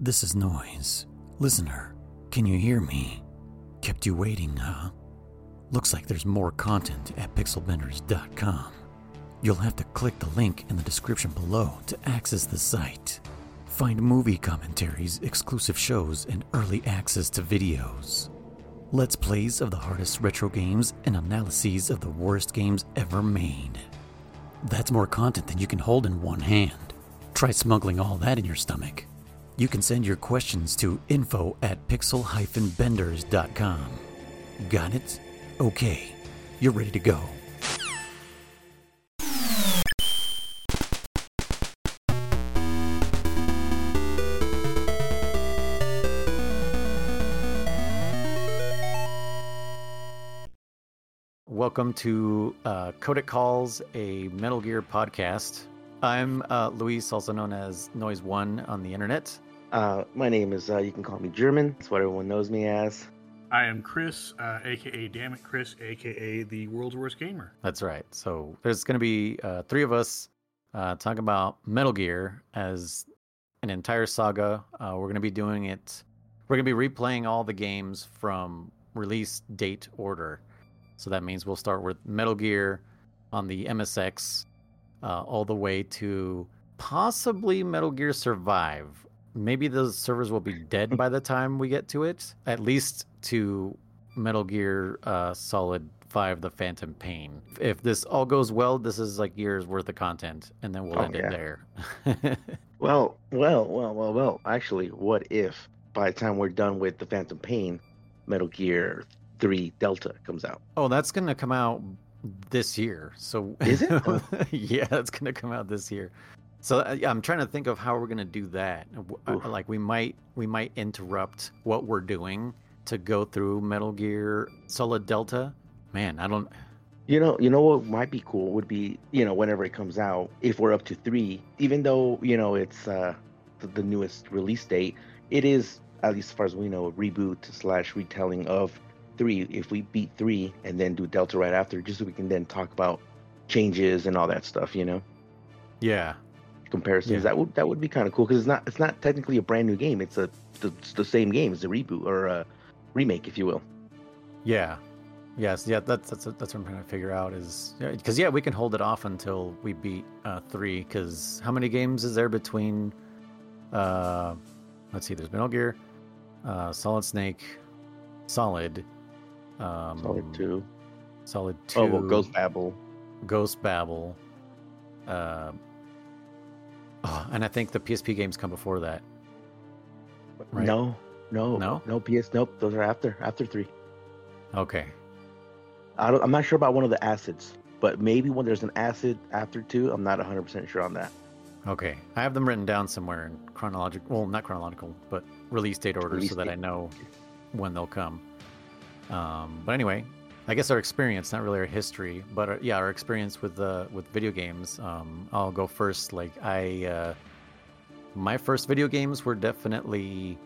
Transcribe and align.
This 0.00 0.22
is 0.22 0.36
Noise. 0.36 1.06
Listener, 1.40 1.92
can 2.30 2.46
you 2.46 2.56
hear 2.56 2.80
me? 2.80 3.20
Kept 3.82 4.06
you 4.06 4.14
waiting, 4.14 4.56
huh? 4.56 4.90
Looks 5.72 5.92
like 5.92 6.06
there's 6.06 6.24
more 6.24 6.52
content 6.52 7.10
at 7.16 7.34
pixelbenders.com. 7.34 8.72
You'll 9.42 9.56
have 9.56 9.74
to 9.74 9.82
click 9.82 10.16
the 10.20 10.28
link 10.36 10.66
in 10.68 10.76
the 10.76 10.84
description 10.84 11.32
below 11.32 11.78
to 11.88 11.98
access 12.08 12.46
the 12.46 12.56
site. 12.56 13.18
Find 13.66 14.00
movie 14.00 14.36
commentaries, 14.38 15.18
exclusive 15.24 15.76
shows, 15.76 16.26
and 16.26 16.44
early 16.54 16.80
access 16.86 17.28
to 17.30 17.42
videos. 17.42 18.30
Let's 18.92 19.16
plays 19.16 19.60
of 19.60 19.72
the 19.72 19.78
hardest 19.78 20.20
retro 20.20 20.48
games 20.48 20.94
and 21.06 21.16
analyses 21.16 21.90
of 21.90 21.98
the 21.98 22.10
worst 22.10 22.54
games 22.54 22.84
ever 22.94 23.20
made. 23.20 23.80
That's 24.70 24.92
more 24.92 25.08
content 25.08 25.48
than 25.48 25.58
you 25.58 25.66
can 25.66 25.80
hold 25.80 26.06
in 26.06 26.22
one 26.22 26.40
hand. 26.40 26.94
Try 27.34 27.50
smuggling 27.50 27.98
all 27.98 28.16
that 28.18 28.38
in 28.38 28.44
your 28.44 28.54
stomach. 28.54 29.04
You 29.58 29.66
can 29.66 29.82
send 29.82 30.06
your 30.06 30.14
questions 30.14 30.76
to 30.76 31.00
info 31.08 31.56
at 31.62 31.88
pixel-benders.com. 31.88 33.86
Got 34.70 34.94
it? 34.94 35.20
Okay, 35.60 36.14
you're 36.60 36.70
ready 36.70 36.92
to 36.92 37.00
go. 37.00 37.18
Welcome 51.48 51.92
to 51.94 52.54
uh, 52.64 52.92
Codec 53.00 53.26
Calls, 53.26 53.82
a 53.94 54.28
Metal 54.28 54.60
Gear 54.60 54.82
podcast. 54.82 55.64
I'm 56.00 56.44
uh, 56.48 56.68
Luis, 56.68 57.12
also 57.12 57.32
known 57.32 57.52
as 57.52 57.90
Noise 57.92 58.22
One 58.22 58.60
on 58.68 58.84
the 58.84 58.94
internet. 58.94 59.36
Uh, 59.72 60.04
my 60.14 60.28
name 60.28 60.52
is, 60.52 60.70
uh, 60.70 60.78
you 60.78 60.92
can 60.92 61.02
call 61.02 61.18
me 61.18 61.28
German. 61.28 61.74
That's 61.78 61.90
what 61.90 62.00
everyone 62.00 62.26
knows 62.26 62.50
me 62.50 62.66
as. 62.66 63.06
I 63.50 63.64
am 63.64 63.82
Chris, 63.82 64.34
uh, 64.38 64.60
aka 64.64 65.08
Damn 65.08 65.34
It 65.34 65.42
Chris, 65.42 65.74
aka 65.80 66.42
the 66.42 66.68
world's 66.68 66.96
worst 66.96 67.18
gamer. 67.18 67.52
That's 67.62 67.82
right. 67.82 68.04
So 68.10 68.56
there's 68.62 68.84
going 68.84 68.94
to 68.94 68.98
be 68.98 69.38
uh, 69.42 69.62
three 69.62 69.82
of 69.82 69.92
us 69.92 70.28
uh, 70.74 70.96
talking 70.96 71.20
about 71.20 71.58
Metal 71.66 71.92
Gear 71.92 72.42
as 72.54 73.06
an 73.62 73.70
entire 73.70 74.06
saga. 74.06 74.64
Uh, 74.78 74.92
we're 74.96 75.06
going 75.06 75.14
to 75.14 75.20
be 75.20 75.30
doing 75.30 75.66
it. 75.66 76.02
We're 76.46 76.56
going 76.56 76.66
to 76.66 76.74
be 76.74 76.88
replaying 76.88 77.26
all 77.26 77.44
the 77.44 77.52
games 77.52 78.06
from 78.18 78.70
release 78.94 79.42
date 79.56 79.88
order. 79.96 80.40
So 80.96 81.10
that 81.10 81.22
means 81.22 81.46
we'll 81.46 81.56
start 81.56 81.82
with 81.82 81.96
Metal 82.04 82.34
Gear 82.34 82.82
on 83.32 83.46
the 83.46 83.66
MSX, 83.66 84.46
uh, 85.02 85.22
all 85.22 85.44
the 85.44 85.54
way 85.54 85.82
to 85.82 86.46
possibly 86.76 87.62
Metal 87.62 87.90
Gear 87.90 88.12
Survive. 88.12 89.06
Maybe 89.38 89.68
those 89.68 89.96
servers 89.96 90.30
will 90.32 90.40
be 90.40 90.54
dead 90.54 90.96
by 90.96 91.08
the 91.08 91.20
time 91.20 91.58
we 91.58 91.68
get 91.68 91.88
to 91.88 92.04
it. 92.04 92.34
At 92.46 92.60
least 92.60 93.06
to 93.22 93.76
Metal 94.16 94.42
Gear 94.44 94.98
uh, 95.04 95.32
Solid 95.34 95.88
5 96.08 96.40
The 96.40 96.50
Phantom 96.50 96.94
Pain. 96.94 97.40
If 97.60 97.82
this 97.82 98.04
all 98.04 98.24
goes 98.24 98.50
well, 98.50 98.78
this 98.78 98.98
is 98.98 99.18
like 99.18 99.36
years 99.36 99.66
worth 99.66 99.88
of 99.88 99.94
content, 99.94 100.50
and 100.62 100.74
then 100.74 100.88
we'll 100.88 100.98
Oh, 100.98 101.02
end 101.02 101.14
yeah. 101.14 101.26
it 101.26 101.30
there. 101.30 102.36
Well, 102.80 103.16
well, 103.32 103.64
well, 103.64 103.92
well, 103.92 104.12
well. 104.12 104.40
Actually, 104.46 104.86
what 104.88 105.24
if 105.30 105.68
by 105.94 106.10
the 106.12 106.16
time 106.20 106.36
we're 106.36 106.48
done 106.48 106.78
with 106.78 106.98
the 106.98 107.06
Phantom 107.06 107.36
Pain, 107.36 107.80
Metal 108.28 108.46
Gear 108.46 109.02
3 109.40 109.72
Delta 109.80 110.14
comes 110.24 110.44
out? 110.44 110.60
oh, 110.76 110.86
that's 110.86 111.10
going 111.10 111.26
to 111.26 111.34
come 111.34 111.50
out 111.50 111.82
this 112.50 112.78
year. 112.78 113.12
So 113.16 113.56
Is 113.62 113.82
it? 113.82 113.90
Oh. 114.06 114.22
yeah, 114.52 114.86
it's 114.92 115.10
going 115.10 115.24
to 115.32 115.32
come 115.32 115.50
out 115.50 115.66
this 115.68 115.90
year. 115.90 116.12
So 116.60 116.80
uh, 116.80 116.96
yeah, 116.98 117.10
I'm 117.10 117.22
trying 117.22 117.38
to 117.38 117.46
think 117.46 117.66
of 117.66 117.78
how 117.78 117.96
we're 117.98 118.06
going 118.06 118.18
to 118.18 118.24
do 118.24 118.46
that. 118.48 118.86
Uh, 119.26 119.32
Oof. 119.34 119.44
Like 119.44 119.68
we 119.68 119.78
might 119.78 120.16
we 120.34 120.46
might 120.46 120.72
interrupt 120.76 121.52
what 121.64 121.84
we're 121.84 122.00
doing 122.00 122.54
to 122.86 122.98
go 122.98 123.24
through 123.24 123.60
Metal 123.60 123.92
Gear 123.92 124.48
Solid 124.66 125.06
Delta. 125.06 125.52
Man, 125.92 126.18
I 126.18 126.26
don't 126.26 126.48
You 127.06 127.20
know, 127.20 127.36
you 127.40 127.48
know 127.48 127.60
what 127.62 127.84
might 127.84 128.10
be 128.10 128.22
cool 128.26 128.52
would 128.52 128.68
be, 128.68 128.98
you 129.12 129.24
know, 129.24 129.34
whenever 129.34 129.64
it 129.64 129.72
comes 129.72 129.98
out, 129.98 130.30
if 130.40 130.58
we're 130.58 130.72
up 130.72 130.84
to 130.86 130.94
three, 130.94 131.42
even 131.58 131.82
though 131.82 132.18
you 132.22 132.36
know 132.36 132.54
it's 132.54 132.88
uh, 132.88 133.14
the, 133.60 133.66
the 133.68 133.82
newest 133.82 134.30
release 134.30 134.64
date, 134.64 134.94
it 135.30 135.44
is 135.44 135.80
at 136.02 136.14
least 136.14 136.30
as 136.30 136.34
far 136.34 136.46
as 136.46 136.54
we 136.56 136.68
know 136.68 136.86
a 136.86 136.92
reboot 136.92 137.36
slash 137.52 137.94
retelling 137.96 138.46
of 138.46 138.78
three. 139.16 139.42
If 139.50 139.70
we 139.70 139.82
beat 139.82 140.10
three 140.16 140.52
and 140.64 140.78
then 140.78 140.94
do 140.94 141.06
Delta 141.06 141.38
right 141.38 141.52
after, 141.52 141.80
just 141.80 141.98
so 141.98 142.04
we 142.04 142.12
can 142.12 142.28
then 142.28 142.44
talk 142.46 142.72
about 142.72 143.00
changes 143.48 144.06
and 144.06 144.16
all 144.16 144.26
that 144.28 144.44
stuff, 144.44 144.74
you 144.76 144.84
know, 144.84 145.02
yeah. 145.80 146.14
Comparisons. 146.70 147.12
Yeah. 147.14 147.20
That 147.20 147.38
would 147.38 147.54
that 147.54 147.68
would 147.68 147.80
be 147.80 147.88
kind 147.88 148.06
of 148.06 148.12
cool 148.12 148.26
because 148.26 148.38
it's 148.38 148.46
not 148.46 148.62
it's 148.66 148.78
not 148.78 149.00
technically 149.02 149.36
a 149.36 149.42
brand 149.42 149.66
new 149.66 149.76
game. 149.76 150.00
It's 150.00 150.18
a 150.18 150.30
the, 150.60 150.68
it's 150.78 150.92
the 150.92 151.04
same 151.04 151.30
game. 151.30 151.52
It's 151.52 151.64
a 151.64 151.68
reboot 151.68 152.04
or 152.04 152.26
a 152.26 152.46
remake, 152.94 153.28
if 153.28 153.38
you 153.38 153.46
will. 153.46 153.62
Yeah. 154.44 154.76
Yes, 155.36 155.68
yeah, 155.68 155.78
that's 155.78 156.10
that's 156.10 156.24
that's 156.24 156.40
what 156.40 156.54
I'm 156.56 156.64
trying 156.64 156.82
to 156.82 156.88
figure 156.88 157.12
out 157.12 157.32
is 157.32 157.74
because 157.78 158.18
yeah, 158.18 158.28
we 158.28 158.40
can 158.40 158.52
hold 158.52 158.74
it 158.74 158.80
off 158.80 159.04
until 159.04 159.56
we 159.62 159.72
beat 159.72 160.04
uh, 160.24 160.40
three. 160.48 160.80
Because 160.80 161.40
how 161.44 161.52
many 161.52 161.68
games 161.68 162.02
is 162.02 162.16
there 162.16 162.28
between? 162.28 162.92
Uh, 163.72 164.34
let's 164.92 165.06
see. 165.06 165.14
There's 165.14 165.30
Metal 165.30 165.46
Gear, 165.46 165.76
uh, 166.44 166.72
Solid 166.72 167.04
Snake, 167.04 167.44
Solid, 168.26 168.84
um, 169.60 170.00
Solid 170.02 170.34
two. 170.34 170.64
Solid 171.24 171.56
Two, 171.68 171.80
Oh, 171.80 171.86
well, 171.86 172.02
Ghost 172.02 172.32
Babel. 172.32 172.74
Ghost 173.26 173.62
Babel. 173.62 174.16
Uh, 175.06 175.52
oh, 177.04 177.26
and 177.32 177.44
I 177.44 177.48
think 177.48 177.70
the 177.72 177.80
PSP 177.80 178.14
games 178.16 178.36
come 178.36 178.50
before 178.50 178.80
that. 178.80 179.02
Right. 180.52 180.66
No, 180.66 180.94
no, 181.30 181.56
No? 181.56 181.82
no. 181.86 182.00
PS. 182.00 182.30
Nope. 182.32 182.54
Those 182.60 182.74
are 182.74 182.82
after 182.82 183.16
after 183.20 183.44
three. 183.44 183.66
Okay. 184.54 184.86
I 185.98 186.10
don't, 186.10 186.22
I'm 186.22 186.30
not 186.30 186.44
sure 186.44 186.56
about 186.56 186.74
one 186.74 186.84
of 186.84 186.90
the 186.90 187.02
acids, 187.04 187.54
but 187.80 188.00
maybe 188.00 188.30
when 188.30 188.46
there's 188.46 188.62
an 188.62 188.70
acid 188.76 189.18
after 189.32 189.62
two, 189.62 189.90
I'm 189.90 190.02
not 190.04 190.18
100 190.18 190.42
percent 190.42 190.68
sure 190.68 190.82
on 190.82 190.94
that. 190.94 191.10
Okay, 191.66 191.98
I 192.16 192.22
have 192.22 192.32
them 192.34 192.48
written 192.48 192.64
down 192.64 192.86
somewhere 192.88 193.26
in 193.26 193.36
chronological. 193.52 194.16
Well, 194.20 194.26
not 194.26 194.44
chronological, 194.44 194.94
but 195.10 195.24
release 195.50 195.76
date 195.76 195.96
order, 195.96 196.08
Release 196.14 196.30
so 196.30 196.36
that 196.36 196.44
date. 196.44 196.52
I 196.52 196.54
know 196.54 196.88
when 197.52 197.74
they'll 197.74 197.86
come. 197.86 198.20
Um, 199.10 199.60
but 199.66 199.72
anyway, 199.72 200.04
I 200.50 200.54
guess 200.54 200.70
our 200.70 200.78
experience, 200.78 201.30
not 201.30 201.42
really 201.42 201.58
our 201.58 201.66
history, 201.66 202.24
but 202.34 202.48
our, 202.48 202.58
yeah, 202.62 202.78
our 202.78 202.88
experience 202.88 203.42
with 203.42 203.60
uh, 203.60 203.84
with 203.92 204.08
video 204.08 204.30
games. 204.30 204.78
Um, 204.78 205.28
I'll 205.30 205.52
go 205.52 205.66
first. 205.66 206.14
Like 206.14 206.32
I, 206.42 206.86
uh, 206.86 207.14
my 208.14 208.38
first 208.38 208.66
video 208.66 208.88
games 208.88 209.26
were 209.26 209.34
definitely 209.34 210.38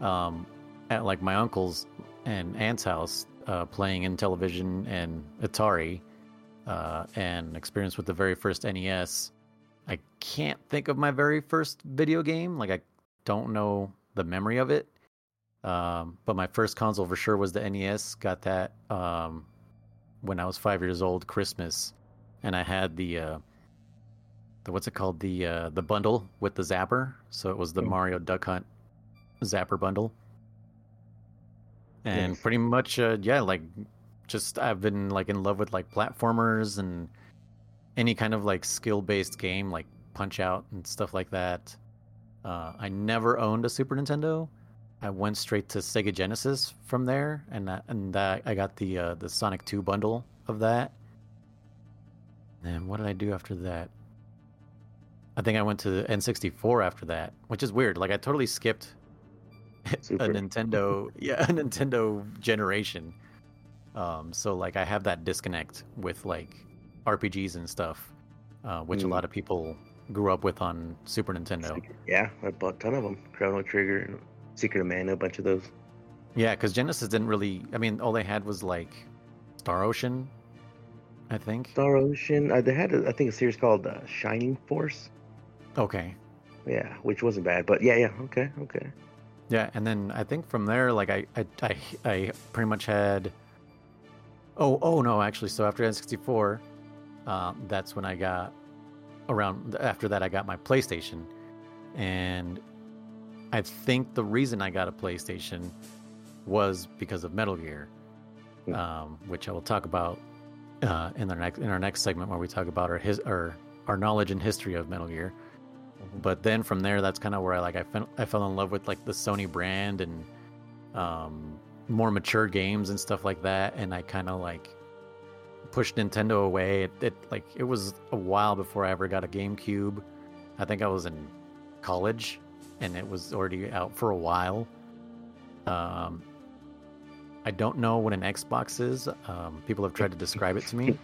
um, 0.00 0.44
at 0.90 1.04
like 1.04 1.22
my 1.22 1.36
uncle's 1.36 1.86
and 2.24 2.56
aunt's 2.56 2.82
house, 2.82 3.26
uh, 3.46 3.64
playing 3.64 4.02
Intellivision 4.02 4.88
and 4.88 5.24
Atari, 5.40 6.00
uh, 6.66 7.06
and 7.14 7.56
experience 7.56 7.96
with 7.96 8.06
the 8.06 8.12
very 8.12 8.34
first 8.34 8.64
NES. 8.64 9.30
I 9.86 10.00
can't 10.18 10.58
think 10.68 10.88
of 10.88 10.98
my 10.98 11.12
very 11.12 11.40
first 11.40 11.80
video 11.84 12.24
game. 12.24 12.58
Like 12.58 12.70
I 12.72 12.80
don't 13.24 13.52
know 13.52 13.92
the 14.16 14.24
memory 14.24 14.58
of 14.58 14.70
it. 14.70 14.88
Um, 15.64 16.18
but 16.26 16.36
my 16.36 16.46
first 16.46 16.76
console 16.76 17.06
for 17.06 17.16
sure 17.16 17.36
was 17.36 17.52
the 17.52 17.68
NES. 17.68 18.14
Got 18.16 18.42
that 18.42 18.72
um, 18.90 19.46
when 20.20 20.38
I 20.38 20.44
was 20.44 20.58
five 20.58 20.82
years 20.82 21.02
old, 21.02 21.26
Christmas, 21.26 21.94
and 22.42 22.54
I 22.54 22.62
had 22.62 22.96
the 22.96 23.18
uh, 23.18 23.38
the 24.64 24.72
what's 24.72 24.86
it 24.86 24.94
called 24.94 25.18
the 25.20 25.46
uh, 25.46 25.68
the 25.70 25.82
bundle 25.82 26.28
with 26.40 26.54
the 26.54 26.62
zapper. 26.62 27.14
So 27.30 27.50
it 27.50 27.56
was 27.56 27.72
the 27.72 27.82
Mm. 27.82 27.88
Mario 27.88 28.18
Duck 28.18 28.44
Hunt 28.44 28.66
zapper 29.42 29.80
bundle, 29.80 30.12
and 32.04 32.40
pretty 32.40 32.58
much 32.58 32.98
uh, 32.98 33.16
yeah, 33.22 33.40
like 33.40 33.62
just 34.26 34.58
I've 34.58 34.80
been 34.80 35.10
like 35.10 35.28
in 35.28 35.42
love 35.42 35.58
with 35.58 35.72
like 35.72 35.90
platformers 35.90 36.78
and 36.78 37.08
any 37.96 38.14
kind 38.14 38.34
of 38.34 38.44
like 38.44 38.64
skill 38.64 39.00
based 39.00 39.38
game 39.38 39.70
like 39.70 39.86
Punch 40.14 40.40
Out 40.40 40.64
and 40.72 40.86
stuff 40.86 41.14
like 41.14 41.30
that. 41.30 41.74
Uh, 42.44 42.74
I 42.78 42.88
never 42.90 43.38
owned 43.38 43.64
a 43.64 43.70
Super 43.70 43.96
Nintendo. 43.96 44.48
I 45.02 45.10
went 45.10 45.36
straight 45.36 45.68
to 45.70 45.78
Sega 45.78 46.12
Genesis 46.14 46.74
from 46.86 47.04
there, 47.04 47.44
and 47.50 47.68
that, 47.68 47.84
and 47.88 48.12
that 48.14 48.42
I 48.46 48.54
got 48.54 48.76
the 48.76 48.98
uh, 48.98 49.14
the 49.14 49.28
Sonic 49.28 49.64
Two 49.64 49.82
bundle 49.82 50.24
of 50.48 50.58
that. 50.60 50.92
And 52.64 52.88
what 52.88 52.96
did 52.98 53.06
I 53.06 53.12
do 53.12 53.32
after 53.34 53.54
that? 53.56 53.90
I 55.36 55.42
think 55.42 55.58
I 55.58 55.62
went 55.62 55.80
to 55.80 55.90
the 55.90 56.04
N64 56.04 56.84
after 56.84 57.04
that, 57.06 57.32
which 57.48 57.62
is 57.62 57.72
weird. 57.72 57.98
Like 57.98 58.10
I 58.10 58.16
totally 58.16 58.46
skipped 58.46 58.94
a 59.86 59.88
Nintendo, 60.28 61.10
yeah, 61.18 61.42
a 61.42 61.46
Nintendo 61.48 62.24
generation. 62.40 63.12
Um, 63.94 64.32
so 64.32 64.54
like 64.54 64.76
I 64.76 64.84
have 64.84 65.02
that 65.04 65.24
disconnect 65.24 65.84
with 65.96 66.24
like 66.24 66.56
RPGs 67.06 67.56
and 67.56 67.68
stuff, 67.68 68.12
uh, 68.64 68.80
which 68.80 69.02
a 69.02 69.06
Mm. 69.06 69.10
lot 69.10 69.24
of 69.24 69.30
people 69.30 69.76
grew 70.12 70.32
up 70.32 70.44
with 70.44 70.62
on 70.62 70.96
Super 71.04 71.34
Nintendo. 71.34 71.82
Yeah, 72.06 72.30
I 72.42 72.50
bought 72.50 72.76
a 72.76 72.78
ton 72.78 72.94
of 72.94 73.02
them. 73.02 73.18
Chrono 73.32 73.60
Trigger, 73.62 74.18
Secret 74.54 74.80
of 74.80 74.86
Mana, 74.86 75.12
a 75.12 75.16
bunch 75.16 75.38
of 75.38 75.44
those. 75.44 75.62
Yeah, 76.36 76.54
because 76.54 76.72
Genesis 76.72 77.08
didn't 77.08 77.28
really. 77.28 77.64
I 77.72 77.78
mean, 77.78 78.00
all 78.00 78.12
they 78.12 78.24
had 78.24 78.44
was 78.44 78.62
like 78.62 78.92
Star 79.56 79.84
Ocean, 79.84 80.28
I 81.30 81.38
think. 81.38 81.68
Star 81.70 81.96
Ocean. 81.96 82.50
Uh, 82.50 82.60
they 82.60 82.74
had, 82.74 82.92
a, 82.92 83.08
I 83.08 83.12
think, 83.12 83.30
a 83.30 83.32
series 83.32 83.56
called 83.56 83.86
uh, 83.86 84.04
Shining 84.06 84.56
Force. 84.66 85.10
Okay. 85.78 86.14
yeah, 86.66 86.94
which 87.02 87.22
wasn't 87.22 87.44
bad. 87.44 87.66
But 87.66 87.82
yeah, 87.82 87.96
yeah, 87.96 88.10
okay, 88.22 88.50
okay. 88.62 88.90
Yeah, 89.48 89.70
and 89.74 89.86
then 89.86 90.10
I 90.14 90.24
think 90.24 90.48
from 90.48 90.66
there, 90.66 90.92
like 90.92 91.10
I, 91.10 91.26
I, 91.36 91.46
I, 91.62 91.76
I 92.04 92.30
pretty 92.52 92.68
much 92.68 92.86
had. 92.86 93.30
Oh, 94.56 94.78
oh 94.82 95.02
no! 95.02 95.20
Actually, 95.20 95.48
so 95.48 95.66
after 95.66 95.82
N64, 95.84 96.60
um, 97.26 97.62
that's 97.68 97.96
when 97.96 98.04
I 98.04 98.14
got 98.14 98.52
around. 99.28 99.76
After 99.80 100.08
that, 100.08 100.22
I 100.22 100.28
got 100.28 100.46
my 100.46 100.56
PlayStation, 100.56 101.24
and 101.96 102.60
I 103.54 103.62
think 103.62 104.14
the 104.14 104.24
reason 104.24 104.60
I 104.60 104.68
got 104.68 104.88
a 104.88 104.92
PlayStation 104.92 105.70
was 106.44 106.88
because 106.98 107.22
of 107.22 107.34
Metal 107.34 107.56
Gear, 107.56 107.88
Hmm. 108.66 108.74
um, 108.74 109.18
which 109.28 109.48
I 109.48 109.52
will 109.52 109.62
talk 109.62 109.84
about 109.84 110.18
uh, 110.82 111.10
in 111.14 111.30
our 111.30 111.36
next 111.36 111.58
in 111.58 111.68
our 111.68 111.78
next 111.78 112.02
segment 112.02 112.28
where 112.30 112.38
we 112.38 112.48
talk 112.48 112.66
about 112.66 112.90
our 112.90 112.98
his 112.98 113.20
our 113.20 113.56
our 113.86 113.96
knowledge 113.96 114.32
and 114.32 114.42
history 114.42 114.74
of 114.74 114.88
Metal 114.88 115.06
Gear. 115.06 115.32
But 116.20 116.42
then 116.42 116.64
from 116.64 116.80
there, 116.80 117.00
that's 117.00 117.20
kind 117.20 117.32
of 117.32 117.42
where 117.42 117.54
I 117.54 117.60
like 117.60 117.76
I 117.76 117.84
fell 117.84 118.08
I 118.18 118.24
fell 118.24 118.44
in 118.48 118.56
love 118.56 118.72
with 118.72 118.88
like 118.88 119.04
the 119.04 119.12
Sony 119.12 119.50
brand 119.50 120.00
and 120.00 120.24
um, 120.96 121.56
more 121.86 122.10
mature 122.10 122.48
games 122.48 122.90
and 122.90 122.98
stuff 122.98 123.24
like 123.24 123.40
that, 123.42 123.74
and 123.76 123.94
I 123.94 124.02
kind 124.02 124.28
of 124.28 124.40
like 124.40 124.68
pushed 125.70 125.94
Nintendo 125.94 126.44
away. 126.44 126.82
It, 126.82 126.92
it 127.00 127.14
like 127.30 127.44
it 127.54 127.62
was 127.62 127.94
a 128.10 128.16
while 128.16 128.56
before 128.56 128.84
I 128.84 128.90
ever 128.90 129.06
got 129.06 129.22
a 129.22 129.28
GameCube. 129.28 130.02
I 130.58 130.64
think 130.64 130.82
I 130.82 130.88
was 130.88 131.06
in 131.06 131.28
college, 131.82 132.40
and 132.84 132.96
it 132.96 133.08
was 133.08 133.32
already 133.32 133.70
out 133.70 133.96
for 133.96 134.10
a 134.10 134.16
while. 134.16 134.66
Um, 135.66 136.22
I 137.46 137.50
don't 137.50 137.78
know 137.78 137.96
what 137.96 138.12
an 138.12 138.20
Xbox 138.20 138.78
is. 138.80 139.08
Um, 139.26 139.62
people 139.66 139.84
have 139.84 139.94
tried 139.94 140.10
to 140.10 140.16
describe 140.16 140.56
it 140.56 140.66
to 140.68 140.76
me, 140.76 140.98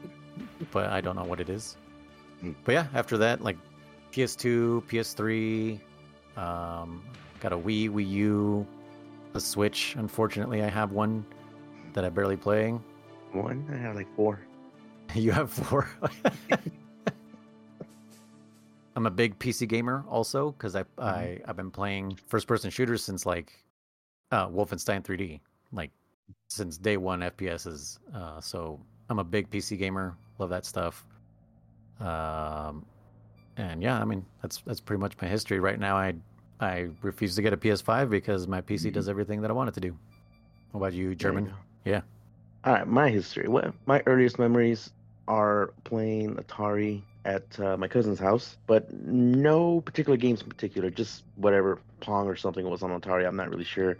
but 0.72 0.90
I 0.90 1.00
don't 1.00 1.16
know 1.16 1.24
what 1.24 1.40
it 1.40 1.48
is. 1.48 1.76
But 2.64 2.72
yeah, 2.72 2.86
after 2.94 3.16
that, 3.18 3.42
like 3.42 3.56
PS2, 4.12 4.82
PS3, 4.84 5.80
um, 6.36 7.02
got 7.40 7.52
a 7.52 7.56
Wii, 7.56 7.90
Wii 7.90 8.08
U, 8.10 8.66
a 9.34 9.40
Switch. 9.40 9.94
Unfortunately, 9.96 10.62
I 10.62 10.68
have 10.68 10.92
one 10.92 11.24
that 11.92 12.04
I 12.04 12.08
barely 12.08 12.36
play. 12.36 12.70
One, 13.32 13.66
I 13.72 13.76
have 13.76 13.94
like 13.94 14.14
four. 14.16 14.40
You 15.14 15.30
have 15.30 15.52
four. 15.52 15.88
I'm 18.96 19.06
a 19.06 19.10
big 19.10 19.38
PC 19.38 19.68
gamer 19.68 20.04
also 20.08 20.52
because 20.52 20.76
I, 20.76 20.84
I 20.98 21.40
I've 21.46 21.56
been 21.56 21.70
playing 21.70 22.18
first 22.26 22.46
person 22.46 22.70
shooters 22.70 23.02
since 23.02 23.26
like 23.26 23.52
uh, 24.30 24.48
Wolfenstein 24.48 25.02
3D, 25.02 25.40
like 25.72 25.90
since 26.48 26.78
day 26.78 26.96
one 26.96 27.20
FPSs. 27.20 27.98
Uh, 28.14 28.40
so 28.40 28.80
I'm 29.10 29.18
a 29.18 29.24
big 29.24 29.50
PC 29.50 29.78
gamer. 29.78 30.16
Love 30.38 30.50
that 30.50 30.64
stuff. 30.64 31.04
Um, 32.00 32.84
and 33.56 33.82
yeah, 33.82 34.00
I 34.00 34.04
mean 34.04 34.24
that's 34.42 34.62
that's 34.66 34.80
pretty 34.80 35.00
much 35.00 35.14
my 35.20 35.28
history. 35.28 35.60
Right 35.60 35.78
now, 35.78 35.96
I 35.96 36.14
I 36.60 36.88
refuse 37.02 37.34
to 37.36 37.42
get 37.42 37.52
a 37.52 37.56
PS5 37.56 38.08
because 38.10 38.46
my 38.46 38.60
PC 38.60 38.92
does 38.92 39.08
everything 39.08 39.40
that 39.42 39.50
I 39.50 39.54
want 39.54 39.68
it 39.68 39.74
to 39.74 39.80
do. 39.80 39.96
What 40.70 40.80
about 40.80 40.92
you, 40.92 41.04
There 41.04 41.10
you 41.10 41.16
German? 41.16 41.52
Yeah. 41.84 42.00
All 42.64 42.72
right, 42.72 42.86
my 42.86 43.10
history. 43.10 43.48
What 43.48 43.74
my 43.86 44.02
earliest 44.06 44.38
memories 44.38 44.90
are 45.28 45.72
playing 45.84 46.36
Atari 46.36 47.02
at 47.24 47.58
uh, 47.60 47.76
my 47.76 47.88
cousin's 47.88 48.18
house, 48.18 48.56
but 48.66 48.92
no 48.92 49.80
particular 49.80 50.16
games 50.16 50.42
in 50.42 50.48
particular, 50.48 50.90
just 50.90 51.24
whatever 51.36 51.78
Pong 52.00 52.26
or 52.26 52.36
something 52.36 52.68
was 52.68 52.82
on 52.82 52.90
Atari. 53.00 53.26
I'm 53.26 53.36
not 53.36 53.50
really 53.50 53.64
sure, 53.64 53.96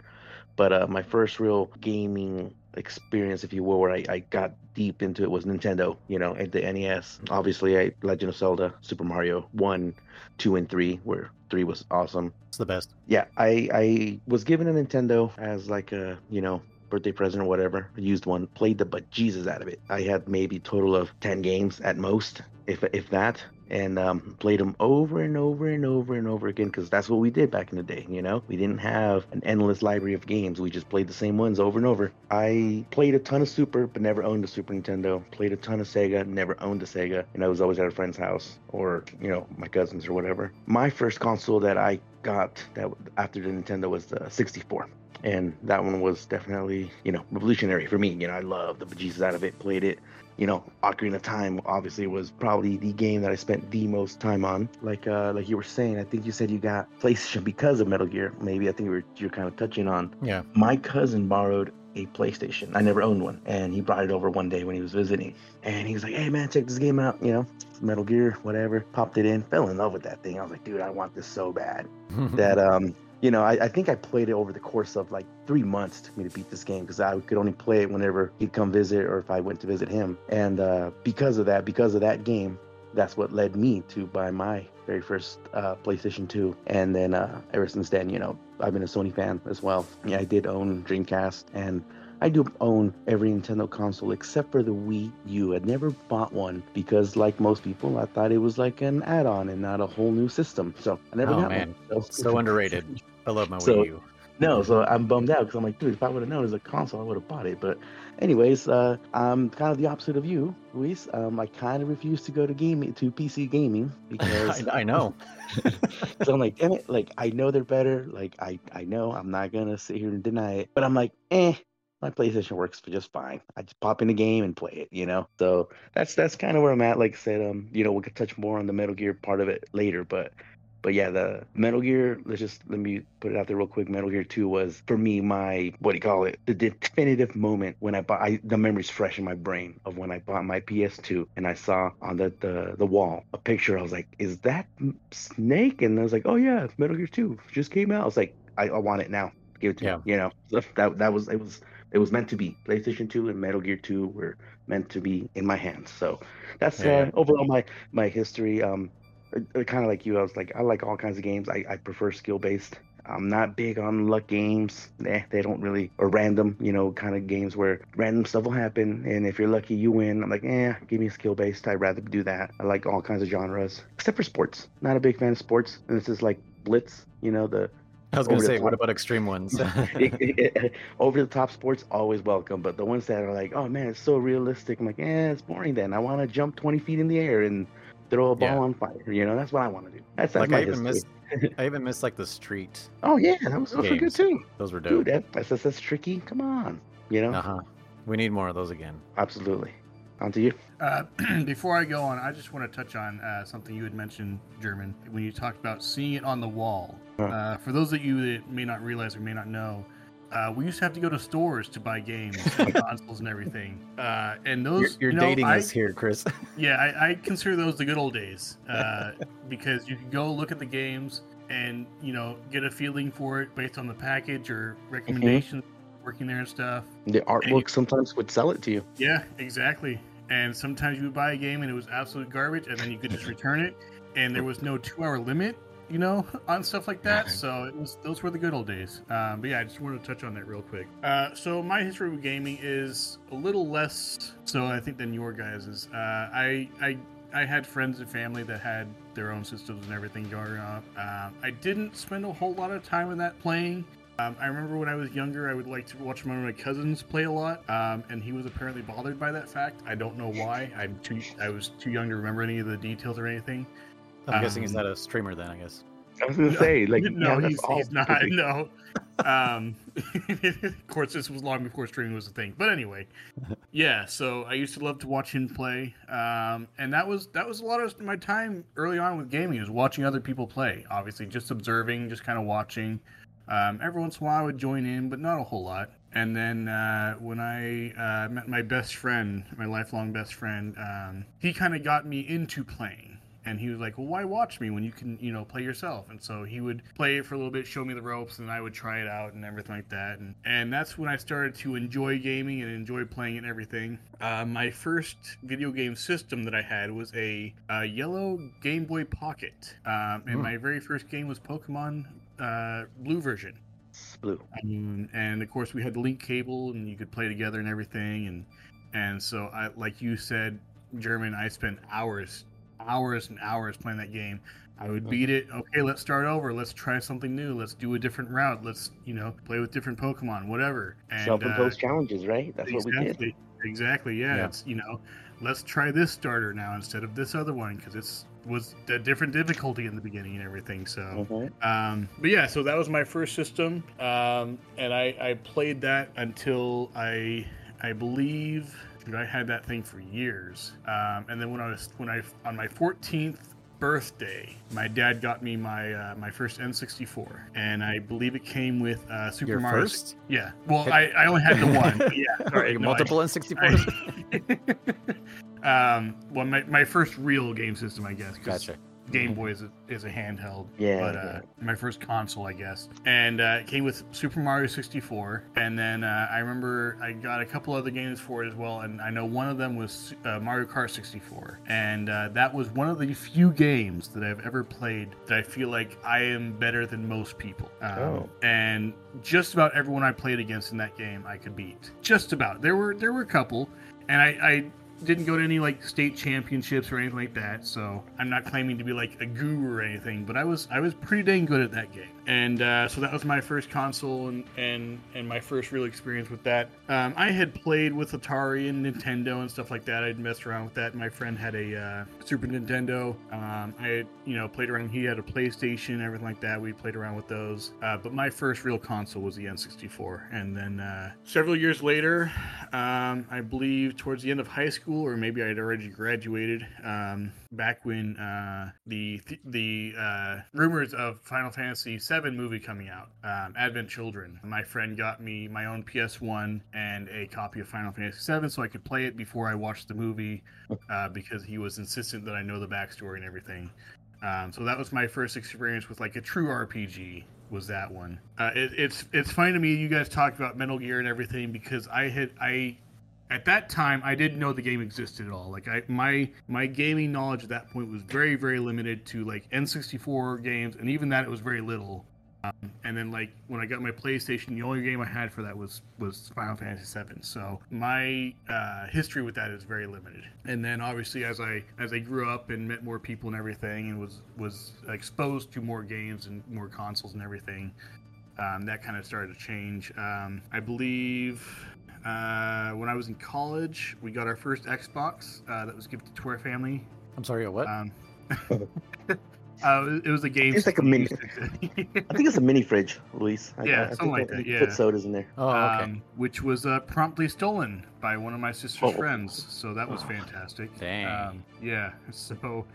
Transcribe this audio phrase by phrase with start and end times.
[0.55, 5.01] but uh, my first real gaming experience, if you will, where I, I got deep
[5.01, 5.97] into it was Nintendo.
[6.07, 7.19] You know, at the NES.
[7.29, 9.93] Obviously, I Legend of Zelda, Super Mario one,
[10.37, 12.89] two, and three, where three was awesome It's the best.
[13.05, 16.59] yeah i i was given a nintendo as like a you know
[16.89, 19.79] birthday present or whatever used one played the but Jesus out of it.
[19.89, 23.43] I had maybe total of 10 games at most if if that.
[23.67, 27.19] And um, played them over and over and over and over again because that's what
[27.19, 28.43] we did back in the day you know?
[28.47, 30.61] We didn't have an endless library of games.
[30.61, 32.11] We just played the same ones over and over.
[32.29, 35.23] I played a ton of super but never owned a super nintendo.
[35.31, 37.25] Played a ton of sega never owned a sega.
[37.33, 40.51] And i was always at a friend's house or you know my cousins or whatever.
[40.67, 44.87] My first console that i got that after the nintendo was the 64
[45.25, 48.85] and that one was definitely you know revolutionary for me you know i loved the
[48.85, 49.99] bejesus out of it played it
[50.37, 54.19] you know ocarina of time obviously was probably the game that i spent the most
[54.19, 57.43] time on like uh like you were saying i think you said you got playstation
[57.43, 60.43] because of metal gear maybe i think you were you're kind of touching on Yeah.
[60.53, 62.75] my cousin borrowed a PlayStation.
[62.75, 65.33] I never owned one, and he brought it over one day when he was visiting.
[65.63, 67.17] And he was like, "Hey man, check this game out.
[67.23, 67.45] You know,
[67.81, 70.37] Metal Gear, whatever." Popped it in, fell in love with that thing.
[70.37, 71.87] I was like, "Dude, I want this so bad."
[72.35, 72.93] That um,
[73.25, 75.99] you know, I, I think I played it over the course of like three months
[75.99, 78.71] took me to beat this game because I could only play it whenever he'd come
[78.71, 80.15] visit or if I went to visit him.
[80.29, 82.59] And uh, because of that, because of that game,
[82.93, 86.55] that's what led me to buy my very first uh, PlayStation 2.
[86.67, 89.87] And then uh, ever since then, you know, I've been a Sony fan as well.
[90.05, 91.83] Yeah, I did own Dreamcast and
[92.21, 95.55] I do own every Nintendo console except for the Wii U.
[95.55, 99.49] I never bought one because, like most people, I thought it was like an add-on
[99.49, 100.75] and not a whole new system.
[100.79, 101.73] So I never Oh, got man.
[101.89, 102.03] one.
[102.11, 103.01] so underrated.
[103.25, 104.01] I love my So- Wii U.
[104.37, 106.43] No, so I'm bummed out because I'm like, dude, if I would have known it
[106.43, 107.61] was a console, I would have bought it.
[107.61, 107.77] But,
[108.19, 111.07] anyways, uh, I'm kind of the opposite of you, Luis.
[111.13, 114.83] Um, I kind of refuse to go to gaming to PC gaming because I, I
[114.83, 115.15] know.
[116.23, 118.07] so I'm like, damn it, like I know they're better.
[118.09, 121.13] Like I, I know I'm not gonna sit here and deny it, but I'm like,
[121.31, 121.53] eh,
[122.01, 123.39] my PlayStation works just fine.
[123.55, 125.27] I just pop in the game and play it, you know.
[125.39, 126.99] So that's that's kind of where I'm at.
[126.99, 129.39] Like I said, um, you know, we could touch more on the Metal Gear part
[129.39, 130.33] of it later, but
[130.85, 132.21] but yeah, the Metal Gear.
[132.25, 133.89] Let's just let me put it out there real quick.
[133.89, 136.39] Metal Gear Two was for me my what do you call it?
[136.47, 138.21] The definitive moment when I bought.
[138.23, 141.55] I, the memory's fresh in my brain of when I bought my PS2 and I
[141.55, 143.79] saw on the the the wall a picture.
[143.79, 144.67] I was like, is that
[145.11, 145.81] Snake?
[145.81, 148.03] And I was like, oh yeah, Metal Gear Two just came out.
[148.03, 149.33] I was like, I, I want it now.
[149.61, 149.97] Give it to Yeah.
[149.97, 150.01] me.
[150.05, 151.61] You know, so that that was it was
[151.91, 152.59] it was meant to be.
[152.67, 154.37] PlayStation 2 and Metal Gear 2 were
[154.67, 155.91] meant to be in my hands.
[155.91, 156.19] So
[156.59, 156.99] that's Yeah.
[156.99, 158.61] uh, overall my my history.
[158.61, 158.91] Um,
[159.65, 161.49] kind of like you, I was like, I like all kinds of games.
[161.49, 162.79] I, I prefer skill based.
[163.07, 164.89] I'm not big on luck games.
[165.05, 168.51] Eh, they don't really or random, you know, kind of games where random stuff will
[168.51, 170.23] happen, and if you're lucky, you win.
[170.23, 171.67] I'm like, eh, give me a skill based.
[171.67, 172.51] I'd rather do that.
[172.59, 174.67] I like all kinds of genres, except for sports.
[174.81, 175.79] Not a big fan of sports.
[175.87, 177.69] And this is like Blitz, you know, the
[178.13, 179.59] I was gonna say, what about extreme ones?
[180.99, 183.99] over the top sports always welcome but the ones that are like oh man it's
[183.99, 187.07] so realistic i'm like eh it's boring then i want to jump 20 feet in
[187.07, 187.67] the air and
[188.09, 188.57] throw a ball Yeah.
[188.57, 189.11] on fire.
[189.11, 190.03] You know, that's what I want to do.
[190.15, 191.09] That's, that's Like my I even history.
[191.41, 192.89] miss, I even miss like the street.
[193.03, 194.13] Oh yeah, that was those were good games.
[194.13, 194.45] too.
[194.57, 195.05] Those were dope.
[195.05, 196.19] Dude, that, SSX Tricky.
[196.25, 197.59] Come on, you know, Uh huh.
[198.05, 198.99] We need more of those again.
[199.17, 199.71] absolutely.
[200.21, 200.53] On to you.
[200.79, 201.03] Uh,
[201.43, 204.39] before I go on, I just want to touch on uh, something you had mentioned,
[204.61, 206.97] German, when you talked about seeing it on the wall.
[207.17, 207.23] Huh.
[207.25, 209.83] Uh, for those of you that may not realize or may not know,
[210.31, 213.27] uh, we used to have to go to stores to buy games, and consoles, and
[213.27, 213.79] everything.
[213.97, 216.25] Uh, and You're, those, you're you know, dating I, us here, Chris.
[216.57, 219.11] Yeah, I, I consider those the good old days uh,
[219.49, 223.41] because you could go look at the games and you know get a feeling for
[223.41, 225.63] it based on the package or recommendations
[226.05, 226.85] working there and stuff.
[227.07, 228.85] The artwork sometimes would sell it to you.
[228.97, 229.99] Yeah, exactly.
[230.29, 232.97] And sometimes you would buy a game and it was absolute garbage, and then you
[232.97, 233.75] could just return it,
[234.15, 235.57] and there was no two-hour limit,
[235.89, 237.29] you know, on stuff like that.
[237.29, 239.01] So it was those were the good old days.
[239.09, 240.87] Um, but yeah, I just wanted to touch on that real quick.
[241.03, 245.31] Uh, so my history with gaming is a little less so I think than your
[245.31, 245.87] guys's.
[245.93, 245.97] Uh,
[246.33, 246.97] I I
[247.33, 250.83] I had friends and family that had their own systems and everything going on.
[250.97, 253.85] Um, I didn't spend a whole lot of time in that playing.
[254.17, 256.53] Um, I remember when I was younger, I would like to watch one of my
[256.53, 259.81] cousins play a lot, um, and he was apparently bothered by that fact.
[259.85, 260.71] I don't know why.
[260.77, 261.21] I'm too.
[261.41, 263.67] I was too young to remember any of the details or anything.
[264.27, 265.47] I'm guessing he's Um, not a streamer then.
[265.47, 265.83] I guess.
[266.21, 268.07] I was gonna say, like, no, yeah, he's, he's not.
[268.07, 268.35] goofy.
[268.35, 268.69] No.
[269.25, 269.75] Um,
[270.29, 272.53] of course, this was long before streaming was a thing.
[272.57, 273.07] But anyway,
[273.71, 274.05] yeah.
[274.05, 277.61] So I used to love to watch him play, um, and that was that was
[277.61, 280.85] a lot of my time early on with gaming is watching other people play.
[280.91, 282.99] Obviously, just observing, just kind of watching.
[283.47, 285.91] Um, every once in a while, I would join in, but not a whole lot.
[286.13, 291.25] And then uh, when I uh, met my best friend, my lifelong best friend, um,
[291.39, 293.14] he kind of got me into playing
[293.45, 296.09] and he was like, "Well, why watch me when you can, you know, play yourself?"
[296.09, 298.49] And so he would play it for a little bit, show me the ropes, and
[298.51, 300.19] I would try it out and everything like that.
[300.19, 303.99] And and that's when I started to enjoy gaming and enjoy playing and everything.
[304.21, 309.03] Uh, my first video game system that I had was a, uh yellow Game Boy
[309.05, 310.41] Pocket, um, and Hmm.
[310.41, 312.05] my very first game was Pokemon
[312.39, 313.59] uh, Blue version.
[314.21, 314.41] Blue.
[314.63, 317.67] Um, and of course, we had the link cable, and you could play together and
[317.67, 318.27] everything.
[318.27, 318.45] And
[318.93, 320.59] and so, I like you said,
[320.97, 322.45] German, I spent hours,
[322.87, 324.39] hours and hours playing that game.
[324.77, 325.47] I would beat it.
[325.53, 326.51] Okay, let's start over.
[326.51, 327.57] Let's try something new.
[327.57, 328.63] Let's do a different route.
[328.63, 330.97] Let's you know play with different Pokemon, whatever.
[331.09, 332.53] And uh, Self-imposed challenges, right?
[332.57, 333.01] That's what we did.
[333.03, 334.15] exactly, exactly.
[334.17, 334.45] Yeah, Yeah.
[334.47, 334.99] it's you know,
[335.41, 339.31] let's try this starter now instead of this other one because it's was a different
[339.31, 340.85] difficulty in the beginning and everything.
[340.85, 341.25] So.
[341.29, 341.51] Mhm.
[341.65, 346.09] Um, but yeah, so that was my first system, um, and I, I played that
[346.17, 347.45] until I
[347.81, 348.75] I believe
[349.05, 350.73] dude, I had that thing for years.
[350.87, 353.37] Um, and then when I was when I on my 14th
[353.79, 358.79] birthday, my dad got me my uh, my first N64, and I believe it came
[358.79, 359.81] with uh, Super Your Mario.
[359.83, 360.17] first?
[360.27, 360.51] Yeah.
[360.67, 361.99] Well, I, I only had the one.
[362.13, 362.49] yeah.
[362.49, 362.73] Sorry.
[362.73, 364.85] Like no, I- multiple N64s.
[365.97, 368.37] um, well, my, my first real game system, I guess.
[368.37, 368.75] gotcha.
[369.11, 370.67] Game Boy is a, is a handheld.
[370.77, 371.41] Yeah, But uh, yeah.
[371.61, 372.89] my first console, I guess.
[373.05, 375.43] And uh, it came with Super Mario 64.
[375.55, 378.81] And then uh, I remember I got a couple other games for it as well.
[378.81, 381.59] And I know one of them was uh, Mario Kart 64.
[381.67, 385.41] And uh, that was one of the few games that I've ever played that I
[385.43, 387.69] feel like I am better than most people.
[387.81, 388.29] Um, Oh.
[388.43, 388.93] And
[389.23, 391.91] just about everyone I played against in that game, I could beat.
[392.01, 392.61] Just about.
[392.61, 393.69] There were there were a couple,
[394.09, 394.71] and I, I
[395.03, 397.67] didn't go to any like state championships or anything like that.
[397.67, 400.79] So I'm not claiming to be like a guru or anything, but I was I
[400.79, 402.14] was pretty dang good at that game.
[402.27, 406.29] And uh, so that was my first console and and and my first real experience
[406.29, 406.69] with that.
[406.89, 410.03] Um, I had played with Atari and Nintendo and stuff like that.
[410.03, 410.95] I'd messed around with that.
[410.95, 413.15] My friend had a uh, Super Nintendo.
[413.31, 414.89] Um, I had you know played around.
[414.89, 416.59] He had a PlayStation, everything like that.
[416.59, 417.73] We played around with those.
[417.83, 420.33] Uh, but my first real console was the N64.
[420.33, 422.31] And then uh, several years later,
[422.73, 426.65] um, I believe towards the end of high school, or maybe I had already graduated.
[427.55, 433.53] Back when uh, the the uh, rumors of Final Fantasy VII movie coming out, um,
[433.57, 434.39] Advent Children.
[434.43, 438.61] My friend got me my own PS1 and a copy of Final Fantasy VII, so
[438.61, 440.43] I could play it before I watched the movie,
[440.89, 443.69] uh, because he was insistent that I know the backstory and everything.
[444.21, 447.23] Um, so that was my first experience with like a true RPG.
[447.51, 448.19] Was that one?
[448.39, 451.51] Uh, it, it's it's funny to me you guys talked about Metal Gear and everything
[451.51, 452.75] because I had I
[453.31, 455.49] at that time I didn't know the game existed at all.
[455.51, 459.49] Like I my my gaming knowledge at that point was very very limited to like
[459.49, 462.05] N64 games, and even that it was very little.
[462.45, 465.41] Um, and then like when I got my PlayStation, the only game I had for
[465.41, 467.21] that was was Final Fantasy VII.
[467.21, 470.23] So my uh, history with that is very limited.
[470.45, 473.89] And then obviously as I as I grew up and met more people and everything,
[473.89, 477.71] and was was exposed to more games and more consoles and everything,
[478.37, 479.91] um, that kind of started to change.
[479.97, 481.65] Um, I believe
[482.05, 486.15] uh, when I was in college, we got our first Xbox uh, that was gifted
[486.15, 486.85] to our family.
[487.17, 487.67] I'm sorry, a what?
[487.67, 487.91] Um,
[489.63, 490.53] uh, it was a game.
[490.55, 491.13] It's like a mini- used
[491.63, 491.67] I
[492.13, 493.53] think it's a mini fridge, Luis.
[493.57, 495.27] I, Yeah, I think something like they that, Put sodas in there.
[495.37, 495.83] oh, okay.
[495.83, 498.91] um, which was uh, promptly stolen by one of my sister's Oh.
[498.91, 499.45] friends.
[499.49, 500.77] So that was fantastic.
[500.79, 501.05] Dang.
[501.07, 501.93] Um, yeah.
[502.11, 502.65] So.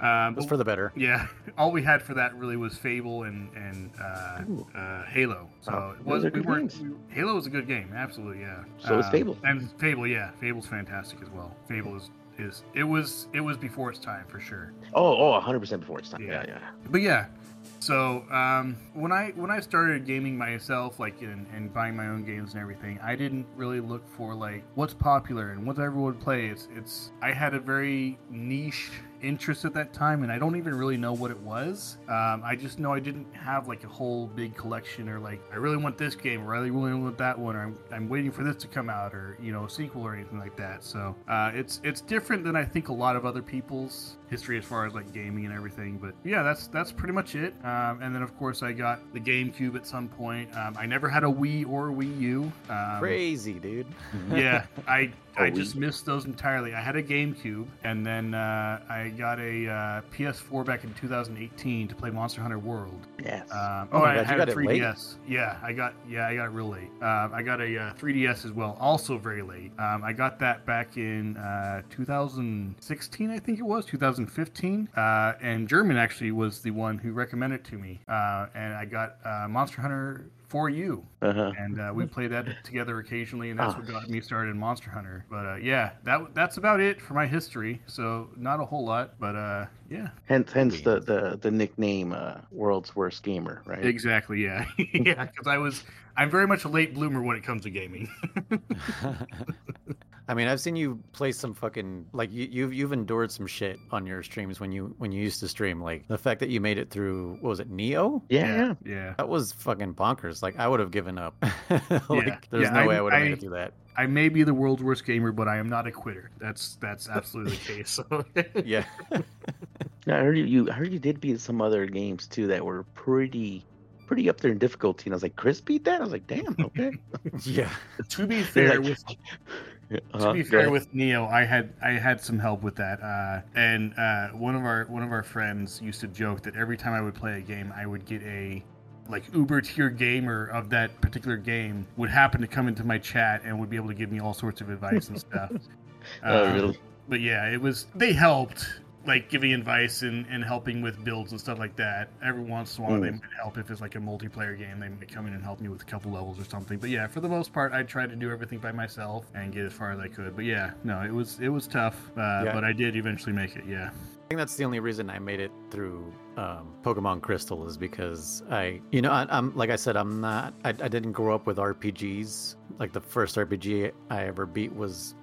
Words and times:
Um, 0.00 0.34
That's 0.34 0.44
but- 0.46 0.48
for 0.48 0.56
the 0.56 0.64
better. 0.64 0.92
yeah, 0.96 1.28
all 1.58 1.70
we 1.70 1.82
had 1.82 2.02
for 2.02 2.14
that 2.14 2.36
really 2.36 2.56
was 2.56 2.76
Fable 2.76 3.22
and 3.22 3.48
and 3.56 3.90
uh, 4.00 4.42
uh, 4.78 5.04
Halo. 5.06 5.48
So 5.60 5.72
Oh, 5.72 5.94
it 5.98 6.04
was 6.04 6.24
we 6.24 6.30
good 6.30 6.44
weren't. 6.46 6.76
we- 6.82 7.14
Halo 7.14 7.34
was 7.34 7.46
a 7.46 7.50
good 7.50 7.66
game, 7.68 7.92
absolutely, 7.94 8.40
yeah. 8.42 8.58
Um, 8.58 8.66
So 8.78 8.98
is 8.98 9.08
Fable. 9.10 9.36
And 9.44 9.70
Fable, 9.78 10.06
yeah, 10.06 10.30
Fable's 10.40 10.66
fantastic 10.66 11.22
as 11.22 11.30
well. 11.30 11.54
Fable 11.68 11.96
is 11.96 12.10
is 12.36 12.64
it 12.74 12.82
was 12.82 13.28
it 13.32 13.40
was 13.40 13.56
before 13.56 13.90
its 13.90 14.00
time 14.00 14.24
for 14.28 14.40
sure. 14.40 14.72
Oh, 14.94 15.16
oh, 15.16 15.30
100 15.30 15.60
percent 15.60 15.80
before 15.82 16.00
it's 16.00 16.08
time. 16.08 16.22
Yeah. 16.22 16.42
Yeah, 16.44 16.54
yeah. 16.58 16.58
But 16.90 17.00
yeah, 17.00 17.26
so 17.78 18.24
um, 18.32 18.76
when 18.94 19.12
I 19.12 19.30
when 19.36 19.52
I 19.52 19.60
started 19.60 20.04
gaming 20.04 20.36
myself, 20.36 20.98
like 20.98 21.22
and, 21.22 21.46
and 21.54 21.72
buying 21.72 21.94
my 21.96 22.08
own 22.08 22.24
games 22.24 22.54
and 22.54 22.60
everything, 22.60 22.98
I 23.00 23.14
didn't 23.14 23.46
really 23.56 23.78
look 23.80 24.02
for 24.16 24.34
like 24.34 24.64
what's 24.74 24.94
popular 24.94 25.50
and 25.52 25.64
what 25.64 25.78
everyone 25.78 26.14
plays. 26.14 26.66
It's 26.74 27.12
I 27.22 27.30
had 27.32 27.54
a 27.54 27.60
very 27.60 28.18
niche 28.30 28.90
interest 29.24 29.64
at 29.64 29.74
that 29.74 29.92
time, 29.92 30.22
and 30.22 30.30
I 30.30 30.38
don't 30.38 30.56
even 30.56 30.74
really 30.74 30.96
know 30.96 31.12
what 31.12 31.30
it 31.30 31.40
was. 31.40 31.98
Um, 32.08 32.42
I 32.44 32.56
just 32.56 32.78
know 32.78 32.92
I 32.92 33.00
didn't 33.00 33.26
have 33.34 33.68
like 33.68 33.84
a 33.84 33.88
whole 33.88 34.26
big 34.28 34.56
collection 34.56 35.08
or 35.08 35.18
like 35.18 35.40
I 35.52 35.56
really 35.56 35.76
want 35.76 35.98
this 35.98 36.14
game 36.14 36.46
or 36.46 36.54
I 36.54 36.58
really 36.58 36.70
want 36.70 37.18
that 37.18 37.38
one 37.38 37.56
or 37.56 37.62
I'm, 37.62 37.78
I'm 37.92 38.08
waiting 38.08 38.30
for 38.30 38.44
this 38.44 38.56
to 38.56 38.68
come 38.68 38.88
out 38.90 39.14
or 39.14 39.36
you 39.40 39.52
know 39.52 39.64
a 39.64 39.70
sequel 39.70 40.02
or 40.02 40.14
anything 40.14 40.38
like 40.38 40.56
that. 40.56 40.84
So 40.84 41.14
uh, 41.28 41.50
it's 41.54 41.80
it's 41.82 42.00
different 42.00 42.44
than 42.44 42.56
I 42.56 42.64
think 42.64 42.88
a 42.88 42.92
lot 42.92 43.16
of 43.16 43.24
other 43.24 43.42
people's 43.42 44.16
history 44.30 44.58
as 44.58 44.64
far 44.64 44.86
as 44.86 44.94
like 44.94 45.12
gaming 45.12 45.44
and 45.46 45.54
everything. 45.54 45.98
But 45.98 46.14
yeah, 46.24 46.42
that's 46.42 46.66
that's 46.68 46.92
pretty 46.92 47.12
much 47.14 47.34
it. 47.34 47.54
Um, 47.64 48.00
and 48.02 48.14
then 48.14 48.22
of 48.22 48.36
course 48.36 48.62
I 48.62 48.72
got 48.72 49.00
the 49.12 49.20
GameCube 49.20 49.76
at 49.76 49.86
some 49.86 50.08
point. 50.08 50.54
Um, 50.56 50.76
I 50.78 50.86
never 50.86 51.08
had 51.08 51.24
a 51.24 51.28
Wii 51.28 51.68
or 51.68 51.88
Wii 51.88 52.20
U. 52.20 52.52
Um, 52.68 52.98
Crazy, 53.00 53.54
dude. 53.54 53.86
yeah, 54.32 54.66
I 54.88 55.12
I 55.36 55.46
Oh, 55.46 55.50
just 55.50 55.76
missed 55.76 56.06
those 56.06 56.24
entirely. 56.26 56.74
I 56.74 56.80
had 56.80 56.96
a 56.96 57.02
GameCube, 57.02 57.66
and 57.82 58.04
then 58.06 58.34
uh, 58.34 58.80
I 58.88 59.08
got 59.16 59.38
a 59.40 59.68
uh, 59.68 60.00
PS4 60.12 60.64
back 60.64 60.84
in 60.84 60.94
2018 60.94 61.88
to 61.88 61.94
play 61.94 62.10
Monster 62.10 62.40
Hunter 62.40 62.58
World. 62.58 63.06
Yes. 63.22 63.50
Um, 63.50 63.88
Oh 63.92 63.98
oh, 63.98 64.00
my 64.00 64.12
I 64.12 64.14
God, 64.14 64.20
you 64.20 64.26
had 64.26 64.36
got 64.38 64.48
a 64.48 64.52
3DS. 64.52 65.14
Yeah, 65.26 65.58
I 65.62 65.72
got 65.72 65.94
yeah, 66.08 66.26
I 66.28 66.34
got 66.36 66.46
it 66.46 66.50
real 66.50 66.68
late. 66.68 66.90
Um, 67.02 67.32
I 67.34 67.42
got 67.42 67.60
a 67.60 67.78
uh, 67.78 67.94
3DS 67.94 68.44
as 68.44 68.52
well, 68.52 68.76
also 68.80 69.18
very 69.18 69.42
late. 69.42 69.72
Um, 69.78 70.02
I 70.04 70.12
got 70.12 70.38
that 70.40 70.64
back 70.66 70.96
in 70.96 71.36
uh, 71.36 71.82
2016, 71.90 73.30
I 73.30 73.38
think 73.38 73.58
it 73.58 73.62
was 73.64 73.84
2015. 73.86 74.88
Uh, 74.96 75.32
and 75.40 75.68
German 75.68 75.96
actually 75.96 76.32
was 76.32 76.60
the 76.60 76.70
one 76.70 76.98
who 76.98 77.12
recommended 77.12 77.60
it 77.60 77.64
to 77.64 77.78
me. 77.78 78.00
Uh, 78.08 78.46
and 78.54 78.74
I 78.74 78.84
got 78.84 79.16
uh, 79.24 79.46
Monster 79.48 79.80
Hunter 79.80 80.26
for 80.48 80.68
you 80.68 81.06
Uh-huh. 81.22 81.52
and 81.58 81.80
uh, 81.80 81.92
we 81.94 82.04
played 82.06 82.30
that 82.32 82.46
together 82.64 82.98
occasionally, 82.98 83.50
and 83.50 83.58
that's 83.58 83.74
Ah. 83.74 83.78
what 83.78 83.86
got 83.86 84.08
me 84.08 84.20
started 84.20 84.50
in 84.50 84.58
Monster 84.58 84.90
Hunter. 84.90 85.24
But 85.30 85.46
uh, 85.46 85.56
yeah, 85.56 85.92
that 86.04 86.34
that's 86.34 86.56
about 86.58 86.80
it 86.80 87.00
for 87.00 87.14
my 87.14 87.26
history. 87.26 87.80
So 87.86 88.28
not 88.36 88.60
a 88.60 88.64
whole 88.64 88.84
lot, 88.84 89.18
but 89.18 89.34
uh, 89.36 89.66
yeah, 89.90 90.08
Hence, 90.26 90.52
hence 90.52 90.80
the, 90.82 91.00
the 91.00 91.38
the 91.40 91.50
nickname 91.50 92.12
uh, 92.12 92.40
"World's 92.50 92.94
Worst 92.94 93.22
Gamer," 93.22 93.62
right? 93.66 93.84
exactly, 93.84 94.42
yeah, 94.42 94.64
yeah. 94.78 95.24
Because 95.26 95.46
I 95.46 95.58
was, 95.58 95.84
I'm 96.16 96.30
very 96.30 96.46
much 96.46 96.64
a 96.64 96.68
late 96.68 96.94
bloomer 96.94 97.22
when 97.22 97.36
it 97.36 97.42
comes 97.44 97.62
to 97.62 97.70
gaming. 97.70 98.08
I 100.26 100.32
mean, 100.34 100.48
I've 100.48 100.60
seen 100.60 100.74
you 100.74 100.98
play 101.12 101.32
some 101.32 101.52
fucking 101.52 102.06
like 102.12 102.32
you, 102.32 102.48
you've 102.50 102.72
you've 102.72 102.92
endured 102.92 103.30
some 103.30 103.46
shit 103.46 103.78
on 103.90 104.06
your 104.06 104.22
streams 104.22 104.58
when 104.58 104.72
you 104.72 104.94
when 104.98 105.12
you 105.12 105.22
used 105.22 105.40
to 105.40 105.48
stream. 105.48 105.82
Like 105.82 106.08
the 106.08 106.16
fact 106.16 106.40
that 106.40 106.48
you 106.48 106.60
made 106.60 106.78
it 106.78 106.88
through 106.90 107.32
what 107.40 107.50
was 107.50 107.60
it, 107.60 107.68
Neo? 107.68 108.22
Yeah, 108.30 108.46
yeah. 108.56 108.74
yeah. 108.86 109.14
That 109.18 109.28
was 109.28 109.52
fucking 109.52 109.94
bonkers. 109.94 110.42
Like 110.42 110.58
I 110.58 110.66
would 110.66 110.80
have 110.80 110.90
given 110.90 111.18
up. 111.18 111.34
like 111.70 111.82
Yeah. 111.90 112.38
there's 112.50 112.64
Yeah, 112.64 112.70
no 112.70 112.80
I- 112.80 112.86
way 112.86 112.96
I 112.96 113.00
would 113.02 113.12
have 113.12 113.22
I- 113.22 113.24
made 113.24 113.32
it 113.34 113.40
through 113.40 113.50
that. 113.50 113.74
I 113.96 114.06
may 114.06 114.28
be 114.28 114.42
the 114.42 114.52
world's 114.54 114.82
worst 114.82 115.04
gamer, 115.04 115.30
but 115.30 115.46
I 115.46 115.56
am 115.58 115.68
not 115.68 115.86
a 115.86 115.92
quitter. 115.92 116.30
That's 116.40 116.76
that's 116.80 117.08
absolutely 117.08 117.56
the 117.56 117.62
case. 117.74 117.90
So 117.90 118.24
Yeah. 118.64 118.84
Yeah, 120.06 120.18
I 120.18 120.22
heard 120.22 120.36
you, 120.36 120.44
you. 120.44 120.70
I 120.70 120.74
heard 120.74 120.92
you 120.92 120.98
did 120.98 121.20
beat 121.20 121.38
some 121.40 121.60
other 121.62 121.86
games 121.86 122.26
too 122.26 122.46
that 122.48 122.64
were 122.64 122.82
pretty, 122.94 123.64
pretty 124.06 124.28
up 124.28 124.40
there 124.40 124.50
in 124.50 124.58
difficulty. 124.58 125.04
And 125.06 125.14
I 125.14 125.16
was 125.16 125.22
like, 125.22 125.36
Chris 125.36 125.60
beat 125.60 125.84
that. 125.84 126.00
I 126.00 126.04
was 126.04 126.12
like, 126.12 126.26
damn, 126.26 126.56
okay. 126.60 126.90
yeah. 127.44 127.70
to 128.10 128.26
be 128.26 128.42
fair, 128.42 128.80
like- 128.80 128.88
with 128.90 129.04
Uh-huh, 130.12 130.28
to 130.28 130.32
be 130.34 130.42
fair 130.42 130.70
with 130.70 130.92
Neo, 130.94 131.26
I 131.26 131.44
had 131.44 131.72
I 131.82 131.92
had 131.92 132.20
some 132.20 132.38
help 132.38 132.62
with 132.62 132.76
that, 132.76 133.00
uh, 133.02 133.42
and 133.54 133.92
uh, 133.98 134.28
one 134.28 134.54
of 134.54 134.64
our 134.64 134.84
one 134.84 135.02
of 135.02 135.12
our 135.12 135.22
friends 135.22 135.80
used 135.82 136.00
to 136.00 136.06
joke 136.08 136.42
that 136.42 136.56
every 136.56 136.76
time 136.76 136.92
I 136.92 137.00
would 137.00 137.14
play 137.14 137.38
a 137.38 137.40
game, 137.40 137.72
I 137.76 137.86
would 137.86 138.04
get 138.04 138.22
a 138.22 138.64
like 139.08 139.24
Uber 139.34 139.60
tier 139.60 139.90
gamer 139.90 140.46
of 140.46 140.70
that 140.70 140.98
particular 141.02 141.36
game 141.36 141.86
would 141.98 142.08
happen 142.08 142.40
to 142.40 142.46
come 142.46 142.68
into 142.68 142.84
my 142.84 142.96
chat 142.98 143.42
and 143.44 143.58
would 143.60 143.68
be 143.68 143.76
able 143.76 143.88
to 143.88 143.94
give 143.94 144.10
me 144.10 144.18
all 144.20 144.32
sorts 144.32 144.60
of 144.60 144.70
advice 144.70 145.08
and 145.08 145.18
stuff. 145.18 145.52
Oh, 146.22 146.44
Um, 146.44 146.52
really? 146.54 146.78
But 147.08 147.20
yeah, 147.22 147.48
it 147.50 147.58
was 147.60 147.86
they 147.94 148.12
helped 148.12 148.66
like 149.06 149.28
giving 149.28 149.52
advice 149.52 150.02
and, 150.02 150.26
and 150.30 150.42
helping 150.44 150.80
with 150.82 151.02
builds 151.04 151.32
and 151.32 151.40
stuff 151.40 151.58
like 151.58 151.76
that. 151.76 152.08
Every 152.22 152.42
once 152.42 152.78
in 152.78 152.84
a 152.84 152.88
while, 152.88 153.00
they 153.00 153.08
Mm. 153.08 153.20
might 153.20 153.32
help 153.40 153.58
if 153.58 153.70
it's 153.70 153.80
like 153.80 153.94
a 153.96 153.98
multiplayer 153.98 154.56
game. 154.58 154.80
They 154.80 154.88
might 154.88 155.12
come 155.12 155.26
in 155.26 155.34
and 155.34 155.42
help 155.42 155.60
me 155.60 155.68
with 155.68 155.82
a 155.82 155.84
couple 155.84 156.12
levels 156.12 156.40
or 156.40 156.44
something. 156.44 156.78
But 156.78 156.90
yeah, 156.90 157.06
for 157.06 157.20
the 157.20 157.28
most 157.28 157.52
part, 157.52 157.72
I 157.72 157.82
tried 157.82 158.10
to 158.10 158.16
do 158.16 158.30
everything 158.30 158.58
by 158.58 158.72
myself 158.72 159.26
and 159.34 159.52
get 159.52 159.64
as 159.66 159.72
far 159.72 159.90
as 159.92 159.98
I 159.98 160.08
could. 160.08 160.34
But 160.36 160.44
yeah, 160.46 160.70
no, 160.84 161.02
it 161.02 161.12
was 161.12 161.38
it 161.40 161.48
was 161.50 161.66
tough, 161.66 161.96
uh, 162.16 162.42
Yeah. 162.46 162.52
but 162.54 162.64
I 162.64 162.72
did 162.72 162.96
eventually 162.96 163.32
make 163.34 163.56
it. 163.56 163.64
Yeah, 163.68 163.90
I 163.92 164.28
think 164.28 164.38
that's 164.38 164.56
the 164.56 164.64
only 164.64 164.80
reason 164.80 165.10
I 165.10 165.18
made 165.18 165.40
it 165.40 165.52
through 165.70 166.12
um, 166.36 166.74
Pokemon 166.82 167.20
Crystal 167.20 167.66
is 167.66 167.76
because 167.76 168.42
I, 168.50 168.80
you 168.90 169.02
know, 169.02 169.12
I, 169.12 169.26
I'm 169.28 169.54
like 169.54 169.70
I 169.70 169.76
said, 169.76 169.96
I'm 169.96 170.20
not. 170.20 170.54
I, 170.64 170.70
I 170.70 170.88
didn't 170.88 171.12
grow 171.12 171.34
up 171.34 171.46
with 171.46 171.58
RPGs. 171.58 172.56
Like 172.78 172.92
the 172.92 173.00
first 173.00 173.36
RPG 173.36 173.92
I 174.10 174.24
ever 174.24 174.46
beat 174.46 174.74
was 174.74 175.14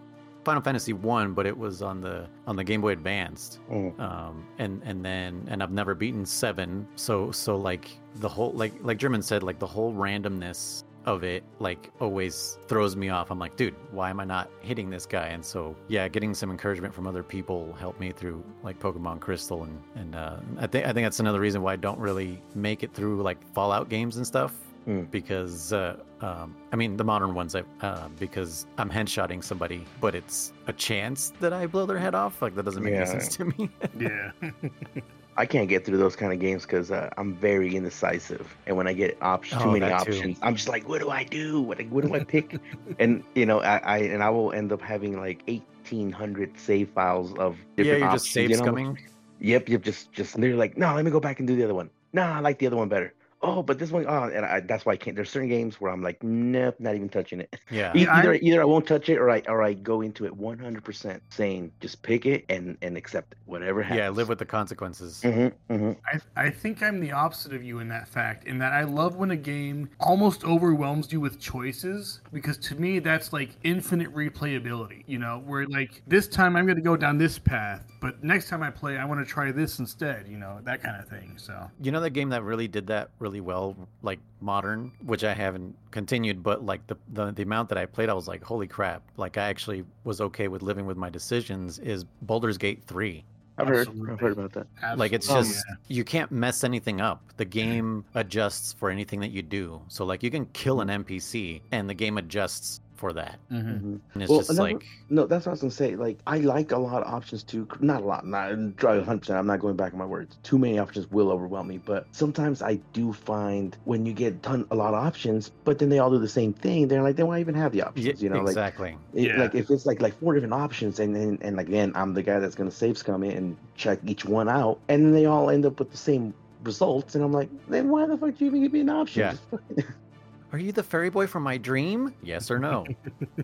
Final 0.44 0.62
Fantasy 0.62 0.94
One, 0.94 1.34
but 1.34 1.46
it 1.46 1.58
was 1.58 1.82
on 1.82 2.02
the 2.02 2.28
on 2.48 2.56
the 2.56 2.64
Game 2.64 2.82
Boy 2.82 2.92
Advanced. 2.92 3.60
Mm. 3.70 4.00
Um, 4.00 4.46
and 4.58 4.82
and 4.84 5.04
then 5.06 5.48
and 5.50 5.62
I've 5.62 5.72
never 5.72 5.96
beaten 5.96 6.26
seven. 6.26 6.88
So 6.96 7.32
so 7.32 7.56
like 7.56 7.90
the 8.16 8.30
whole 8.30 8.52
like 8.54 8.74
like 8.82 8.98
German 8.98 9.22
said, 9.22 9.44
like 9.44 9.60
the 9.60 9.68
whole 9.68 9.94
randomness 9.94 10.84
of 11.06 11.24
it 11.24 11.44
like 11.60 11.92
always 12.00 12.60
throws 12.68 12.96
me 12.96 13.10
off. 13.10 13.32
I'm 13.32 13.40
like, 13.40 13.56
dude, 13.56 13.76
why 13.92 14.10
am 14.10 14.20
I 14.20 14.26
not 14.26 14.50
hitting 14.62 14.90
this 14.90 15.06
guy? 15.06 15.28
And 15.28 15.44
so 15.44 15.76
yeah, 15.88 16.08
getting 16.08 16.34
some 16.34 16.52
encouragement 16.52 16.94
from 16.94 17.08
other 17.08 17.24
people 17.24 17.74
helped 17.80 18.00
me 18.00 18.12
through 18.12 18.44
like 18.64 18.80
Pokemon 18.80 19.20
Crystal 19.20 19.64
and 19.64 19.82
and 19.96 20.16
uh, 20.16 20.38
I 20.60 20.68
think 20.68 20.86
I 20.86 20.94
think 20.94 21.06
that's 21.06 21.20
another 21.20 21.40
reason 21.40 21.62
why 21.62 21.74
I 21.74 21.78
don't 21.78 22.00
really 22.00 22.42
make 22.56 22.84
it 22.84 22.94
through 22.94 23.22
like 23.22 23.38
Fallout 23.54 23.90
games 23.90 24.18
and 24.18 24.26
stuff. 24.26 24.54
Hmm. 24.86 25.04
Because 25.12 25.72
uh, 25.74 25.98
um, 26.22 26.56
I 26.72 26.76
mean 26.76 26.98
the 26.98 27.04
modern 27.04 27.36
ones, 27.36 27.56
I, 27.56 27.64
uh, 27.82 28.08
because 28.20 28.66
I'm 28.80 28.90
headshotting 28.90 29.44
somebody, 29.44 29.86
but 30.00 30.16
it's 30.16 30.54
a 30.66 30.74
chance 30.74 31.34
that 31.40 31.54
I 31.54 31.68
blow 31.68 31.86
their 31.86 32.00
head 32.00 32.16
off. 32.16 32.42
Like 32.42 32.56
that 32.56 32.64
doesn't 32.66 32.82
make 32.84 32.94
Yeah. 32.94 33.02
any 33.02 33.06
sense 33.20 33.28
to 33.38 33.46
me. 33.46 33.70
yeah, 34.00 34.32
I 35.38 35.46
can't 35.46 35.70
get 35.70 35.86
through 35.86 35.98
those 35.98 36.16
kind 36.16 36.34
of 36.34 36.40
games 36.40 36.64
because 36.64 36.90
uh, 36.92 37.10
I'm 37.18 37.36
very 37.36 37.76
indecisive, 37.76 38.48
and 38.66 38.76
when 38.76 38.88
I 38.88 38.94
get 38.94 39.18
options, 39.22 39.62
too 39.62 39.70
Oh, 39.70 39.72
many 39.74 39.86
that 39.86 40.06
too. 40.06 40.12
options, 40.14 40.40
I'm 40.42 40.56
just 40.56 40.68
like, 40.68 40.90
what 40.90 41.00
do 41.00 41.10
I 41.12 41.24
do? 41.26 41.62
What 41.62 41.80
what 41.90 42.04
do 42.04 42.16
I 42.16 42.24
pick? 42.24 42.58
and 43.00 43.24
you 43.36 43.46
know, 43.46 43.62
I, 43.62 43.78
I 43.78 43.98
and 44.00 44.24
I 44.24 44.30
will 44.32 44.52
end 44.52 44.72
up 44.72 44.82
having 44.82 45.20
like 45.20 45.44
1,800 45.48 46.60
save 46.60 46.90
files 46.90 47.34
of 47.36 47.56
different 47.78 47.78
yeah, 47.78 47.98
you're 47.98 48.06
options. 48.06 48.24
just 48.24 48.34
save 48.34 48.50
you 48.50 48.58
know? 48.58 48.64
scumming. 48.74 48.98
Yep, 49.40 49.70
yep. 49.70 49.82
Just 49.84 50.12
just 50.12 50.40
they're 50.42 50.56
like, 50.56 50.76
no, 50.76 50.94
let 50.96 51.06
me 51.06 51.12
go 51.12 51.20
back 51.20 51.38
and 51.40 51.48
do 51.48 51.56
the 51.56 51.64
other 51.64 51.74
one. 51.76 51.90
No, 52.14 52.24
I 52.24 52.40
like 52.40 52.58
the 52.60 52.68
other 52.68 52.78
one 52.78 52.90
better. 52.90 53.14
Oh, 53.44 53.64
but 53.64 53.80
this 53.80 53.90
one, 53.92 54.06
oh, 54.08 54.24
and 54.26 54.46
I, 54.46 54.60
that's 54.60 54.86
why 54.86 54.94
I 54.94 54.98
can't. 54.98 55.16
There's 55.16 55.30
certain 55.32 55.50
games 55.50 55.82
where 55.82 55.92
I'm 55.92 56.02
like, 56.04 56.22
nope, 56.22 56.76
not 56.80 56.94
even 56.96 57.10
touching 57.10 57.42
it. 57.42 57.56
Yeah. 57.72 57.92
E- 57.96 58.02
Yeah, 58.04 58.14
I- 58.14 58.20
either 58.20 58.34
either 58.36 58.62
I 58.62 58.66
won't 58.66 58.86
touch 58.88 59.10
it, 59.10 59.18
or 59.18 59.30
I 59.32 59.42
or 59.48 59.64
I 59.64 59.74
go 59.74 60.02
into 60.02 60.26
it 60.26 60.34
100% 60.38 61.20
saying 61.30 61.72
just 61.82 62.02
pick 62.04 62.26
it 62.26 62.46
and 62.50 62.78
and 62.82 62.98
accept 62.98 63.34
it, 63.34 63.40
whatever 63.46 63.82
happens. 63.82 63.98
Yeah, 63.98 64.10
live 64.10 64.30
with 64.30 64.38
the 64.40 64.46
consequences. 64.46 65.22
Mm-hmm, 65.24 65.74
mm-hmm. 65.74 65.92
I, 66.38 66.46
I 66.46 66.50
think 66.52 66.84
I'm 66.84 67.00
the 67.00 67.12
opposite 67.12 67.54
of 67.54 67.64
you 67.64 67.80
in 67.80 67.88
that 67.90 68.08
fact, 68.08 68.46
in 68.46 68.60
that 68.60 68.74
I 68.74 68.84
love 68.84 69.16
when 69.16 69.32
a 69.32 69.36
game 69.38 69.90
almost 70.00 70.44
overwhelms 70.44 71.12
you 71.12 71.20
with 71.20 71.40
choices, 71.40 72.22
because 72.32 72.58
to 72.60 72.76
me, 72.76 73.00
that's 73.00 73.34
like 73.34 73.58
infinite 73.64 74.14
replayability, 74.14 75.04
you 75.08 75.18
know, 75.20 75.42
where 75.46 75.66
like 75.68 76.02
this 76.08 76.28
time 76.28 76.56
I'm 76.56 76.66
going 76.66 76.76
to 76.78 76.82
go 76.84 76.96
down 76.98 77.18
this 77.18 77.40
path, 77.40 77.86
but 78.02 78.24
next 78.24 78.50
time 78.50 78.64
I 78.64 78.70
play, 78.70 78.98
I 78.98 79.06
want 79.06 79.20
to 79.20 79.26
try 79.26 79.52
this 79.52 79.80
instead, 79.80 80.28
you 80.28 80.38
know, 80.38 80.60
that 80.64 80.82
kind 80.84 81.02
of 81.02 81.08
thing. 81.08 81.34
So, 81.38 81.70
You 81.80 81.92
know 81.92 82.02
that 82.02 82.12
game 82.12 82.30
that 82.30 82.44
really 82.44 82.68
did 82.68 82.88
that 82.88 83.10
really 83.20 83.31
well, 83.40 83.76
like 84.02 84.20
modern, 84.42 84.92
which 85.06 85.24
I 85.24 85.34
haven't 85.34 85.76
continued, 85.92 86.44
but 86.44 86.66
like 86.66 86.86
the, 86.88 86.98
the 87.14 87.32
the 87.32 87.44
amount 87.44 87.70
that 87.70 87.78
I 87.78 87.86
played, 87.86 88.10
I 88.10 88.14
was 88.14 88.28
like, 88.28 88.44
holy 88.44 88.68
crap! 88.68 89.04
Like 89.16 89.38
I 89.38 89.44
actually 89.44 89.86
was 90.04 90.20
okay 90.20 90.50
with 90.50 90.62
living 90.62 90.86
with 90.86 90.98
my 90.98 91.10
decisions. 91.10 91.80
Is 91.80 92.04
Baldur's 92.24 92.58
Gate 92.58 92.84
three? 92.84 93.24
I've 93.58 93.68
heard, 93.68 93.88
I've 94.10 94.20
heard 94.20 94.32
about 94.32 94.54
that. 94.54 94.98
Like 94.98 95.14
it's 95.14 95.30
absolutely. 95.30 95.54
just 95.54 95.66
you 95.88 96.04
can't 96.04 96.32
mess 96.32 96.64
anything 96.64 97.00
up. 97.00 97.22
The 97.38 97.46
game 97.46 98.06
adjusts 98.16 98.74
for 98.74 98.90
anything 98.90 99.20
that 99.20 99.32
you 99.32 99.42
do. 99.42 99.82
So 99.88 100.06
like 100.06 100.24
you 100.24 100.32
can 100.32 100.46
kill 100.48 100.82
an 100.82 100.88
mm-hmm. 100.88 101.14
NPC 101.14 101.62
and 101.72 101.90
the 101.90 101.94
game 101.94 102.18
adjusts 102.18 102.82
for 103.02 103.12
that. 103.14 103.40
Mm-hmm. 103.52 103.70
Mhm. 103.70 104.00
And 104.14 104.24
it's 104.24 104.30
Well, 104.30 104.40
just 104.40 104.52
another- 104.52 104.74
like 104.74 104.86
No, 105.10 105.26
that's 105.26 105.46
what 105.46 105.50
I 105.52 105.54
was 105.54 105.62
gonna 105.62 105.72
say. 105.72 105.96
Like, 105.96 106.20
I 106.28 106.38
like 106.38 106.72
a 106.72 106.78
lot 106.78 107.02
of 107.02 107.12
options 107.12 107.42
too. 107.44 107.68
Not 107.82 108.02
a 108.04 108.06
lot, 108.06 108.26
not 108.26 108.52
hundred 108.52 108.78
percent. 109.22 109.32
I'm 109.40 109.48
not 109.48 109.60
going 109.60 109.76
back 109.76 109.92
on 109.94 110.00
my 110.00 110.06
words. 110.06 110.38
Too 110.44 110.58
many 110.60 110.78
options 110.80 111.10
will 111.12 111.32
overwhelm 111.32 111.68
me. 111.68 111.80
But 111.84 112.06
sometimes 112.12 112.62
I 112.62 112.76
do 112.94 113.12
find 113.12 113.76
when 113.86 114.06
you 114.06 114.14
get 114.14 114.42
ton 114.44 114.66
a 114.72 114.76
lot 114.76 114.94
of 114.94 115.04
options, 115.04 115.52
but 115.66 115.80
then 115.80 115.90
they 115.90 115.98
all 116.00 116.12
do 116.12 116.20
the 116.20 116.30
same 116.30 116.54
thing. 116.54 116.88
They're 116.88 117.02
like, 117.02 117.16
then 117.16 117.28
why 117.28 117.40
even 117.40 117.56
have 117.56 117.72
the 117.74 117.82
options? 117.82 118.22
you 118.22 118.30
know, 118.30 118.38
like 118.38 118.48
exactly. 118.50 118.96
it- 119.16 119.28
Yeah. 119.30 119.40
like 119.42 119.56
if 119.56 119.70
it's 119.72 119.86
like 119.88 120.00
like 120.02 120.14
four 120.20 120.34
different 120.36 120.54
options, 120.54 121.00
and 121.00 121.16
then 121.16 121.40
and 121.42 121.60
again, 121.60 121.92
I'm 121.96 122.14
the 122.14 122.24
guy 122.24 122.38
that's 122.40 122.56
gonna 122.56 122.72
save 122.72 122.98
scum 122.98 123.24
it 123.24 123.36
and 123.36 123.58
check 123.76 124.00
each 124.06 124.24
one 124.26 124.48
out, 124.48 124.80
and 124.90 125.04
then 125.04 125.12
they 125.12 125.26
all 125.26 125.50
end 125.50 125.66
up 125.66 125.80
with 125.80 125.90
the 125.92 125.98
same 125.98 126.34
results, 126.64 127.16
and 127.16 127.24
I'm 127.24 127.32
like, 127.34 127.50
then 127.68 127.90
why 127.90 128.06
the 128.06 128.16
fuck 128.16 128.38
do 128.38 128.46
you 128.46 128.52
even 128.52 128.62
give 128.62 128.74
me 128.74 128.82
an 128.82 128.90
option? 128.90 129.22
Yeah. 129.22 129.84
Just 130.52 130.54
fucking- 130.54 130.60
Are 130.60 130.66
you 130.66 130.72
the 130.72 130.84
fairy 130.84 131.10
boy 131.10 131.28
from 131.28 131.44
my 131.44 131.58
dream? 131.58 132.14
Yes 132.24 132.52
or 132.52 132.60
no? 132.60 132.86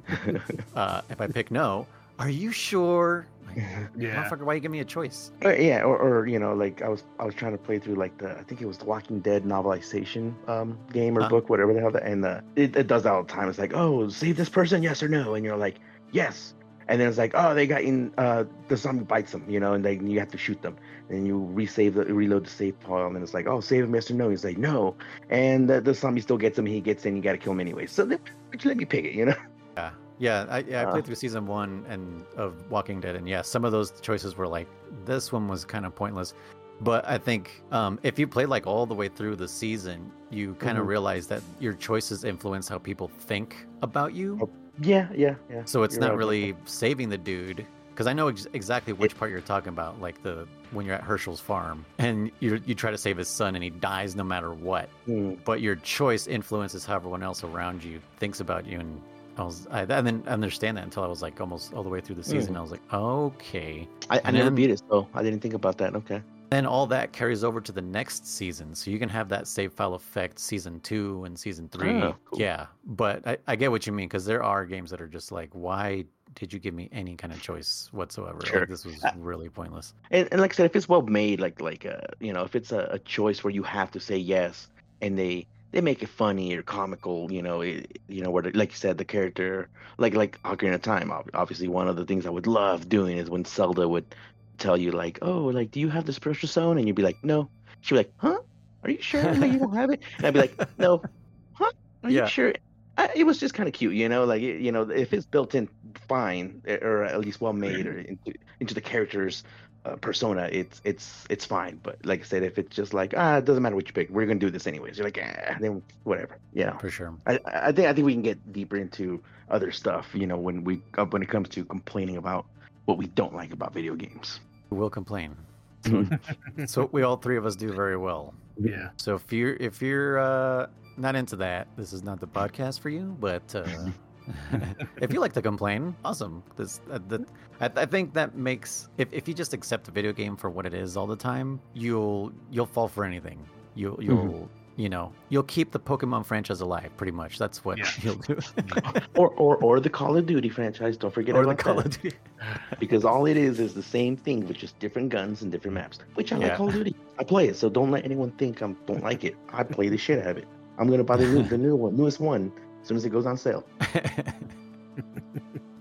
uh, 0.76 1.02
if 1.10 1.22
I 1.22 1.28
pick 1.28 1.52
no, 1.52 1.88
are 2.20 2.30
you 2.30 2.52
sure? 2.52 3.28
Like, 3.48 3.58
Yeah. 3.98 4.24
Motherfucker, 4.30 4.42
why 4.44 4.56
you 4.56 4.60
give 4.60 4.72
me 4.72 4.80
a 4.82 4.86
choice? 4.86 5.32
Or, 5.44 5.54
yeah, 5.54 5.82
or, 5.84 5.98
or 5.98 6.28
you 6.28 6.38
know, 6.40 6.54
like 6.54 6.82
I 6.82 6.90
was 6.90 7.04
I 7.20 7.26
was 7.26 7.34
trying 7.36 7.54
to 7.54 7.58
play 7.58 7.80
through 7.80 7.96
like 7.96 8.18
the 8.18 8.32
I 8.38 8.44
think 8.44 8.62
it 8.62 8.66
was 8.66 8.78
the 8.78 8.86
Walking 8.86 9.20
Dead 9.20 9.44
novelization 9.44 10.34
um 10.50 10.78
game 10.92 11.18
or 11.18 11.22
Uh. 11.24 11.30
book, 11.30 11.50
whatever 11.50 11.74
the 11.74 11.80
hell 11.80 11.92
that 11.92 12.04
and 12.04 12.26
uh, 12.26 12.42
it, 12.56 12.76
it 12.76 12.88
does 12.88 13.04
that 13.04 13.14
all 13.14 13.24
the 13.24 13.32
time. 13.32 13.50
It's 13.50 13.60
like, 13.60 13.74
oh, 13.74 14.10
save 14.10 14.38
this 14.38 14.50
person, 14.50 14.84
yes 14.84 15.02
or 15.02 15.08
no, 15.08 15.36
and 15.36 15.46
you're 15.46 15.58
like, 15.58 15.76
yes, 16.12 16.54
and 16.88 17.00
then 17.02 17.08
it's 17.08 17.18
like, 17.18 17.32
oh, 17.36 17.54
they 17.54 17.68
got 17.68 17.82
in, 17.82 18.14
uh, 18.18 18.44
the 18.68 18.78
zombie 18.78 19.04
bites 19.06 19.32
them, 19.32 19.44
you 19.50 19.60
know, 19.60 19.74
and 19.74 19.84
they 19.84 19.98
you 19.98 20.20
have 20.20 20.32
to 20.32 20.38
shoot 20.38 20.62
them, 20.62 20.76
and 21.10 21.26
you 21.26 21.50
resave 21.54 21.94
the 21.96 22.06
reload 22.06 22.46
the 22.46 22.50
save 22.50 22.76
file, 22.78 23.08
and 23.08 23.16
then 23.16 23.24
it's 23.24 23.34
like, 23.34 23.48
oh, 23.48 23.60
save 23.62 23.84
him, 23.86 23.96
yes 23.96 24.12
or 24.12 24.16
no. 24.16 24.30
He's 24.30 24.44
like, 24.44 24.58
no, 24.58 24.96
and 25.30 25.70
the, 25.70 25.82
the 25.82 25.94
zombie 25.94 26.22
still 26.22 26.38
gets 26.38 26.58
him, 26.60 26.66
he 26.66 26.82
gets 26.82 27.06
in, 27.06 27.16
you 27.16 27.22
got 27.22 27.34
to 27.34 27.38
kill 27.38 27.54
him 27.54 27.60
anyway. 27.60 27.86
So 27.86 28.04
you 28.06 28.20
let 28.66 28.78
me 28.78 28.86
pick 28.86 29.06
it, 29.06 29.14
you 29.14 29.26
know. 29.26 29.36
Yeah, 29.78 29.92
yeah. 30.20 30.46
I, 30.50 30.60
yeah, 30.60 30.82
I 30.82 30.86
Uh. 30.86 30.92
played 30.92 31.06
through 31.06 31.16
season 31.16 31.46
one 31.46 31.86
and 31.88 32.26
of 32.36 32.70
Walking 32.72 33.00
Dead, 33.00 33.16
and 33.16 33.28
yeah, 33.30 33.42
some 33.42 33.64
of 33.66 33.72
those 33.72 33.92
choices 34.02 34.36
were 34.36 34.48
like 34.48 34.68
this 35.06 35.32
one 35.32 35.48
was 35.48 35.64
kind 35.66 35.86
of 35.86 35.96
pointless. 35.96 36.34
But 36.82 37.08
I 37.08 37.18
think 37.18 37.64
um, 37.72 38.00
if 38.04 38.20
you 38.20 38.28
play 38.28 38.46
like 38.46 38.68
all 38.68 38.86
the 38.86 38.94
way 38.94 39.08
through 39.08 39.36
the 39.36 39.48
season, 39.48 40.12
you 40.30 40.54
kind 40.56 40.78
of 40.78 40.86
Mhm. 40.86 40.90
realize 40.90 41.28
that 41.28 41.42
your 41.60 41.74
choices 41.74 42.24
influence 42.24 42.68
how 42.68 42.78
people 42.78 43.08
think 43.08 43.66
about 43.82 44.14
you. 44.14 44.38
Oh, 44.42 44.50
Yeah, 44.82 45.08
yeah, 45.16 45.36
yeah. 45.50 45.64
So 45.66 45.82
it's 45.82 45.96
You're 45.96 46.02
not 46.02 46.10
right 46.12 46.18
really 46.20 46.56
saving 46.66 47.10
the 47.10 47.18
dude 47.18 47.66
because 47.90 48.06
I 48.06 48.14
know 48.14 48.28
ex- 48.28 48.46
exactly 48.54 48.94
which 48.94 49.18
part 49.18 49.32
you're 49.32 49.42
talking 49.42 49.70
about, 49.70 50.00
like 50.00 50.22
the 50.22 50.48
when 50.72 50.86
you're 50.86 50.96
at 50.96 51.04
Hershel's 51.04 51.40
farm 51.40 51.86
and 51.98 52.32
you 52.40 52.62
you 52.66 52.76
try 52.76 52.92
to 52.92 52.98
save 52.98 53.18
his 53.18 53.28
son 53.28 53.56
and 53.56 53.64
he 53.64 53.70
dies 53.70 54.16
no 54.16 54.24
matter 54.24 54.54
what. 54.54 54.90
Hmm. 55.06 55.36
But 55.46 55.62
your 55.62 55.76
choice 55.76 56.28
influences 56.28 56.86
how 56.86 56.96
everyone 56.96 57.24
else 57.24 57.44
around 57.44 57.84
you 57.84 58.02
thinks 58.18 58.40
about 58.40 58.66
you. 58.66 58.80
And 58.80 59.02
I 59.38 59.44
was 59.44 59.68
I, 59.72 59.82
I 59.82 59.86
didn't 59.86 60.28
understand 60.28 60.78
that 60.78 60.84
until 60.84 61.04
I 61.04 61.08
was 61.08 61.22
like 61.22 61.40
almost 61.40 61.74
all 61.74 61.84
the 61.84 61.90
way 61.90 62.02
through 62.02 62.16
the 62.16 62.24
season. 62.24 62.56
I 62.58 62.62
was 62.62 62.72
like, 62.72 62.82
okay. 62.94 63.88
I, 64.10 64.22
I 64.24 64.32
never 64.32 64.46
then- 64.46 64.56
beat 64.56 64.70
it, 64.70 64.82
so 64.90 65.08
I 65.14 65.24
didn't 65.24 65.40
think 65.42 65.54
about 65.54 65.78
that. 65.80 65.96
Okay. 65.96 66.22
Then 66.50 66.66
all 66.66 66.88
that 66.88 67.12
carries 67.12 67.44
over 67.44 67.60
to 67.60 67.74
the 67.74 67.82
next 67.82 68.26
season, 68.26 68.74
so 68.74 68.90
you 68.90 69.00
can 69.00 69.10
have 69.10 69.28
that 69.28 69.48
save 69.48 69.74
file 69.74 69.96
effect 69.96 70.40
season 70.40 70.80
two 70.80 71.26
and 71.26 71.38
season 71.38 71.68
three. 71.68 72.02
Oh, 72.02 72.16
cool. 72.24 72.40
Yeah, 72.40 72.68
but 72.86 73.28
I, 73.28 73.38
I 73.48 73.58
get 73.58 73.70
what 73.70 73.86
you 73.86 73.92
mean 73.92 74.08
because 74.08 74.24
there 74.24 74.42
are 74.42 74.66
games 74.66 74.90
that 74.92 75.02
are 75.02 75.10
just 75.10 75.34
like, 75.34 75.50
why 75.52 76.06
did 76.40 76.54
you 76.54 76.60
give 76.60 76.74
me 76.74 76.90
any 76.92 77.16
kind 77.16 77.34
of 77.34 77.40
choice 77.42 77.90
whatsoever? 77.92 78.46
Sure. 78.46 78.60
Like, 78.60 78.68
this 78.68 78.86
was 78.86 79.06
Uh, 79.06 79.12
really 79.14 79.50
pointless. 79.50 79.94
And, 80.12 80.28
and 80.32 80.42
like 80.42 80.52
I 80.54 80.56
said, 80.56 80.66
if 80.68 80.76
it's 80.76 80.90
well 80.90 81.02
made, 81.02 81.40
like 81.40 81.62
like 81.62 81.86
uh, 81.86 82.02
you 82.20 82.34
know, 82.34 82.44
if 82.44 82.56
it's 82.56 82.72
a, 82.72 82.80
a 82.92 83.00
choice 83.00 83.44
where 83.44 83.52
you 83.54 83.64
have 83.64 83.92
to 83.92 84.00
say 84.00 84.18
yes, 84.18 84.68
and 85.02 85.18
they 85.18 85.48
they 85.72 85.82
make 85.82 86.04
it 86.04 86.10
funny 86.10 86.56
or 86.56 86.64
comical, 86.64 87.32
you 87.32 87.42
know, 87.42 87.62
it, 87.62 88.00
you 88.08 88.22
know, 88.22 88.32
where 88.32 88.44
the, 88.44 88.52
like 88.52 88.72
you 88.72 88.78
said, 88.78 88.98
the 88.98 89.06
character, 89.06 89.70
like 89.98 90.14
like 90.14 90.42
Ocarina 90.44 90.76
of 90.76 90.82
Time, 90.82 91.12
obviously 91.34 91.68
one 91.68 91.88
of 91.88 91.96
the 91.96 92.06
things 92.06 92.26
I 92.26 92.30
would 92.30 92.48
love 92.48 92.88
doing 92.90 93.18
is 93.18 93.30
when 93.30 93.44
Zelda 93.46 93.88
would 93.88 94.16
tell 94.58 94.78
you 94.78 94.92
like, 94.92 95.20
oh, 95.22 95.46
like, 95.46 95.72
do 95.72 95.80
you 95.80 95.90
have 95.90 96.06
the 96.06 96.14
spiritual 96.14 96.50
stone? 96.50 96.78
And 96.78 96.88
you'd 96.88 96.96
be 96.96 97.04
like, 97.04 97.20
no. 97.24 97.52
She'd 97.82 97.96
be 97.96 98.00
like, 98.00 98.14
huh? 98.20 98.40
Are 98.84 98.90
you 98.90 99.02
sure? 99.02 99.36
Like, 99.36 99.52
you 99.52 99.60
don't 99.60 99.76
have 99.76 99.92
it? 99.92 100.04
And 100.22 100.28
I'd 100.28 100.34
be 100.34 100.40
like, 100.40 100.60
no. 100.78 101.06
Huh? 101.54 101.72
Are 102.04 102.10
Yeah. 102.10 102.12
you 102.12 102.26
sure? 102.26 102.54
I, 102.98 103.12
it 103.16 103.24
was 103.26 103.38
just 103.40 103.54
kind 103.54 103.68
of 103.68 103.74
cute, 103.74 103.94
you 103.94 104.10
know, 104.10 104.26
like 104.26 104.42
you 104.42 104.72
know, 104.72 104.90
if 104.90 105.14
it's 105.14 105.26
built 105.26 105.56
in 105.56 105.70
fine 106.08 106.62
eh, 106.68 106.78
or 106.82 107.04
at 107.04 107.20
least 107.20 107.42
well 107.42 107.54
made 107.54 107.86
or 107.86 108.00
into 108.00 108.34
into 108.60 108.74
the 108.74 108.82
character's 108.82 109.44
uh, 109.86 109.96
persona, 109.98 110.50
it's 110.52 110.82
it's 110.84 111.26
it's 111.30 111.46
fine. 111.46 111.80
But 111.84 112.04
like 112.06 112.22
I 112.22 112.24
said, 112.24 112.44
if 112.44 112.58
it's 112.58 112.76
just 112.76 112.94
like 112.94 113.14
ah, 113.16 113.38
it 113.38 113.46
doesn't 113.46 113.62
matter 113.62 113.76
what 113.76 113.88
you 113.88 113.94
pick, 113.94 114.10
we're 114.10 114.26
gonna 114.26 114.40
do 114.40 114.50
this 114.50 114.68
anyways. 114.68 114.98
You're 114.98 115.06
like 115.06 115.20
ah, 115.22 115.56
then 115.60 115.82
whatever, 116.04 116.38
you 116.54 116.66
know. 116.66 116.78
For 116.80 116.90
sure. 116.90 117.14
I 117.28 117.40
I 117.46 117.72
think 117.72 117.88
I 117.88 117.94
think 117.94 118.06
we 118.06 118.14
can 118.14 118.24
get 118.24 118.52
deeper 118.52 118.78
into 118.78 119.22
other 119.50 119.72
stuff, 119.72 120.10
you 120.14 120.26
know, 120.28 120.38
when 120.38 120.64
we 120.64 120.82
uh, 120.98 121.06
when 121.06 121.22
it 121.22 121.30
comes 121.30 121.50
to 121.50 121.66
complaining 121.66 122.18
about 122.18 122.46
what 122.86 122.98
we 122.98 123.08
don't 123.08 123.36
like 123.36 123.52
about 123.54 123.74
video 123.74 123.96
games. 123.96 124.40
We'll 124.70 124.90
complain. 124.90 125.36
So 126.66 126.90
we 126.92 127.04
all 127.04 127.18
three 127.18 127.38
of 127.38 127.46
us 127.46 127.56
do 127.56 127.72
very 127.72 127.98
well. 127.98 128.34
Yeah. 128.60 128.90
So 128.98 129.16
if 129.16 129.32
you're 129.32 129.54
if 129.56 129.82
you're 129.82 130.20
uh, 130.20 130.68
not 130.98 131.16
into 131.16 131.36
that, 131.38 131.68
this 131.78 131.94
is 131.94 132.04
not 132.04 132.20
the 132.20 132.28
podcast 132.28 132.80
for 132.80 132.90
you. 132.90 133.16
But 133.20 133.54
uh, 133.56 133.66
if 135.02 135.14
you 135.14 135.20
like 135.20 135.34
to 135.34 135.42
complain, 135.42 135.96
awesome. 136.04 136.44
This 136.56 136.82
uh, 136.92 137.00
the, 137.08 137.26
I, 137.62 137.70
I 137.76 137.86
think 137.86 138.14
that 138.14 138.36
makes 138.36 138.90
if, 138.98 139.08
if 139.12 139.28
you 139.28 139.34
just 139.34 139.54
accept 139.54 139.88
a 139.88 139.92
video 139.92 140.12
game 140.14 140.36
for 140.36 140.50
what 140.50 140.66
it 140.66 140.74
is 140.74 140.98
all 140.98 141.08
the 141.08 141.16
time, 141.16 141.60
you'll 141.74 142.32
you'll 142.52 142.66
fall 142.66 142.88
for 142.88 143.04
anything. 143.06 143.40
You'll 143.76 144.02
you'll 144.04 144.50
you 144.76 144.90
know 144.90 145.12
you'll 145.30 145.44
keep 145.44 145.72
the 145.72 145.80
Pokemon 145.80 146.26
franchise 146.26 146.62
alive. 146.62 146.92
Pretty 146.98 147.12
much, 147.14 147.40
that's 147.40 147.64
what 147.64 147.78
Yeah. 147.78 147.90
you'll 148.02 148.16
do. 148.16 148.38
or, 149.16 149.30
or 149.30 149.56
or 149.58 149.80
the 149.80 149.90
Call 149.90 150.18
of 150.18 150.26
Duty 150.26 150.50
franchise. 150.50 150.98
Don't 150.98 151.14
forget 151.14 151.36
or 151.36 151.46
the 151.46 151.56
Call 151.56 151.76
that. 151.76 151.86
of 151.86 152.02
Duty. 152.02 152.18
because 152.80 153.06
all 153.06 153.26
it 153.28 153.38
is 153.38 153.60
is 153.60 153.74
the 153.76 153.82
same 153.84 154.18
thing 154.18 154.48
with 154.48 154.58
just 154.58 154.78
different 154.80 155.10
guns 155.10 155.42
and 155.42 155.52
different 155.52 155.76
maps. 155.76 156.00
Which 156.16 156.34
I 156.34 156.38
Yeah. 156.40 156.48
like 156.50 156.58
Call 156.58 156.68
of 156.68 156.74
Duty. 156.74 156.96
I 157.18 157.24
play 157.24 157.48
it, 157.48 157.56
so 157.56 157.70
don't 157.70 157.90
let 157.92 158.04
anyone 158.04 158.32
think 158.32 158.62
I 158.62 158.68
don't 158.86 159.04
like 159.04 159.24
it. 159.24 159.36
I 159.54 159.64
play 159.64 159.90
the 159.90 159.98
shit 159.98 160.20
out 160.20 160.32
of 160.32 160.38
it. 160.38 160.48
I'm 160.78 160.90
gonna 160.90 161.04
buy 161.04 161.18
the 161.18 161.26
new, 161.28 161.44
the 161.44 161.58
new 161.68 161.76
one, 161.76 161.96
newest 161.98 162.20
one, 162.20 162.52
as 162.82 162.88
soon 162.88 162.98
as 162.98 163.06
it 163.06 163.10
goes 163.10 163.26
on 163.26 163.38
sale. 163.38 163.66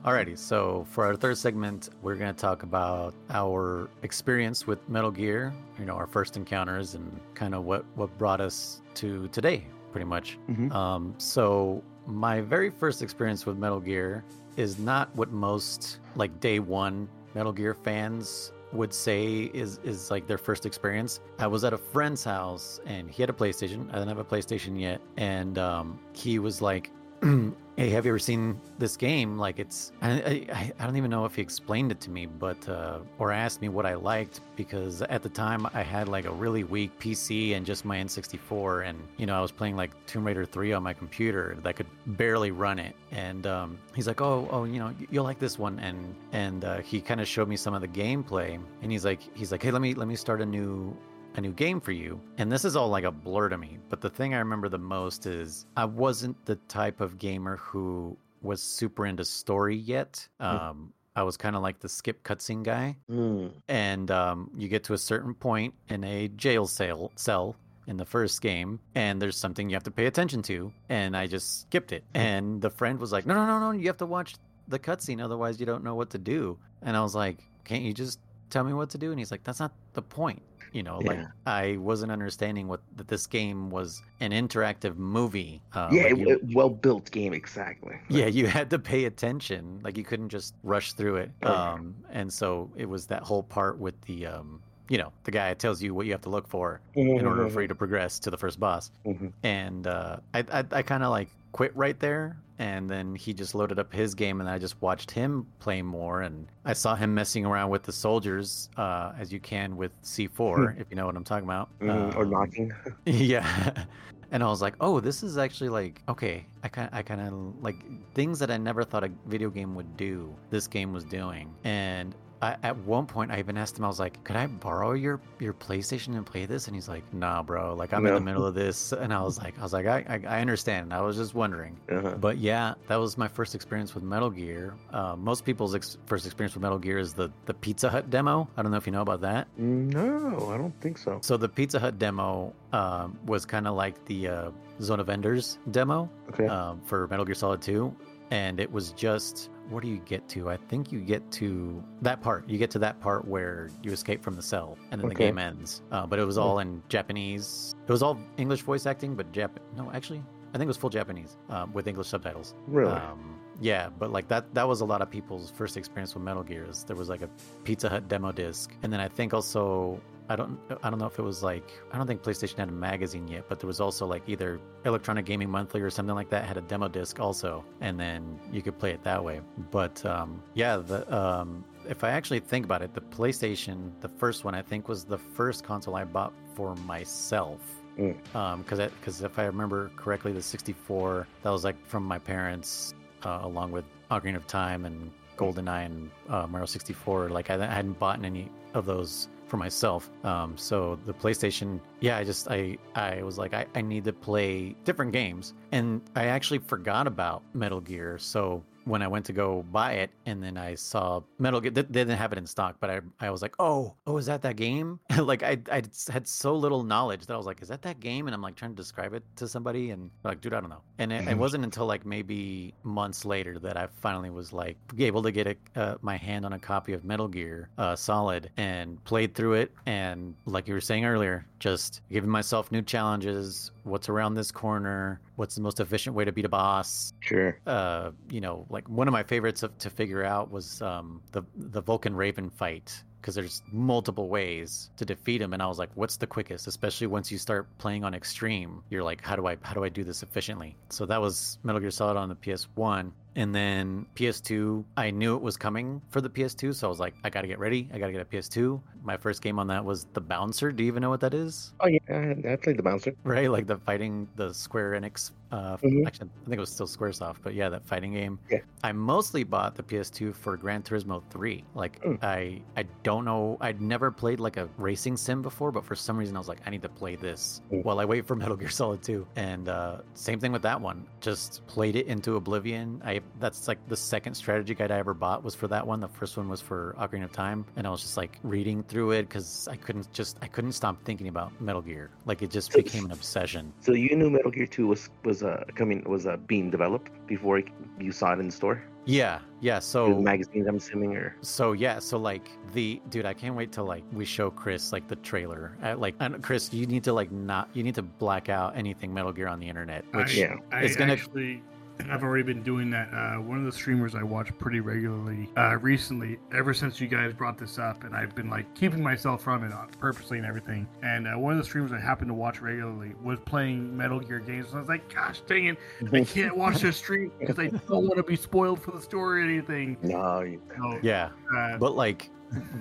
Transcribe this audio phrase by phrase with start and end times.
[0.07, 5.11] Alrighty, so for our third segment, we're going to talk about our experience with Metal
[5.11, 9.67] Gear, you know, our first encounters and kind of what, what brought us to today,
[9.91, 10.39] pretty much.
[10.49, 10.73] Mhm.
[10.73, 14.23] Um, so, my very first experience with Metal Gear
[14.57, 20.27] is not what most, like, day one Metal Gear fans would say is is like
[20.27, 21.21] their first experience.
[21.39, 23.89] I was at a friend's house and he had a PlayStation.
[23.91, 26.91] I didn't have a PlayStation yet, and um, he was like,
[27.77, 29.39] "Hey, have you ever seen this game?
[29.39, 32.69] Like, it's I, I I don't even know if he explained it to me, but
[32.69, 36.31] uh, or asked me what I liked because at the time I had like a
[36.31, 40.27] really weak PC and just my N64, and you know I was playing like Tomb
[40.27, 42.95] Raider 3 on my computer that could barely run it.
[43.11, 46.79] And um, he's like, "Oh, oh, you know, you'll like this one," and and uh,
[46.79, 49.71] he kind of showed me some of the gameplay, and he's like, he's like, "Hey,
[49.71, 50.97] let me let me start a new."
[51.37, 52.21] A new game for you.
[52.39, 53.79] And this is all like a blur to me.
[53.89, 58.17] But the thing I remember the most is I wasn't the type of gamer who
[58.43, 60.27] was super into story yet.
[60.41, 62.97] Um, I was kind of like the skip cutscene guy.
[63.11, 63.53] Mm.
[63.69, 68.05] And um, you get to a certain point in a jail cell, cell in the
[68.05, 70.73] first game, and there's something you have to pay attention to.
[70.89, 72.05] And I just skipped it.
[72.15, 74.35] And the friend was like, no, no, no, no, you have to watch
[74.69, 75.23] the cutscene.
[75.23, 76.59] Otherwise, you don't know what to do.
[76.83, 78.21] And I was like, can't you just
[78.51, 79.11] tell me what to do?
[79.11, 80.43] And he's like, that's not the point.
[80.77, 85.63] You know, like I wasn't understanding what that this game was an interactive movie.
[85.73, 87.97] Uh, yeah, like you- well built game exactly.
[88.11, 89.81] yeah, you had to pay attention.
[89.83, 91.31] Like you couldn't just rush through it.
[91.43, 91.73] Oh, yeah.
[91.73, 94.61] Um, and so it was that whole part with the, um,
[94.91, 97.63] you know, the guy tells you what you have to look for in order for
[97.63, 98.91] you to progress to the first boss.
[99.07, 99.33] Mhm.
[99.45, 103.55] And uh, I, I, I kind of like quit right there and then he just
[103.55, 107.15] loaded up his game and i just watched him play more and i saw him
[107.15, 111.17] messing around with the soldiers uh, as you can with c4 if you know what
[111.17, 111.71] i'm talking about.
[111.81, 112.73] Or Um, knocking.
[113.07, 113.85] yeah.
[114.33, 117.33] And i was like oh this is actually like okay i kind i kind of
[117.63, 117.77] like
[118.13, 121.55] things that i never thought a video game would do this game was doing.
[121.65, 123.85] And I, at one point, I even asked him.
[123.85, 127.03] I was like, "Could I borrow your your PlayStation and play this?" And he's like,
[127.15, 127.75] "Nah, bro.
[127.75, 130.05] Like I'm in the middle of this." And I was like, "I was like, I
[130.09, 130.93] I, I understand.
[130.93, 132.15] I was just wondering." Uh-huh.
[132.21, 134.75] But yeah, that was my first experience with Metal Gear.
[134.93, 138.49] Uh, most people's ex- first experience with Metal Gear is the the Pizza Hut demo.
[138.57, 139.49] I don't know if you know about that.
[139.57, 141.19] No, I don't think so.
[141.23, 144.51] So the Pizza Hut demo um, was kind of like the uh,
[144.83, 146.47] Zone of Enders demo Okay.
[146.49, 147.95] um, for Metal Gear Solid 2,
[148.31, 150.51] and it was just where do you get to?
[150.51, 152.49] I think you get to that part.
[152.49, 155.39] You get to that part where you escape from the cell, and then the game
[155.39, 155.83] ends.
[155.91, 157.75] Uh, but it was all in Japanese.
[157.87, 159.51] It was all English voice acting, but Jap.
[159.77, 160.23] No, actually,
[160.55, 162.55] I think it was full Japanese um, with English subtitles.
[162.67, 162.93] really?
[162.93, 166.43] Um, yeah, but like that that was a lot of people's first experience with Metal
[166.43, 166.85] Gears.
[166.85, 167.31] There was like a
[167.65, 171.19] Pizza Hut demo disc, and then I think also I don't I don't know if
[171.19, 174.07] it was like I don't think PlayStation had a magazine yet, but there was also
[174.07, 177.99] like either Electronic Gaming Monthly or something like that had a demo disc also, and
[177.99, 179.41] then you could play it that way.
[179.71, 184.45] But um, yeah, the um, if I actually think about it, the PlayStation, the first
[184.45, 187.61] one I think was the first console I bought for myself
[187.99, 188.59] Mm.
[188.59, 193.39] because because if I remember correctly, the 64 that was like from my parents, uh,
[193.43, 197.31] along with Ocarina of Time and GoldenEye and uh, Mario 64.
[197.31, 200.11] Like I, I hadn't bought any of those for myself.
[200.25, 204.13] Um, so the PlayStation, yeah, I just I I was like I, I need to
[204.13, 208.19] play different games, and I actually forgot about Metal Gear.
[208.19, 211.83] So when I went to go buy it, and then I saw Metal Gear, they
[211.83, 214.57] didn't have it in stock, but I I was like, oh oh, is that that
[214.57, 215.01] game?
[215.19, 218.27] like I I had so little knowledge that I was like, is that that game?
[218.27, 220.83] And I'm like trying to describe it to somebody, and like, dude, I don't know.
[220.99, 225.23] And it, it wasn't until like maybe months later that I finally was like able
[225.23, 229.03] to get a, uh, my hand on a copy of Metal Gear uh, Solid and
[229.05, 229.73] played through it.
[229.87, 233.71] And like you were saying earlier, just giving myself new challenges.
[233.87, 235.21] What's around this corner?
[235.37, 237.13] What's the most efficient way to beat a boss?
[237.21, 237.59] Sure.
[237.67, 241.43] uh, you know, like one of my favorites of, to figure out was um, the
[241.55, 245.91] the Vulcan Raven fight because there's multiple ways to defeat him, and I was like,
[245.95, 246.67] what's the quickest?
[246.67, 249.89] Especially once you start playing on extreme, you're like, how do I how do I
[249.89, 250.77] do this efficiently?
[250.91, 253.13] So that was Metal Gear Solid on the PS1.
[253.37, 257.15] And then PS2, I knew it was coming for the PS2, so I was like,
[257.23, 257.89] I gotta get ready.
[257.93, 258.81] I gotta get a PS2.
[259.05, 260.73] My first game on that was The Bouncer.
[260.73, 261.75] Do you even know what that is?
[261.81, 263.15] Oh yeah, I, I played the bouncer.
[263.25, 263.51] right?
[263.51, 265.33] Like the fighting, the Square Enix.
[265.53, 266.07] Uh, Mhm.
[266.07, 268.39] Actually, I think it was still SquareSoft, but yeah, that fighting game.
[268.51, 268.59] Yeah.
[268.83, 271.65] I mostly bought the PS2 for Gran Turismo 3.
[271.75, 272.19] Like, Mm.
[272.23, 273.57] I I don't know.
[273.61, 276.59] I'd never played like a racing sim before, but for some reason I was like,
[276.67, 277.85] I need to play this Mm.
[277.85, 279.27] while I wait for Metal Gear Solid 2.
[279.37, 281.07] And uh, same thing with that one.
[281.21, 283.01] Just played it into oblivion.
[283.05, 286.01] I that's like the second strategy guide I ever bought was for that one.
[286.01, 289.13] The first one was for Ocarina of Time, and I was just like reading through
[289.13, 292.11] it because I couldn't just I couldn't stop thinking about Metal Gear.
[292.25, 293.73] Like it just became an obsession.
[293.81, 297.59] So you knew Metal Gear Two was was uh, coming was uh, being developed before
[297.59, 297.67] it,
[298.01, 298.83] you saw it in the store.
[299.05, 299.79] Yeah, yeah.
[299.79, 302.01] Through the So magazines, I'm assuming, or so yeah.
[302.01, 305.77] So like the dude, I can't wait till like we show Chris like the trailer.
[305.83, 309.15] Uh, like and Chris, you need to like not you need to black out anything
[309.15, 310.05] Metal Gear on the internet.
[310.13, 310.57] Which I, yeah.
[310.73, 311.63] I It's gonna- actually,
[312.11, 313.09] I've already been doing that.
[313.13, 317.33] Uh, one of the streamers I watch pretty regularly uh, recently, ever since you guys
[317.33, 320.87] brought this up, and I've been like keeping myself from it uh, purposely and everything.
[321.03, 324.39] And uh, one of the streamers I happen to watch regularly was playing Metal Gear
[324.41, 325.79] games, and I was like, "Gosh dang it,
[326.13, 329.43] I can't watch this stream because I don't want to be spoiled for the story
[329.43, 332.31] or anything." no, you- So, yeah, uh, but like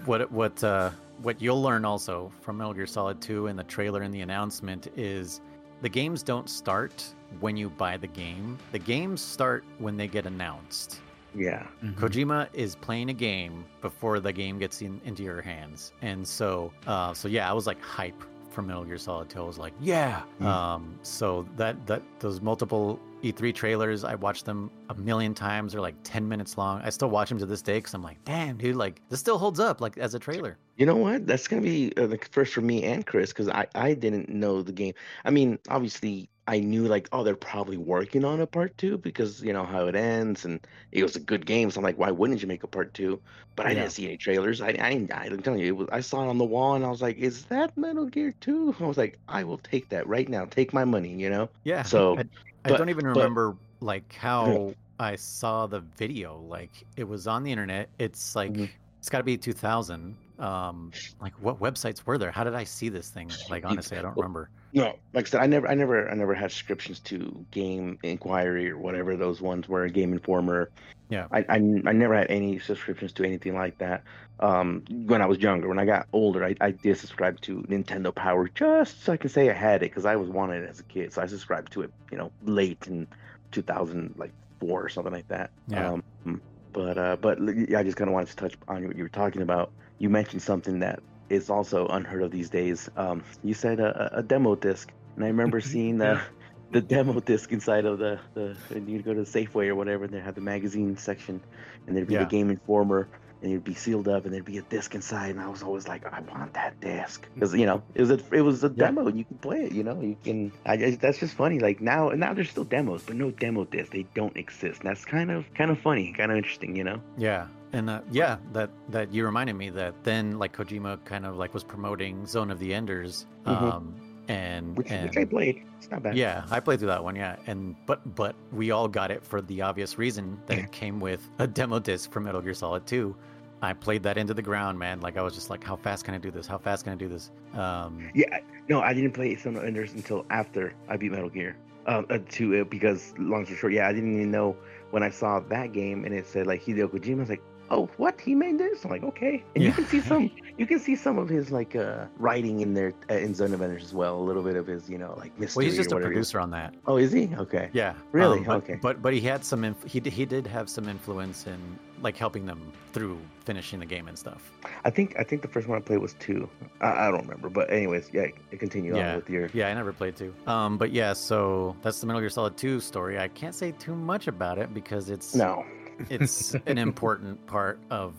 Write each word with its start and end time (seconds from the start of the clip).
what 0.05 0.31
what 0.31 0.63
uh 0.63 0.91
what 1.21 1.41
you'll 1.41 1.61
learn 1.61 1.85
also 1.85 2.31
from 2.41 2.57
Metal 2.57 2.73
Gear 2.73 2.85
Solid 2.85 3.21
2 3.21 3.47
and 3.47 3.57
the 3.57 3.63
trailer 3.63 4.01
and 4.01 4.13
the 4.13 4.21
announcement 4.21 4.87
is 4.97 5.39
the 5.85 5.89
games 5.89 6.23
don't 6.23 6.49
start 6.49 7.05
when 7.41 7.55
you 7.55 7.69
buy 7.69 7.95
the 7.95 8.07
game. 8.07 8.57
The 8.71 8.79
games 8.79 9.21
start 9.21 9.63
when 9.77 9.95
they 9.97 10.07
get 10.07 10.25
announced. 10.25 10.99
yeah, 11.35 11.67
mhm. 11.83 11.93
Kojima 11.93 12.47
is 12.53 12.75
playing 12.75 13.09
a 13.11 13.13
game 13.13 13.63
before 13.81 14.19
the 14.19 14.33
game 14.33 14.57
gets 14.57 14.81
in, 14.81 14.99
into 15.05 15.21
your 15.21 15.43
hands, 15.43 15.93
and 16.01 16.27
so, 16.27 16.71
uh, 16.87 17.13
so 17.13 17.27
yeah, 17.27 17.47
I 17.47 17.53
was 17.53 17.67
like 17.67 17.79
hype 17.79 18.19
for 18.49 18.63
Metal 18.63 18.83
Gear 18.83 18.97
Solid 18.97 19.29
2. 19.29 19.39
I 19.39 19.43
was 19.43 19.59
like, 19.59 19.73
yeah. 19.79 20.23
Mm. 20.41 20.45
Um, 20.47 20.99
so 21.03 21.45
that 21.55 21.85
that 21.85 22.01
those 22.19 22.41
multiple 22.41 22.99
E3 23.21 23.53
trailers, 23.53 24.03
I 24.03 24.15
watched 24.15 24.45
them 24.45 24.71
a 24.89 24.95
million 24.95 25.35
times. 25.35 25.73
They're 25.73 25.81
like 25.81 25.97
10 26.03 26.27
minutes 26.27 26.57
long. 26.57 26.81
I 26.81 26.89
still 26.89 27.11
watch 27.11 27.29
them 27.29 27.37
to 27.37 27.45
this 27.45 27.61
day 27.61 27.77
because 27.77 27.93
I'm 27.93 28.01
like, 28.01 28.17
damn, 28.25 28.57
dude, 28.57 28.75
like 28.75 29.01
this 29.09 29.19
still 29.19 29.37
holds 29.37 29.59
up, 29.59 29.81
like 29.81 29.99
as 29.99 30.15
a 30.15 30.19
trailer. 30.19 30.57
You 30.77 30.85
know 30.85 30.95
what? 30.97 31.25
That's 31.27 31.47
gonna 31.47 31.61
be 31.61 31.91
uh, 31.97 32.07
the 32.07 32.17
first 32.31 32.53
for 32.53 32.61
me 32.61 32.83
and 32.83 33.05
Chris 33.05 33.31
because 33.31 33.47
I 33.49 33.67
I 33.75 33.93
didn't 33.93 34.29
know 34.29 34.61
the 34.61 34.71
game. 34.73 34.93
I 35.23 35.29
mean, 35.31 35.57
obviously 35.69 36.29
I 36.47 36.59
knew 36.59 36.83
like 36.87 37.07
oh 37.11 37.23
they're 37.23 37.35
probably 37.35 37.77
working 37.77 38.23
on 38.25 38.41
a 38.41 38.45
part 38.47 38.77
two 38.77 38.97
because 38.97 39.41
you 39.41 39.53
know 39.53 39.63
how 39.65 39.87
it 39.87 39.95
ends 39.95 40.43
and 40.45 40.59
it 40.91 41.03
was 41.03 41.15
a 41.15 41.19
good 41.19 41.45
game. 41.45 41.71
So 41.71 41.79
I'm 41.79 41.83
like, 41.83 41.97
why 41.97 42.11
wouldn't 42.11 42.41
you 42.41 42.47
make 42.47 42.63
a 42.63 42.67
part 42.67 42.93
two? 42.93 43.21
But 43.55 43.67
I 43.67 43.71
Yeah. 43.71 43.79
didn't 43.81 43.91
see 43.93 44.05
any 44.05 44.17
trailers. 44.17 44.61
I 44.61 44.69
I 44.71 45.07
I 45.13 45.27
am 45.27 45.41
telling 45.41 45.59
you, 45.61 45.67
it 45.67 45.77
was, 45.77 45.87
I 45.91 46.01
saw 46.01 46.23
it 46.23 46.27
on 46.27 46.37
the 46.37 46.45
wall 46.45 46.75
and 46.75 46.85
I 46.85 46.89
was 46.89 47.01
like, 47.01 47.17
is 47.17 47.45
that 47.45 47.75
Metal 47.77 48.05
Gear 48.05 48.33
Two? 48.41 48.75
I 48.79 48.85
was 48.85 48.97
like, 48.97 49.17
I 49.29 49.43
will 49.43 49.59
take 49.59 49.89
that 49.89 50.05
right 50.07 50.27
now. 50.27 50.45
Take 50.45 50.73
my 50.73 50.83
money. 50.85 51.13
You 51.13 51.29
know. 51.29 51.49
Yeah. 51.63 51.83
So, 51.83 52.17
I, 52.17 52.21
I 52.65 52.69
but- 52.69 52.77
don't 52.77 52.89
even 52.89 53.05
but- 53.05 53.15
remember 53.15 53.55
like 53.79 54.13
how 54.19 54.73
I 54.99 55.15
saw 55.15 55.67
the 55.67 55.79
video. 55.79 56.37
Like 56.39 56.71
it 56.97 57.05
was 57.07 57.27
on 57.27 57.43
the 57.43 57.51
internet. 57.51 57.89
It's 57.97 58.35
like 58.35 58.51
Mhm. 58.53 58.69
it's 58.99 59.09
got 59.09 59.19
to 59.19 59.23
be 59.23 59.37
2000 59.37 60.17
Um, 60.39 60.91
like 61.21 61.33
what 61.41 61.59
websites 61.59 62.05
were 62.05 62.17
there? 62.17 62.31
How 62.31 62.43
did 62.43 62.55
I 62.55 62.63
see 62.63 62.89
this 62.89 63.09
thing? 63.09 63.31
Like 63.49 63.65
honestly, 63.65 63.97
I 63.97 64.01
don't 64.01 64.15
remember. 64.15 64.49
No, 64.73 64.97
like 65.13 65.27
I 65.27 65.29
said, 65.29 65.41
I 65.41 65.47
never, 65.47 65.67
I 65.69 65.73
never, 65.73 66.09
I 66.09 66.13
never 66.15 66.33
had 66.33 66.51
subscriptions 66.51 66.99
to 67.01 67.45
Game 67.51 67.97
Inquiry 68.03 68.69
or 68.69 68.77
whatever 68.77 69.15
those 69.15 69.39
ones 69.41 69.69
were, 69.69 69.87
Game 69.87 70.11
Informer. 70.11 70.69
Yeah. 71.09 71.27
I, 71.31 71.39
I, 71.47 71.55
I 71.55 71.93
never 71.93 72.13
had 72.13 72.29
any 72.29 72.59
subscriptions 72.59 73.13
to 73.13 73.23
anything 73.23 73.55
like 73.55 73.77
that. 73.77 74.03
Um, 74.41 74.83
when 74.89 75.21
I 75.21 75.27
was 75.27 75.37
younger, 75.37 75.69
when 75.69 75.79
I 75.79 75.85
got 75.85 76.07
older, 76.11 76.43
I, 76.43 76.55
I 76.59 76.71
did 76.71 76.97
subscribe 76.97 77.39
to 77.41 77.61
Nintendo 77.69 78.13
Power 78.13 78.49
just 78.53 79.03
so 79.03 79.13
I 79.13 79.17
can 79.17 79.29
say 79.29 79.49
I 79.49 79.53
had 79.53 79.81
it 79.81 79.91
because 79.91 80.05
I 80.05 80.17
was 80.17 80.29
wanted 80.29 80.63
it 80.63 80.69
as 80.69 80.81
a 80.81 80.83
kid. 80.83 81.13
So 81.13 81.21
I 81.21 81.27
subscribed 81.27 81.71
to 81.73 81.83
it, 81.83 81.91
you 82.11 82.17
know, 82.17 82.31
late 82.43 82.85
in 82.87 83.07
2000, 83.53 84.15
like 84.17 84.33
four 84.59 84.83
or 84.83 84.89
something 84.89 85.13
like 85.13 85.29
that. 85.29 85.51
Yeah. 85.69 85.93
Um, 86.25 86.41
but 86.73 86.97
uh, 86.97 87.15
but 87.15 87.39
yeah, 87.69 87.79
I 87.79 87.83
just 87.83 87.95
kind 87.95 88.09
of 88.09 88.13
wanted 88.13 88.29
to 88.31 88.35
touch 88.35 88.55
on 88.67 88.85
what 88.85 88.97
you 88.97 89.03
were 89.03 89.09
talking 89.09 89.41
about. 89.41 89.71
You 89.99 90.09
mentioned 90.09 90.41
something 90.41 90.79
that 90.79 90.99
is 91.29 91.49
also 91.49 91.87
unheard 91.87 92.21
of 92.23 92.31
these 92.31 92.49
days. 92.49 92.89
Um, 92.95 93.23
you 93.43 93.53
said 93.53 93.79
a, 93.79 94.19
a 94.19 94.23
demo 94.23 94.55
disc, 94.55 94.91
and 95.15 95.23
I 95.23 95.27
remember 95.27 95.61
seeing 95.73 95.97
the 95.97 96.21
the 96.71 96.81
demo 96.81 97.19
disc 97.19 97.51
inside 97.51 97.85
of 97.85 97.99
the 97.99 98.19
the. 98.33 98.55
And 98.69 98.87
you'd 98.89 99.05
go 99.05 99.13
to 99.13 99.23
the 99.23 99.29
Safeway 99.29 99.67
or 99.67 99.75
whatever, 99.75 100.03
and 100.05 100.13
they 100.13 100.19
had 100.19 100.35
the 100.35 100.41
magazine 100.41 100.97
section, 100.97 101.41
and 101.87 101.95
there'd 101.95 102.07
be 102.07 102.13
Yeah. 102.15 102.19
the 102.19 102.25
Game 102.25 102.49
Informer, 102.49 103.07
and 103.41 103.51
it'd 103.51 103.63
be 103.63 103.73
sealed 103.73 104.07
up, 104.07 104.25
and 104.25 104.33
there'd 104.33 104.45
be 104.45 104.57
a 104.57 104.61
disc 104.63 104.93
inside, 104.95 105.29
and 105.31 105.39
I 105.39 105.47
was 105.47 105.63
always 105.63 105.87
like, 105.87 106.05
I 106.05 106.19
want 106.21 106.53
that 106.55 106.79
disc 106.81 107.27
because 107.33 107.53
you 107.55 107.65
know 107.65 107.81
it 107.93 108.01
was 108.01 108.11
a 108.11 108.19
it 108.33 108.41
was 108.41 108.63
a 108.63 108.67
Yeah. 108.67 108.87
demo, 108.87 109.07
and 109.07 109.17
you 109.17 109.25
can 109.25 109.37
play 109.37 109.63
it. 109.63 109.71
You 109.71 109.83
know, 109.83 110.01
you 110.01 110.17
can. 110.23 110.51
I 110.65 110.77
just, 110.77 110.99
that's 111.01 111.19
just 111.19 111.33
funny. 111.35 111.59
Like 111.59 111.79
now 111.81 112.09
now 112.09 112.33
there's 112.33 112.49
still 112.49 112.63
demos, 112.65 113.03
but 113.03 113.15
no 113.15 113.31
demo 113.31 113.63
disc. 113.65 113.91
They 113.91 114.05
don't 114.13 114.35
exist. 114.37 114.81
And 114.81 114.89
that's 114.89 115.05
kind 115.05 115.31
of 115.31 115.45
kind 115.53 115.71
of 115.71 115.79
funny, 115.79 116.13
kind 116.13 116.31
of 116.31 116.37
interesting. 116.37 116.75
You 116.75 116.83
know. 116.83 117.01
Yeah, 117.17 117.47
and 117.75 117.89
uh, 117.89 118.01
yeah, 118.11 118.37
that 118.53 118.69
that 118.89 119.13
you 119.13 119.25
reminded 119.25 119.53
me 119.55 119.69
that 119.71 119.93
then 120.03 120.39
like 120.39 120.55
Kojima 120.55 121.03
kind 121.05 121.25
of 121.25 121.37
like 121.37 121.53
was 121.53 121.63
promoting 121.63 122.25
Zone 122.25 122.49
of 122.51 122.59
the 122.59 122.73
Enders, 122.73 123.25
Mhm. 123.45 123.61
um, 123.73 123.95
and 124.27 124.75
Which, 124.77 124.89
and 124.91 125.07
which 125.09 125.17
I 125.17 125.25
played. 125.25 125.63
It's 125.77 125.89
not 125.91 126.01
bad. 126.03 126.17
yeah, 126.17 126.45
I 126.49 126.59
played 126.59 126.79
through 126.79 126.87
that 126.89 127.03
one. 127.03 127.15
Yeah, 127.15 127.35
and 127.47 127.75
but 127.85 128.15
but 128.15 128.35
we 128.51 128.71
all 128.71 128.87
got 128.87 129.11
it 129.11 129.23
for 129.23 129.41
the 129.41 129.61
obvious 129.61 129.97
reason 129.97 130.39
that 130.47 130.57
it 130.57 130.71
came 130.71 130.99
with 130.99 131.29
a 131.39 131.45
demo 131.47 131.79
disc 131.79 132.11
for 132.11 132.19
Metal 132.19 132.41
Gear 132.41 132.53
Solid 132.55 132.85
2. 132.87 133.15
I 133.61 133.73
played 133.73 134.03
that 134.03 134.17
into 134.17 134.33
the 134.33 134.41
ground, 134.41 134.77
man. 134.77 134.99
Like 135.01 135.17
I 135.17 135.21
was 135.21 135.33
just 135.33 135.49
like, 135.49 135.63
how 135.63 135.75
fast 135.75 136.03
can 136.05 136.13
I 136.13 136.17
do 136.17 136.29
this? 136.29 136.45
How 136.45 136.57
fast 136.57 136.83
can 136.83 136.93
I 136.93 136.95
do 136.97 137.07
this? 137.07 137.31
Um, 137.53 138.09
Yeah, 138.13 138.39
no, 138.69 138.81
I 138.81 138.93
didn't 138.93 139.13
play 139.13 139.35
Zone 139.35 139.55
of 139.55 139.61
the 139.61 139.67
Enders 139.67 139.93
until 139.93 140.25
after 140.29 140.73
I 140.89 140.97
beat 140.97 141.11
Metal 141.11 141.29
Gear. 141.29 141.55
Uh, 141.87 142.01
uh, 142.09 142.17
to 142.29 142.53
it 142.53 142.69
because 142.71 143.13
long 143.19 143.45
story 143.45 143.57
short, 143.59 143.73
yeah, 143.73 143.87
I 143.87 143.93
didn't 143.93 144.15
even 144.15 144.31
know 144.31 144.55
when 144.89 145.03
I 145.03 145.09
saw 145.11 145.39
that 145.39 145.71
game 145.71 146.03
and 146.03 146.13
it 146.15 146.25
said 146.25 146.47
like 146.47 146.63
Hideo 146.63 146.87
Kojima. 146.87 147.17
I 147.17 147.19
was 147.19 147.29
like, 147.29 147.43
oh, 147.71 147.89
what? 147.97 148.19
He 148.19 148.35
made 148.35 148.57
this? 148.57 148.83
I'm 148.85 148.91
like, 148.91 149.03
okay. 149.03 149.43
And 149.55 149.63
you 149.63 149.71
can 149.71 149.85
see 149.85 149.99
some, 150.01 150.31
you 150.57 150.65
can 150.65 150.79
see 150.79 150.95
some 150.95 151.17
of 151.17 151.27
his 151.29 151.51
like 151.51 151.75
uh 151.75 152.05
writing 152.17 152.61
in 152.61 152.73
there 152.73 152.93
uh, 153.09 153.15
in 153.15 153.33
Zone 153.33 153.53
of 153.53 153.61
Enders 153.61 153.83
as 153.83 153.93
well. 153.93 154.17
A 154.17 154.21
little 154.21 154.43
bit 154.43 154.55
of 154.55 154.67
his, 154.67 154.89
you 154.89 154.97
know, 154.97 155.15
like 155.17 155.37
mystery. 155.39 155.61
well, 155.65 155.69
he's 155.69 155.77
just 155.77 155.91
a 155.91 155.99
producer 155.99 156.39
on 156.39 156.51
that. 156.51 156.73
Oh, 156.87 156.97
is 156.97 157.11
he? 157.11 157.29
Okay. 157.37 157.69
Yeah. 157.73 157.93
Really? 158.11 158.39
Um, 158.39 158.45
but, 158.45 158.55
Okay. 158.57 158.79
But 158.81 159.01
but 159.01 159.13
he 159.13 159.21
had 159.21 159.43
some 159.43 159.63
inf- 159.63 159.83
he 159.83 159.99
did, 159.99 160.13
he 160.13 160.25
did 160.25 160.45
have 160.47 160.69
some 160.69 160.87
influence 160.87 161.47
in 161.47 161.57
like 162.01 162.17
helping 162.17 162.45
them 162.45 162.71
through 162.93 163.17
finishing 163.45 163.79
the 163.79 163.85
game 163.85 164.07
and 164.07 164.17
stuff. 164.17 164.51
I 164.83 164.89
think 164.89 165.15
I 165.17 165.23
think 165.23 165.41
the 165.41 165.47
first 165.47 165.67
one 165.67 165.77
I 165.77 165.81
played 165.81 165.99
was 165.99 166.13
two. 166.19 166.49
I, 166.81 167.07
I 167.07 167.11
don't 167.11 167.21
remember, 167.21 167.49
but 167.49 167.71
anyways, 167.71 168.09
yeah, 168.13 168.27
continue 168.59 168.95
Yeah. 168.95 169.09
on 169.11 169.15
with 169.15 169.29
your. 169.29 169.49
Yeah, 169.53 169.69
I 169.69 169.73
never 169.73 169.93
played 169.93 170.15
two. 170.15 170.33
Um, 170.45 170.77
but 170.77 170.91
yeah, 170.91 171.13
so 171.13 171.75
that's 171.81 171.99
the 172.01 172.05
Metal 172.07 172.19
Gear 172.21 172.29
Solid 172.29 172.57
2 172.57 172.79
story. 172.79 173.17
I 173.19 173.27
can't 173.29 173.55
say 173.55 173.71
too 173.71 173.95
much 173.95 174.27
about 174.27 174.57
it 174.57 174.73
because 174.73 175.09
it's 175.09 175.33
No. 175.35 175.63
It's 176.09 176.53
an 176.65 176.77
important 176.77 177.45
part 177.47 177.79
of 177.89 178.13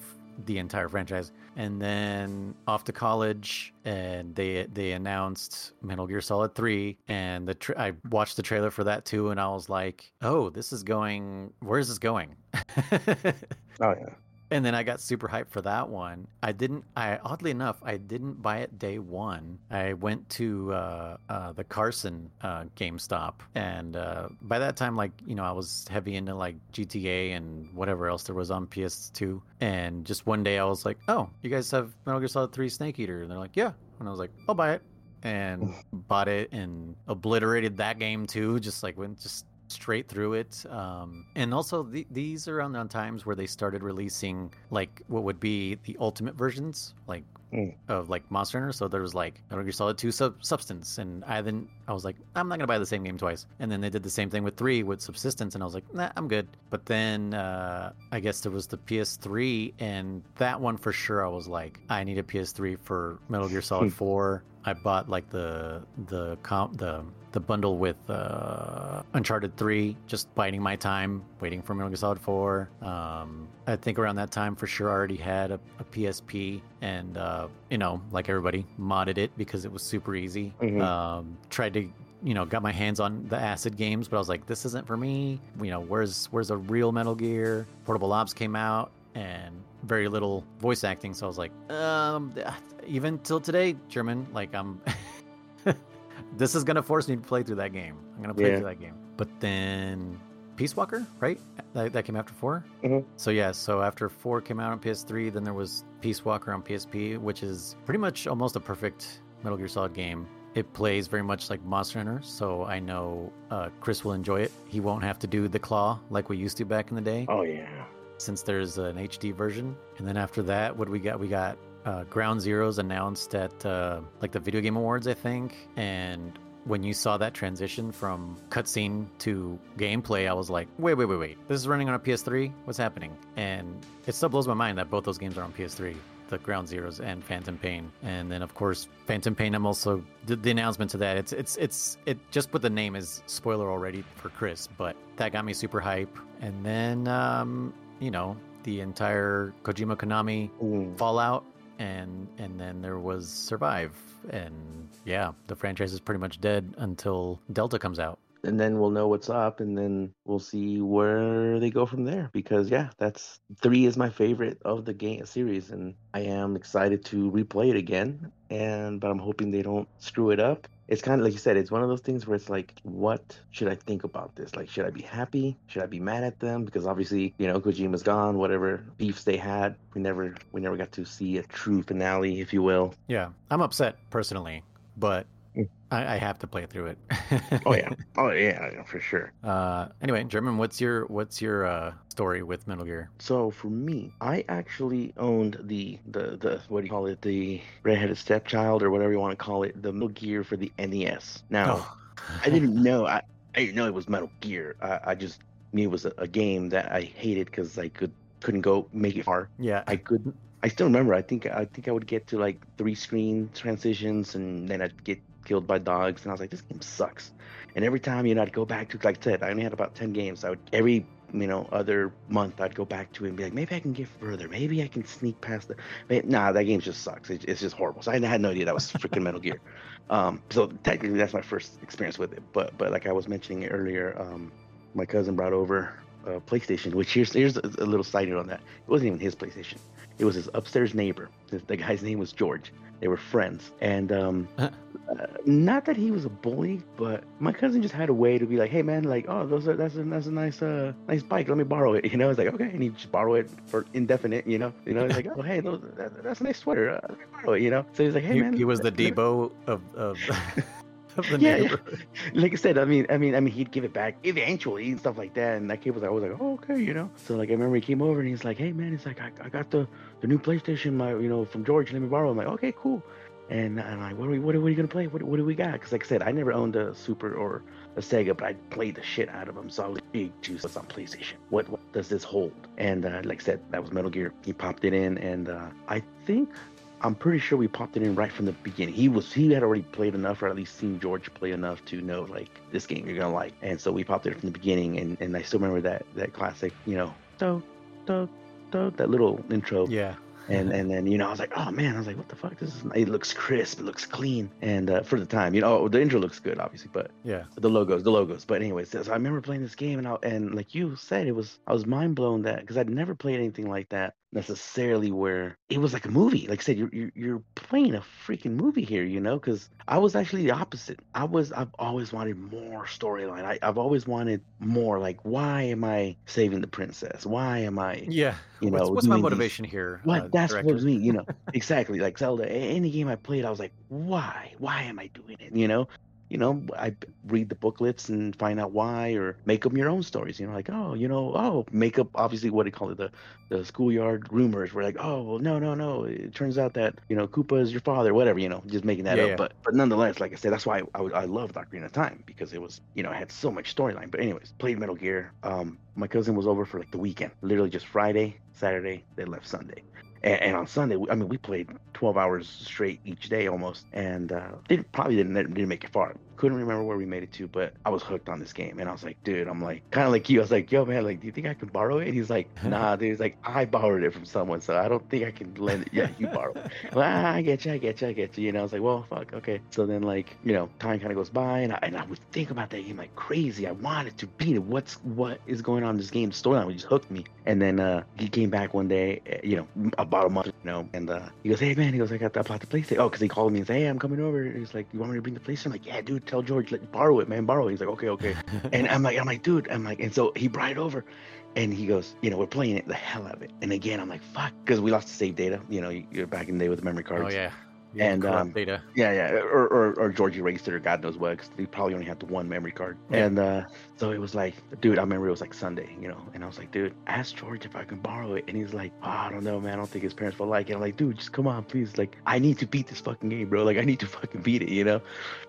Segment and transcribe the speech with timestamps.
[0.44, 1.32] the entire franchise.
[1.56, 7.54] And then off to college, and they they announced Metal Gear Solid Three, and the
[7.54, 10.82] tra- I watched the trailer for that too, and I was like, oh, this is
[10.82, 11.52] going.
[11.60, 12.36] Where is this going?
[13.80, 14.08] Oh yeah.
[14.50, 16.28] And then I got super hyped for that one.
[16.42, 16.84] I didn't.
[16.96, 19.58] I oddly enough, I didn't buy it day one.
[19.70, 25.10] I went to uh, uh, the Carson uh, GameStop, and uh, by that time, like
[25.26, 29.40] you know, I was heavy into like GTA and whatever else there was on PS2.
[29.60, 32.68] And just one day, I was like, "Oh, you guys have Metal Gear Solid Three
[32.68, 34.82] Snake Eater?" And they're like, "Yeah." And I was like, "I'll buy it."
[35.24, 38.60] And bought it and obliterated that game too.
[38.60, 40.64] Just like went just straight through it.
[40.70, 45.22] Um, and also, the, these are around on times where they started releasing like what
[45.24, 47.72] would be the ultimate versions, like Mm.
[47.88, 48.72] of like Monster Hunter.
[48.72, 52.04] So there was like Metal Gear Solid 2 sub- Substance, and I then I was
[52.04, 53.46] like, I'm not gonna buy the same game twice.
[53.60, 55.84] And then they did the same thing with three with Subsistence, and I was like,
[55.94, 56.48] Nah, I'm good.
[56.70, 61.28] But then uh, I guess there was the PS3, and that one for sure, I
[61.28, 64.42] was like, I need a PS3 for Metal Gear Solid 4.
[64.66, 70.62] I bought like the the comp the the bundle with uh, Uncharted 3, just biding
[70.62, 72.70] my time, waiting for Metal Gear Solid 4.
[72.80, 77.18] Um, I think around that time, for sure, I already had a, a PSP and,
[77.18, 80.54] uh, you know, like everybody, modded it because it was super easy.
[80.62, 80.80] Mhm.
[80.80, 81.86] Um, tried to,
[82.22, 84.86] you know, got my hands on the Acid games, but I was like, this isn't
[84.86, 85.38] for me.
[85.60, 87.66] You know, where's where's a real Metal Gear?
[87.84, 89.54] Portable Ops came out and
[89.86, 92.34] very little voice acting, so I was like, um,
[92.86, 94.80] even till today, German, like I'm.
[96.36, 97.96] this is gonna force me to play through that game.
[98.14, 98.56] I'm gonna play Yeah.
[98.56, 98.94] through that game.
[99.16, 100.18] But then
[100.56, 101.38] Peace Walker, right?
[101.74, 103.04] That, that came after 4 Mhm.
[103.16, 106.62] So yeah, so after four came out on PS3, then there was Peace Walker on
[106.62, 110.26] PSP, which is pretty much almost a perfect Metal Gear Solid game.
[110.54, 114.52] It plays very much like Monster Hunter, so I know uh, Chris will enjoy it.
[114.66, 117.26] He won't have to do the claw like we used to back in the day
[117.28, 117.84] Oh yeah.
[118.18, 119.76] Since there's an HD version.
[119.98, 121.18] And then after that, what we got?
[121.18, 125.56] We got uh, Ground Zeroes announced at uh, like the Video Game Awards, I think.
[125.76, 131.04] And when you saw that transition from cutscene to gameplay, I was like, wait, wait,
[131.06, 131.48] wait, wait.
[131.48, 132.52] This is running on a PS3?
[132.64, 133.16] What's happening?
[133.36, 135.94] And it still blows my mind that both those games are on PS3.
[136.28, 139.54] The Ground Zeroes and Phantom Pain, and then of course Phantom Pain.
[139.54, 141.16] I'm also the, the announcement to that.
[141.16, 145.30] It's it's it's it just put the name as spoiler already for Chris, but that
[145.30, 146.18] got me super hype.
[146.40, 150.96] And then um, you know the entire Kojima Konami Mm.
[150.98, 151.44] Fallout,
[151.78, 153.92] and and then there was Survive,
[154.30, 158.18] and yeah, the franchise is pretty much dead until Delta comes out.
[158.44, 162.28] and then we'll know what's up and then we'll see where they go from there
[162.32, 167.00] because yeah that's three is my favorite of the game series and i am excited
[167.04, 171.20] to replay it again and but i'm hoping they don't screw it up it's kind
[171.20, 173.74] of like you said, it's one of those things where it's like, what should I
[173.74, 174.54] think about this?
[174.54, 175.56] Like, should I be happy?
[175.66, 176.64] Should I be mad at them?
[176.64, 178.38] Because obviously, you know, Kojima's gone.
[178.38, 182.52] Whatever beefs they had, we never we never got to see a true finale, if
[182.52, 182.94] you will.
[183.08, 184.62] Yeah, I'm upset personally,
[184.96, 185.26] but.
[185.90, 186.98] I, I have to play through it.
[187.64, 189.32] Oh yeah, oh yeah, for sure.
[189.42, 193.10] Uh, anyway, German, what's your what's your uh, story with Metal Gear?
[193.18, 197.22] So for me, I actually owned the the the what do you call it?
[197.22, 200.72] The redheaded stepchild or whatever you want to call it, the Metal Gear for the
[200.78, 201.42] NES.
[201.50, 201.96] Now, Oh.
[202.44, 203.22] I didn't know I,
[203.54, 204.76] I didn't know it was Metal Gear.
[204.80, 205.40] I, I just
[205.72, 209.16] knew it was a, a game that I hated because I could couldn't go make
[209.16, 209.48] it far.
[209.58, 210.34] Yeah, I could.
[210.62, 211.14] I still remember.
[211.14, 215.04] I think I think I would get to like three screen transitions, and then I'd
[215.04, 217.32] get killed by dogs, and I was like, this game sucks.
[217.74, 219.72] And every time you know, I'd go back to like I said, I only had
[219.72, 220.44] about ten games.
[220.44, 223.52] I would every you know other month I'd go back to it and be like,
[223.52, 224.48] maybe I can get further.
[224.48, 225.76] Maybe I can sneak past the.
[226.08, 227.30] Man, nah, that game just sucks.
[227.30, 228.02] It, it's just horrible.
[228.02, 229.60] So I had no idea that was freaking Metal Gear.
[230.08, 232.40] Um, so technically that's my first experience with it.
[232.52, 234.52] But but like I was mentioning earlier, um,
[234.94, 235.94] my cousin brought over
[236.24, 236.94] a PlayStation.
[236.94, 238.60] Which here's here's a, a little side note on that.
[238.60, 239.78] It wasn't even his PlayStation.
[240.18, 241.28] It was his upstairs neighbor.
[241.48, 242.72] The, the guy's name was George.
[243.00, 244.68] They were friends, and um, uh,
[245.44, 248.56] not that he was a bully, but my cousin just had a way to be
[248.56, 251.48] like, "Hey man, like, oh, those are that's a that's a nice uh nice bike.
[251.48, 253.84] Let me borrow it." You know, it's like okay, and he just borrow it for
[253.92, 254.46] indefinite.
[254.46, 256.90] You know, you know, he's like, "Oh hey, those, that, that's a nice sweater.
[256.90, 258.80] Uh, let me borrow it." You know, so he's like, "Hey he, man," he was
[258.80, 260.18] the Deebo of of,
[261.18, 261.76] of the Yeah, yeah.
[262.34, 265.00] like I said, I mean, I mean, I mean, he'd give it back eventually and
[265.00, 265.56] stuff like that.
[265.56, 267.10] And that kid was like, I was like, oh, okay, you know.
[267.16, 269.30] So like, I remember he came over and he's like, hey man, he's like, I,
[269.42, 269.86] I got the
[270.20, 271.92] the new PlayStation, my you know, from George.
[271.92, 272.28] Let me borrow.
[272.28, 273.02] it." I'm like, okay, cool.
[273.48, 275.06] And I'm like, what are we, what are, you gonna play?
[275.06, 275.72] What, what do we got?
[275.74, 277.62] Because like I said, I never owned a Super or
[277.94, 279.70] a Sega, but I played the shit out of them.
[279.70, 281.34] So I was big juice on PlayStation.
[281.50, 282.52] What, what does this hold?
[282.76, 284.32] And uh, like I said, that was Metal Gear.
[284.44, 286.50] He popped it in, and uh, I think
[287.06, 288.94] I'm pretty sure we popped it in right from the beginning.
[288.94, 292.00] He was he had already played enough, or at least seen George play enough to
[292.00, 293.54] know like this game you're gonna like.
[293.62, 296.32] And so we popped it from the beginning, and, and I still remember that that
[296.32, 297.62] classic, you know, do
[298.06, 298.28] do
[298.72, 299.86] do that little intro.
[299.86, 300.16] Yeah,
[300.48, 302.36] And and then you know I was like, oh man, I was like, what the
[302.36, 302.58] fuck?
[302.58, 305.88] This is it looks crisp, it looks clean, and uh, for the time, you know,
[305.88, 307.44] the intro looks good, obviously, but yeah.
[307.54, 308.44] the logos, the logos.
[308.44, 311.36] But anyways, so I remember playing this game, and I, and like you said, it
[311.36, 315.56] was I was mind blown that because I'd never played anything like that necessarily where
[315.68, 316.46] it was like a movie.
[316.48, 319.38] Like I said, you're you're, you're playing a freaking movie here, you know?
[319.38, 321.00] Because I was actually the opposite.
[321.14, 323.44] I was I've always wanted more storyline.
[323.44, 324.98] I, I've always wanted more.
[324.98, 327.24] Like, why am I saving the princess?
[327.24, 328.04] Why am I?
[328.08, 328.34] Yeah.
[328.60, 330.00] You know, what's my doing these- motivation here?
[330.04, 330.84] What uh, that's what directors?
[330.84, 331.24] me, you know,
[331.54, 331.98] exactly.
[332.00, 334.54] Like Zelda, any game I played, I was like, why?
[334.58, 335.54] Why am I doing it?
[335.54, 335.88] You know,
[336.28, 340.02] you know, I read the booklets and find out why, or make up your own
[340.02, 340.38] stories.
[340.40, 342.96] You know, like, oh, you know, oh, make up obviously what do you call it,
[342.98, 343.10] the
[343.48, 344.72] the schoolyard rumors.
[344.72, 346.04] Were like, oh, well, no, no, no.
[346.04, 348.38] It turns out that you know Koopa is your father, whatever.
[348.38, 349.34] You know, just making that Yeah, up.
[349.34, 349.36] yeah.
[349.36, 352.22] But but nonetheless, like I said, that's why I, I, I loved Ocarina of Time
[352.26, 354.10] because it was you know it had so much storyline.
[354.10, 355.32] But anyways, played Metal Gear.
[355.42, 359.06] Um, my cousin was over for like the weekend, literally just Friday, Saturday.
[359.16, 359.84] They left Sunday.
[360.26, 364.32] And, and on Sunday, I mean, we played 12 hours straight each day almost, and
[364.32, 366.16] uh, didn't probably didn't didn't make it far.
[366.36, 368.88] Couldn't remember where we made it to, but I was hooked on this game, and
[368.88, 370.40] I was like, dude, I'm like, kind of like you.
[370.40, 372.06] I was like, yo, man, like, do you think I can borrow it?
[372.06, 373.10] And he's like, nah, dude.
[373.10, 375.88] He's like, I borrowed it from someone, so I don't think I can lend it.
[375.92, 376.70] Yeah, you borrow it.
[376.92, 378.44] well, ah, I get you, I get you, I get you.
[378.44, 379.60] You know, I was like, well, fuck, okay.
[379.70, 382.18] So then, like, you know, time kind of goes by, and I, and I would
[382.32, 383.66] think about that game like crazy.
[383.66, 384.62] I wanted to beat it.
[384.62, 386.30] What's what is going on in this game?
[386.30, 387.24] Storyline just hooked me.
[387.46, 390.52] And then uh, he came back one day, uh, you know, about a month, you
[390.64, 392.66] know, and uh, he goes, hey man, he goes, I got the, I bought the
[392.66, 392.98] PlayStation.
[392.98, 394.44] Oh, because he called me and said, hey, I'm coming over.
[394.44, 395.66] He's like, you want me to bring the PlayStation?
[395.66, 397.70] I'm like, yeah, dude, tell George, like, borrow it, man, borrow it.
[397.72, 398.36] He's like, okay, okay.
[398.72, 401.04] And I'm like, I'm like, dude, I'm like, and so he brought it over,
[401.56, 403.50] and he goes, you know, we're playing it the hell out of it.
[403.62, 405.60] And again, I'm like, fuck, because we lost the save data.
[405.68, 407.34] You know, you're back in the day with the memory cards.
[407.34, 407.50] Oh yeah.
[407.92, 408.82] You And, um, data.
[408.94, 411.38] Yeah, yeah, or or, or George erased it, or God knows what.
[411.38, 413.24] Cause they probably only had the one memory card, Yeah.
[413.24, 413.62] and uh,
[413.96, 416.46] so it was like, dude, I remember it was like Sunday, you know, and I
[416.46, 419.30] was like, dude, ask George if I can borrow it, and he's like, oh, I
[419.30, 420.74] don't know, man, I don't think his parents will like it.
[420.74, 423.48] I'm like, dude, just come on, please, like, I need to beat this fucking game,
[423.48, 425.00] bro, like, I need to fucking beat it, you know,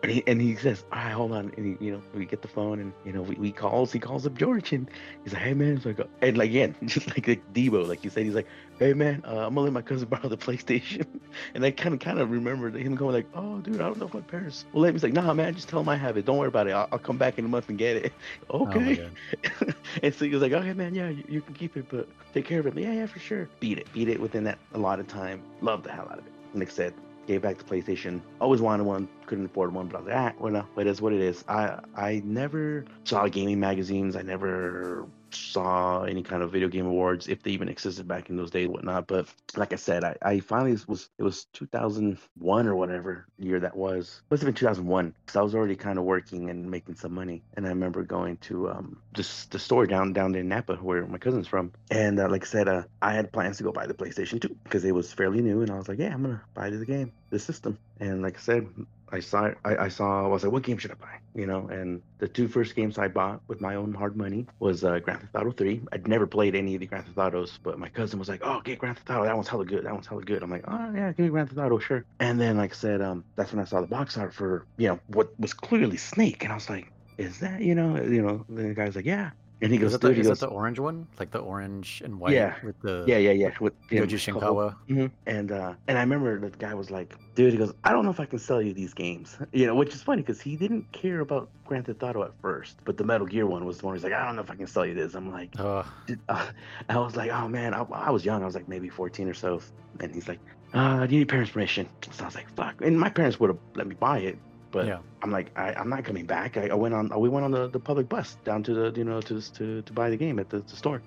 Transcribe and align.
and 0.04 0.12
he 0.12 0.24
and 0.28 0.40
he 0.42 0.56
says, 0.56 0.86
all 0.92 1.00
right, 1.00 1.12
hold 1.12 1.32
on, 1.34 1.52
and 1.58 1.78
he, 1.78 1.86
you 1.86 1.92
know, 1.92 2.02
we 2.14 2.26
get 2.26 2.42
the 2.42 2.48
phone, 2.48 2.80
and 2.80 2.94
you 3.04 3.12
know, 3.12 3.24
we, 3.24 3.36
we 3.36 3.52
calls, 3.52 3.92
he 3.92 4.00
calls 4.00 4.26
up 4.26 4.36
George, 4.38 4.72
and 4.72 4.90
he's 5.24 5.34
like, 5.34 5.42
hey 5.42 5.54
man, 5.54 5.76
it's 5.76 5.86
like, 5.86 6.00
and 6.22 6.38
like 6.38 6.50
again, 6.50 6.76
just 6.86 7.08
like 7.10 7.28
like 7.28 7.54
Deebo, 7.54 7.86
like 7.88 8.04
you 8.06 8.10
said, 8.10 8.24
he's 8.24 8.36
like, 8.36 8.48
hey 8.80 8.94
man, 8.94 9.24
uh, 9.26 9.46
I'm 9.48 9.54
gonna 9.56 9.62
let 9.62 9.74
my 9.74 9.82
cousin 9.82 10.08
borrow 10.12 10.28
the 10.30 10.38
PlayStation. 10.38 11.06
And 11.54 11.64
I 11.64 11.72
kind 11.72 11.94
of 11.94 12.00
kind 12.00 12.20
of 12.20 12.32
remembered 12.32 12.76
him 12.76 12.96
going 12.96 13.14
like, 13.14 13.28
"Oh, 13.34 13.60
dude, 13.60 13.76
I 13.76 13.86
don't 13.86 13.98
know 14.00 14.08
if 14.08 14.14
my 14.14 14.22
parents 14.22 14.66
will 14.74 14.82
let 14.82 14.90
me." 14.90 14.94
He's 14.96 15.04
like, 15.04 15.14
"Nah, 15.14 15.34
man, 15.34 15.54
just 15.54 15.70
tell 15.70 15.80
them 15.80 15.90
I 15.90 15.96
have 15.96 16.18
it. 16.18 16.26
Don't 16.26 16.38
worry 16.38 16.48
about 16.48 16.68
it. 16.68 16.72
I'll, 16.72 16.88
I'll 16.92 17.00
come 17.00 17.18
back 17.18 17.38
in 17.38 17.46
a 17.46 17.48
month 17.48 17.70
and 17.70 17.78
get 17.78 17.98
it." 17.98 18.14
Oh 18.50 18.64
okay. 18.64 18.96
God. 18.96 19.76
and 20.04 20.14
so 20.14 20.26
he 20.26 20.32
was 20.32 20.42
like, 20.42 20.52
"Okay, 20.54 20.74
man, 20.74 20.94
yeah, 20.96 21.10
you, 21.10 21.24
you 21.28 21.42
can 21.42 21.54
keep 21.54 21.78
it, 21.78 21.88
but 21.90 22.08
take 22.34 22.46
care 22.46 22.60
of 22.60 22.68
it." 22.68 22.78
Yeah, 22.78 22.92
yeah, 22.94 23.06
for 23.06 23.20
sure. 23.20 23.50
Beat 23.60 23.78
it, 23.78 23.92
beat 23.94 24.10
it 24.10 24.20
within 24.20 24.44
that 24.46 24.58
a 24.74 24.78
lot 24.80 25.00
of 25.00 25.08
time. 25.08 25.44
Loved 25.62 25.84
the 25.84 25.92
hell 25.92 26.08
out 26.10 26.20
of 26.20 26.26
it. 26.26 26.34
I 26.60 26.66
said, 26.66 26.94
gave 27.28 27.42
back 27.42 27.58
the 27.58 27.64
PlayStation. 27.64 28.22
Always 28.42 28.62
wanted 28.62 28.86
one, 28.86 29.08
couldn't 29.26 29.46
afford 29.46 29.74
one, 29.74 29.88
but 29.88 29.98
I 29.98 30.00
was 30.00 30.08
like, 30.08 30.18
ah, 30.18 30.34
well, 30.40 30.52
no, 30.54 30.66
it 30.78 30.88
is 30.88 31.02
what 31.02 31.14
it 31.14 31.22
is. 31.22 31.44
I 31.48 31.80
I 31.96 32.22
never 32.26 32.86
saw 33.04 33.28
gaming 33.28 33.60
magazines. 33.60 34.16
I 34.16 34.22
never 34.22 35.06
saw 35.36 36.04
any 36.04 36.24
kind 36.24 36.44
of 36.44 36.52
video 36.52 36.68
game 36.68 36.86
awards 36.86 37.28
if 37.28 37.44
they 37.44 37.52
even 37.52 37.70
existed 37.70 38.08
back 38.08 38.30
in 38.30 38.38
those 38.38 38.52
days, 38.52 38.68
whatnot. 38.68 39.08
But 39.08 39.28
like 39.56 39.74
I 39.74 39.76
said, 39.76 40.04
I, 40.04 40.16
I 40.22 40.40
finally 40.40 40.78
was 40.88 41.10
it 41.18 41.24
was 41.24 41.46
2001 41.54 42.68
or 42.68 42.76
whatever 42.76 43.26
year 43.38 43.60
that 43.60 43.76
was. 43.76 44.22
It 44.26 44.32
must 44.32 44.42
have 44.42 44.48
been 44.48 44.56
2001 44.56 45.14
because 45.26 45.36
I 45.36 45.42
was 45.42 45.56
already 45.56 45.76
kind 45.76 45.98
of 45.98 46.06
working 46.06 46.50
and 46.50 46.70
making 46.70 46.96
some 46.96 47.14
money. 47.14 47.44
And 47.56 47.66
I 47.66 47.70
remember 47.70 48.04
going 48.04 48.38
to 48.38 48.70
um 48.70 49.02
just 49.14 49.52
the 49.52 49.60
store 49.60 49.86
down 49.86 50.14
down 50.14 50.36
in 50.36 50.48
Napa 50.48 50.76
where 50.76 51.06
my 51.06 51.18
cousin's 51.18 51.48
from. 51.48 51.72
And 51.92 52.20
uh, 52.20 52.30
like 52.30 52.44
I 52.44 52.48
said, 52.48 52.68
uh, 52.68 52.84
I 53.02 53.14
had 53.14 53.32
plans 53.32 53.58
to 53.58 53.64
go 53.64 53.72
buy 53.72 53.88
the 53.88 53.94
PlayStation 53.94 54.42
2 54.42 54.56
because 54.64 54.84
it 54.86 54.94
was 54.94 55.12
fairly 55.14 55.42
new, 55.42 55.62
and 55.62 55.72
I 55.72 55.78
was 55.78 55.88
like, 55.88 56.00
yeah, 56.00 56.14
I'm 56.14 56.22
gonna 56.22 56.42
buy 56.54 56.70
the 56.70 56.86
game, 56.86 57.12
the 57.30 57.40
system. 57.40 57.78
And 58.00 58.22
like 58.22 58.38
I 58.38 58.42
said, 58.42 58.68
I 59.12 59.20
saw 59.20 59.52
I, 59.64 59.78
I 59.78 59.88
saw 59.88 60.26
I 60.26 60.28
was 60.28 60.44
like, 60.44 60.52
what 60.52 60.64
game 60.64 60.78
should 60.78 60.92
I 60.92 60.96
buy? 60.96 61.20
You 61.36 61.46
know, 61.46 61.68
and 61.68 62.02
the 62.18 62.28
two 62.28 62.48
first 62.48 62.76
games 62.76 62.98
I 62.98 63.08
bought 63.08 63.42
with 63.48 63.62
my 63.62 63.76
own 63.76 63.94
hard 63.94 64.18
money 64.18 64.48
was 64.60 64.84
uh, 64.84 65.00
Grand 65.00 65.22
Theft 65.22 65.36
Auto 65.36 65.52
3. 65.52 65.82
I'd 65.92 66.08
never 66.08 66.26
played 66.26 66.56
any 66.56 66.74
of 66.76 66.80
the 66.80 66.88
Grand 66.88 67.06
Theft 67.06 67.18
Autos, 67.18 67.60
but 67.62 67.78
my 67.78 67.90
cousin 67.90 68.20
was 68.20 68.28
like, 68.28 68.42
oh, 68.44 68.62
get 68.62 68.80
Grand 68.80 68.98
Theft 68.98 69.10
Auto. 69.10 69.24
That 69.26 69.36
one's 69.36 69.48
hella 69.48 69.66
good. 69.66 69.86
That 69.86 69.94
one's 69.94 70.08
hella 70.08 70.24
good. 70.24 70.44
I'm 70.44 70.50
like, 70.50 70.64
oh 70.68 70.92
yeah, 70.96 71.12
give 71.12 71.26
me 71.26 71.30
Grand 71.30 71.50
Theft 71.50 71.60
Auto, 71.60 71.80
sure. 71.80 72.06
And 72.20 72.40
then 72.40 72.58
like 72.58 72.72
I 72.72 72.76
said, 72.76 73.02
um, 73.02 73.24
that's 73.36 73.52
when 73.52 73.62
I 73.62 73.66
saw 73.66 73.82
the 73.82 73.88
box 73.88 74.18
art 74.18 74.34
for 74.34 74.66
you 74.78 74.90
know 74.90 75.00
what 75.08 75.38
was 75.40 75.54
clearly 75.54 75.98
Snake, 75.98 76.44
and 76.44 76.52
I 76.52 76.56
was 76.56 76.70
like, 76.70 76.92
is 77.18 77.40
that 77.40 77.62
you 77.62 77.76
know 77.76 78.02
you 78.02 78.22
know 78.22 78.46
the 78.50 78.74
guy's 78.74 78.96
like, 78.96 79.06
yeah. 79.06 79.32
And 79.60 79.72
he 79.72 79.78
Is 79.78 79.82
goes, 79.82 79.92
that, 79.94 80.02
the, 80.02 80.10
dude, 80.10 80.20
is 80.20 80.28
goes, 80.28 80.40
that 80.42 80.50
the 80.50 80.52
orange 80.52 80.78
one? 80.78 81.08
Like 81.20 81.32
the 81.32 81.40
orange 81.40 82.02
and 82.06 82.20
white 82.20 82.34
Yeah. 82.34 82.54
with 82.64 82.80
the 82.82 83.04
yeah, 83.08 83.18
yeah, 83.18 83.32
yeah. 83.32 83.52
With 83.60 83.74
you 83.90 84.00
know, 84.02 84.06
Shinkawa. 84.06 84.76
Mhm. 84.88 85.10
And 85.26 85.52
uh, 85.52 85.74
and 85.88 85.98
I 85.98 86.02
remember 86.02 86.40
the 86.40 86.56
guy 86.56 86.76
was 86.76 86.92
like, 86.92 87.16
dude, 87.34 87.54
he 87.54 87.58
goes, 87.58 87.74
I 87.84 87.92
don't 87.92 88.06
know 88.06 88.12
if 88.12 88.20
I 88.20 88.26
can 88.26 88.38
sell 88.38 88.62
you 88.62 88.74
these 88.74 88.94
games, 88.94 89.36
you 89.54 89.66
know, 89.66 89.74
which 89.74 89.96
is 89.96 90.04
funny 90.04 90.22
because 90.22 90.40
he 90.40 90.56
didn't 90.56 90.92
care 90.92 91.22
about 91.22 91.50
Grand 91.66 91.88
Theft 91.88 92.04
Auto 92.04 92.22
at 92.24 92.34
first, 92.40 92.78
but 92.86 92.98
the 92.98 93.04
Metal 93.04 93.26
Gear 93.26 93.48
one 93.48 93.66
was 93.66 93.80
the 93.80 93.88
one 93.88 93.96
he's 93.96 94.04
like, 94.04 94.14
I 94.14 94.24
don't 94.26 94.36
know 94.36 94.44
if 94.44 94.52
I 94.52 94.56
can 94.56 94.68
sell 94.68 94.86
you 94.86 94.94
this. 94.94 95.16
I'm 95.16 95.32
like, 95.32 95.50
Uh, 95.60 95.84
uh, 96.30 96.46
I 96.90 96.98
was 97.00 97.16
like, 97.16 97.32
oh 97.32 97.48
man, 97.48 97.74
I, 97.74 97.82
I 97.92 98.12
was 98.12 98.24
young, 98.24 98.44
I 98.44 98.46
was 98.46 98.54
like 98.56 98.68
maybe 98.68 98.90
14 98.90 99.28
or 99.28 99.34
so, 99.34 99.60
and 100.00 100.14
he's 100.14 100.28
like, 100.28 100.40
uh, 100.74 101.08
do 101.08 101.16
you 101.16 101.22
need 101.22 101.30
parents' 101.30 101.52
permission? 101.52 101.90
So 102.12 102.24
I 102.24 102.28
was 102.28 102.36
like, 102.36 102.50
fuck, 102.56 102.76
and 102.82 103.00
my 103.00 103.10
parents 103.10 103.40
would 103.40 103.50
have 103.50 103.60
let 103.76 103.88
me 103.88 103.96
buy 103.96 104.20
it, 104.20 104.38
but 104.72 104.88
yeah. 104.88 105.00
I'm 105.22 105.32
like, 105.32 105.52
I, 105.58 105.74
I'm 105.74 105.90
not 105.90 106.04
coming 106.04 106.26
back. 106.26 106.58
I, 106.58 106.68
I 106.68 106.74
went 106.74 106.94
on, 106.94 107.10
we 107.20 107.30
went 107.30 107.46
on 107.46 107.52
the, 107.52 107.68
the 107.68 107.80
public 107.80 108.10
bus 108.10 108.38
down 108.44 108.64
to 108.64 108.74
the, 108.74 108.98
you 108.98 109.04
know, 109.04 109.22
to 109.22 109.42
to 109.54 109.82
to 109.82 109.94
buy 109.94 110.10
the 110.10 110.18
game 110.18 110.40
at 110.40 110.50
the, 110.50 110.60
the 110.60 110.76
store. 110.76 111.02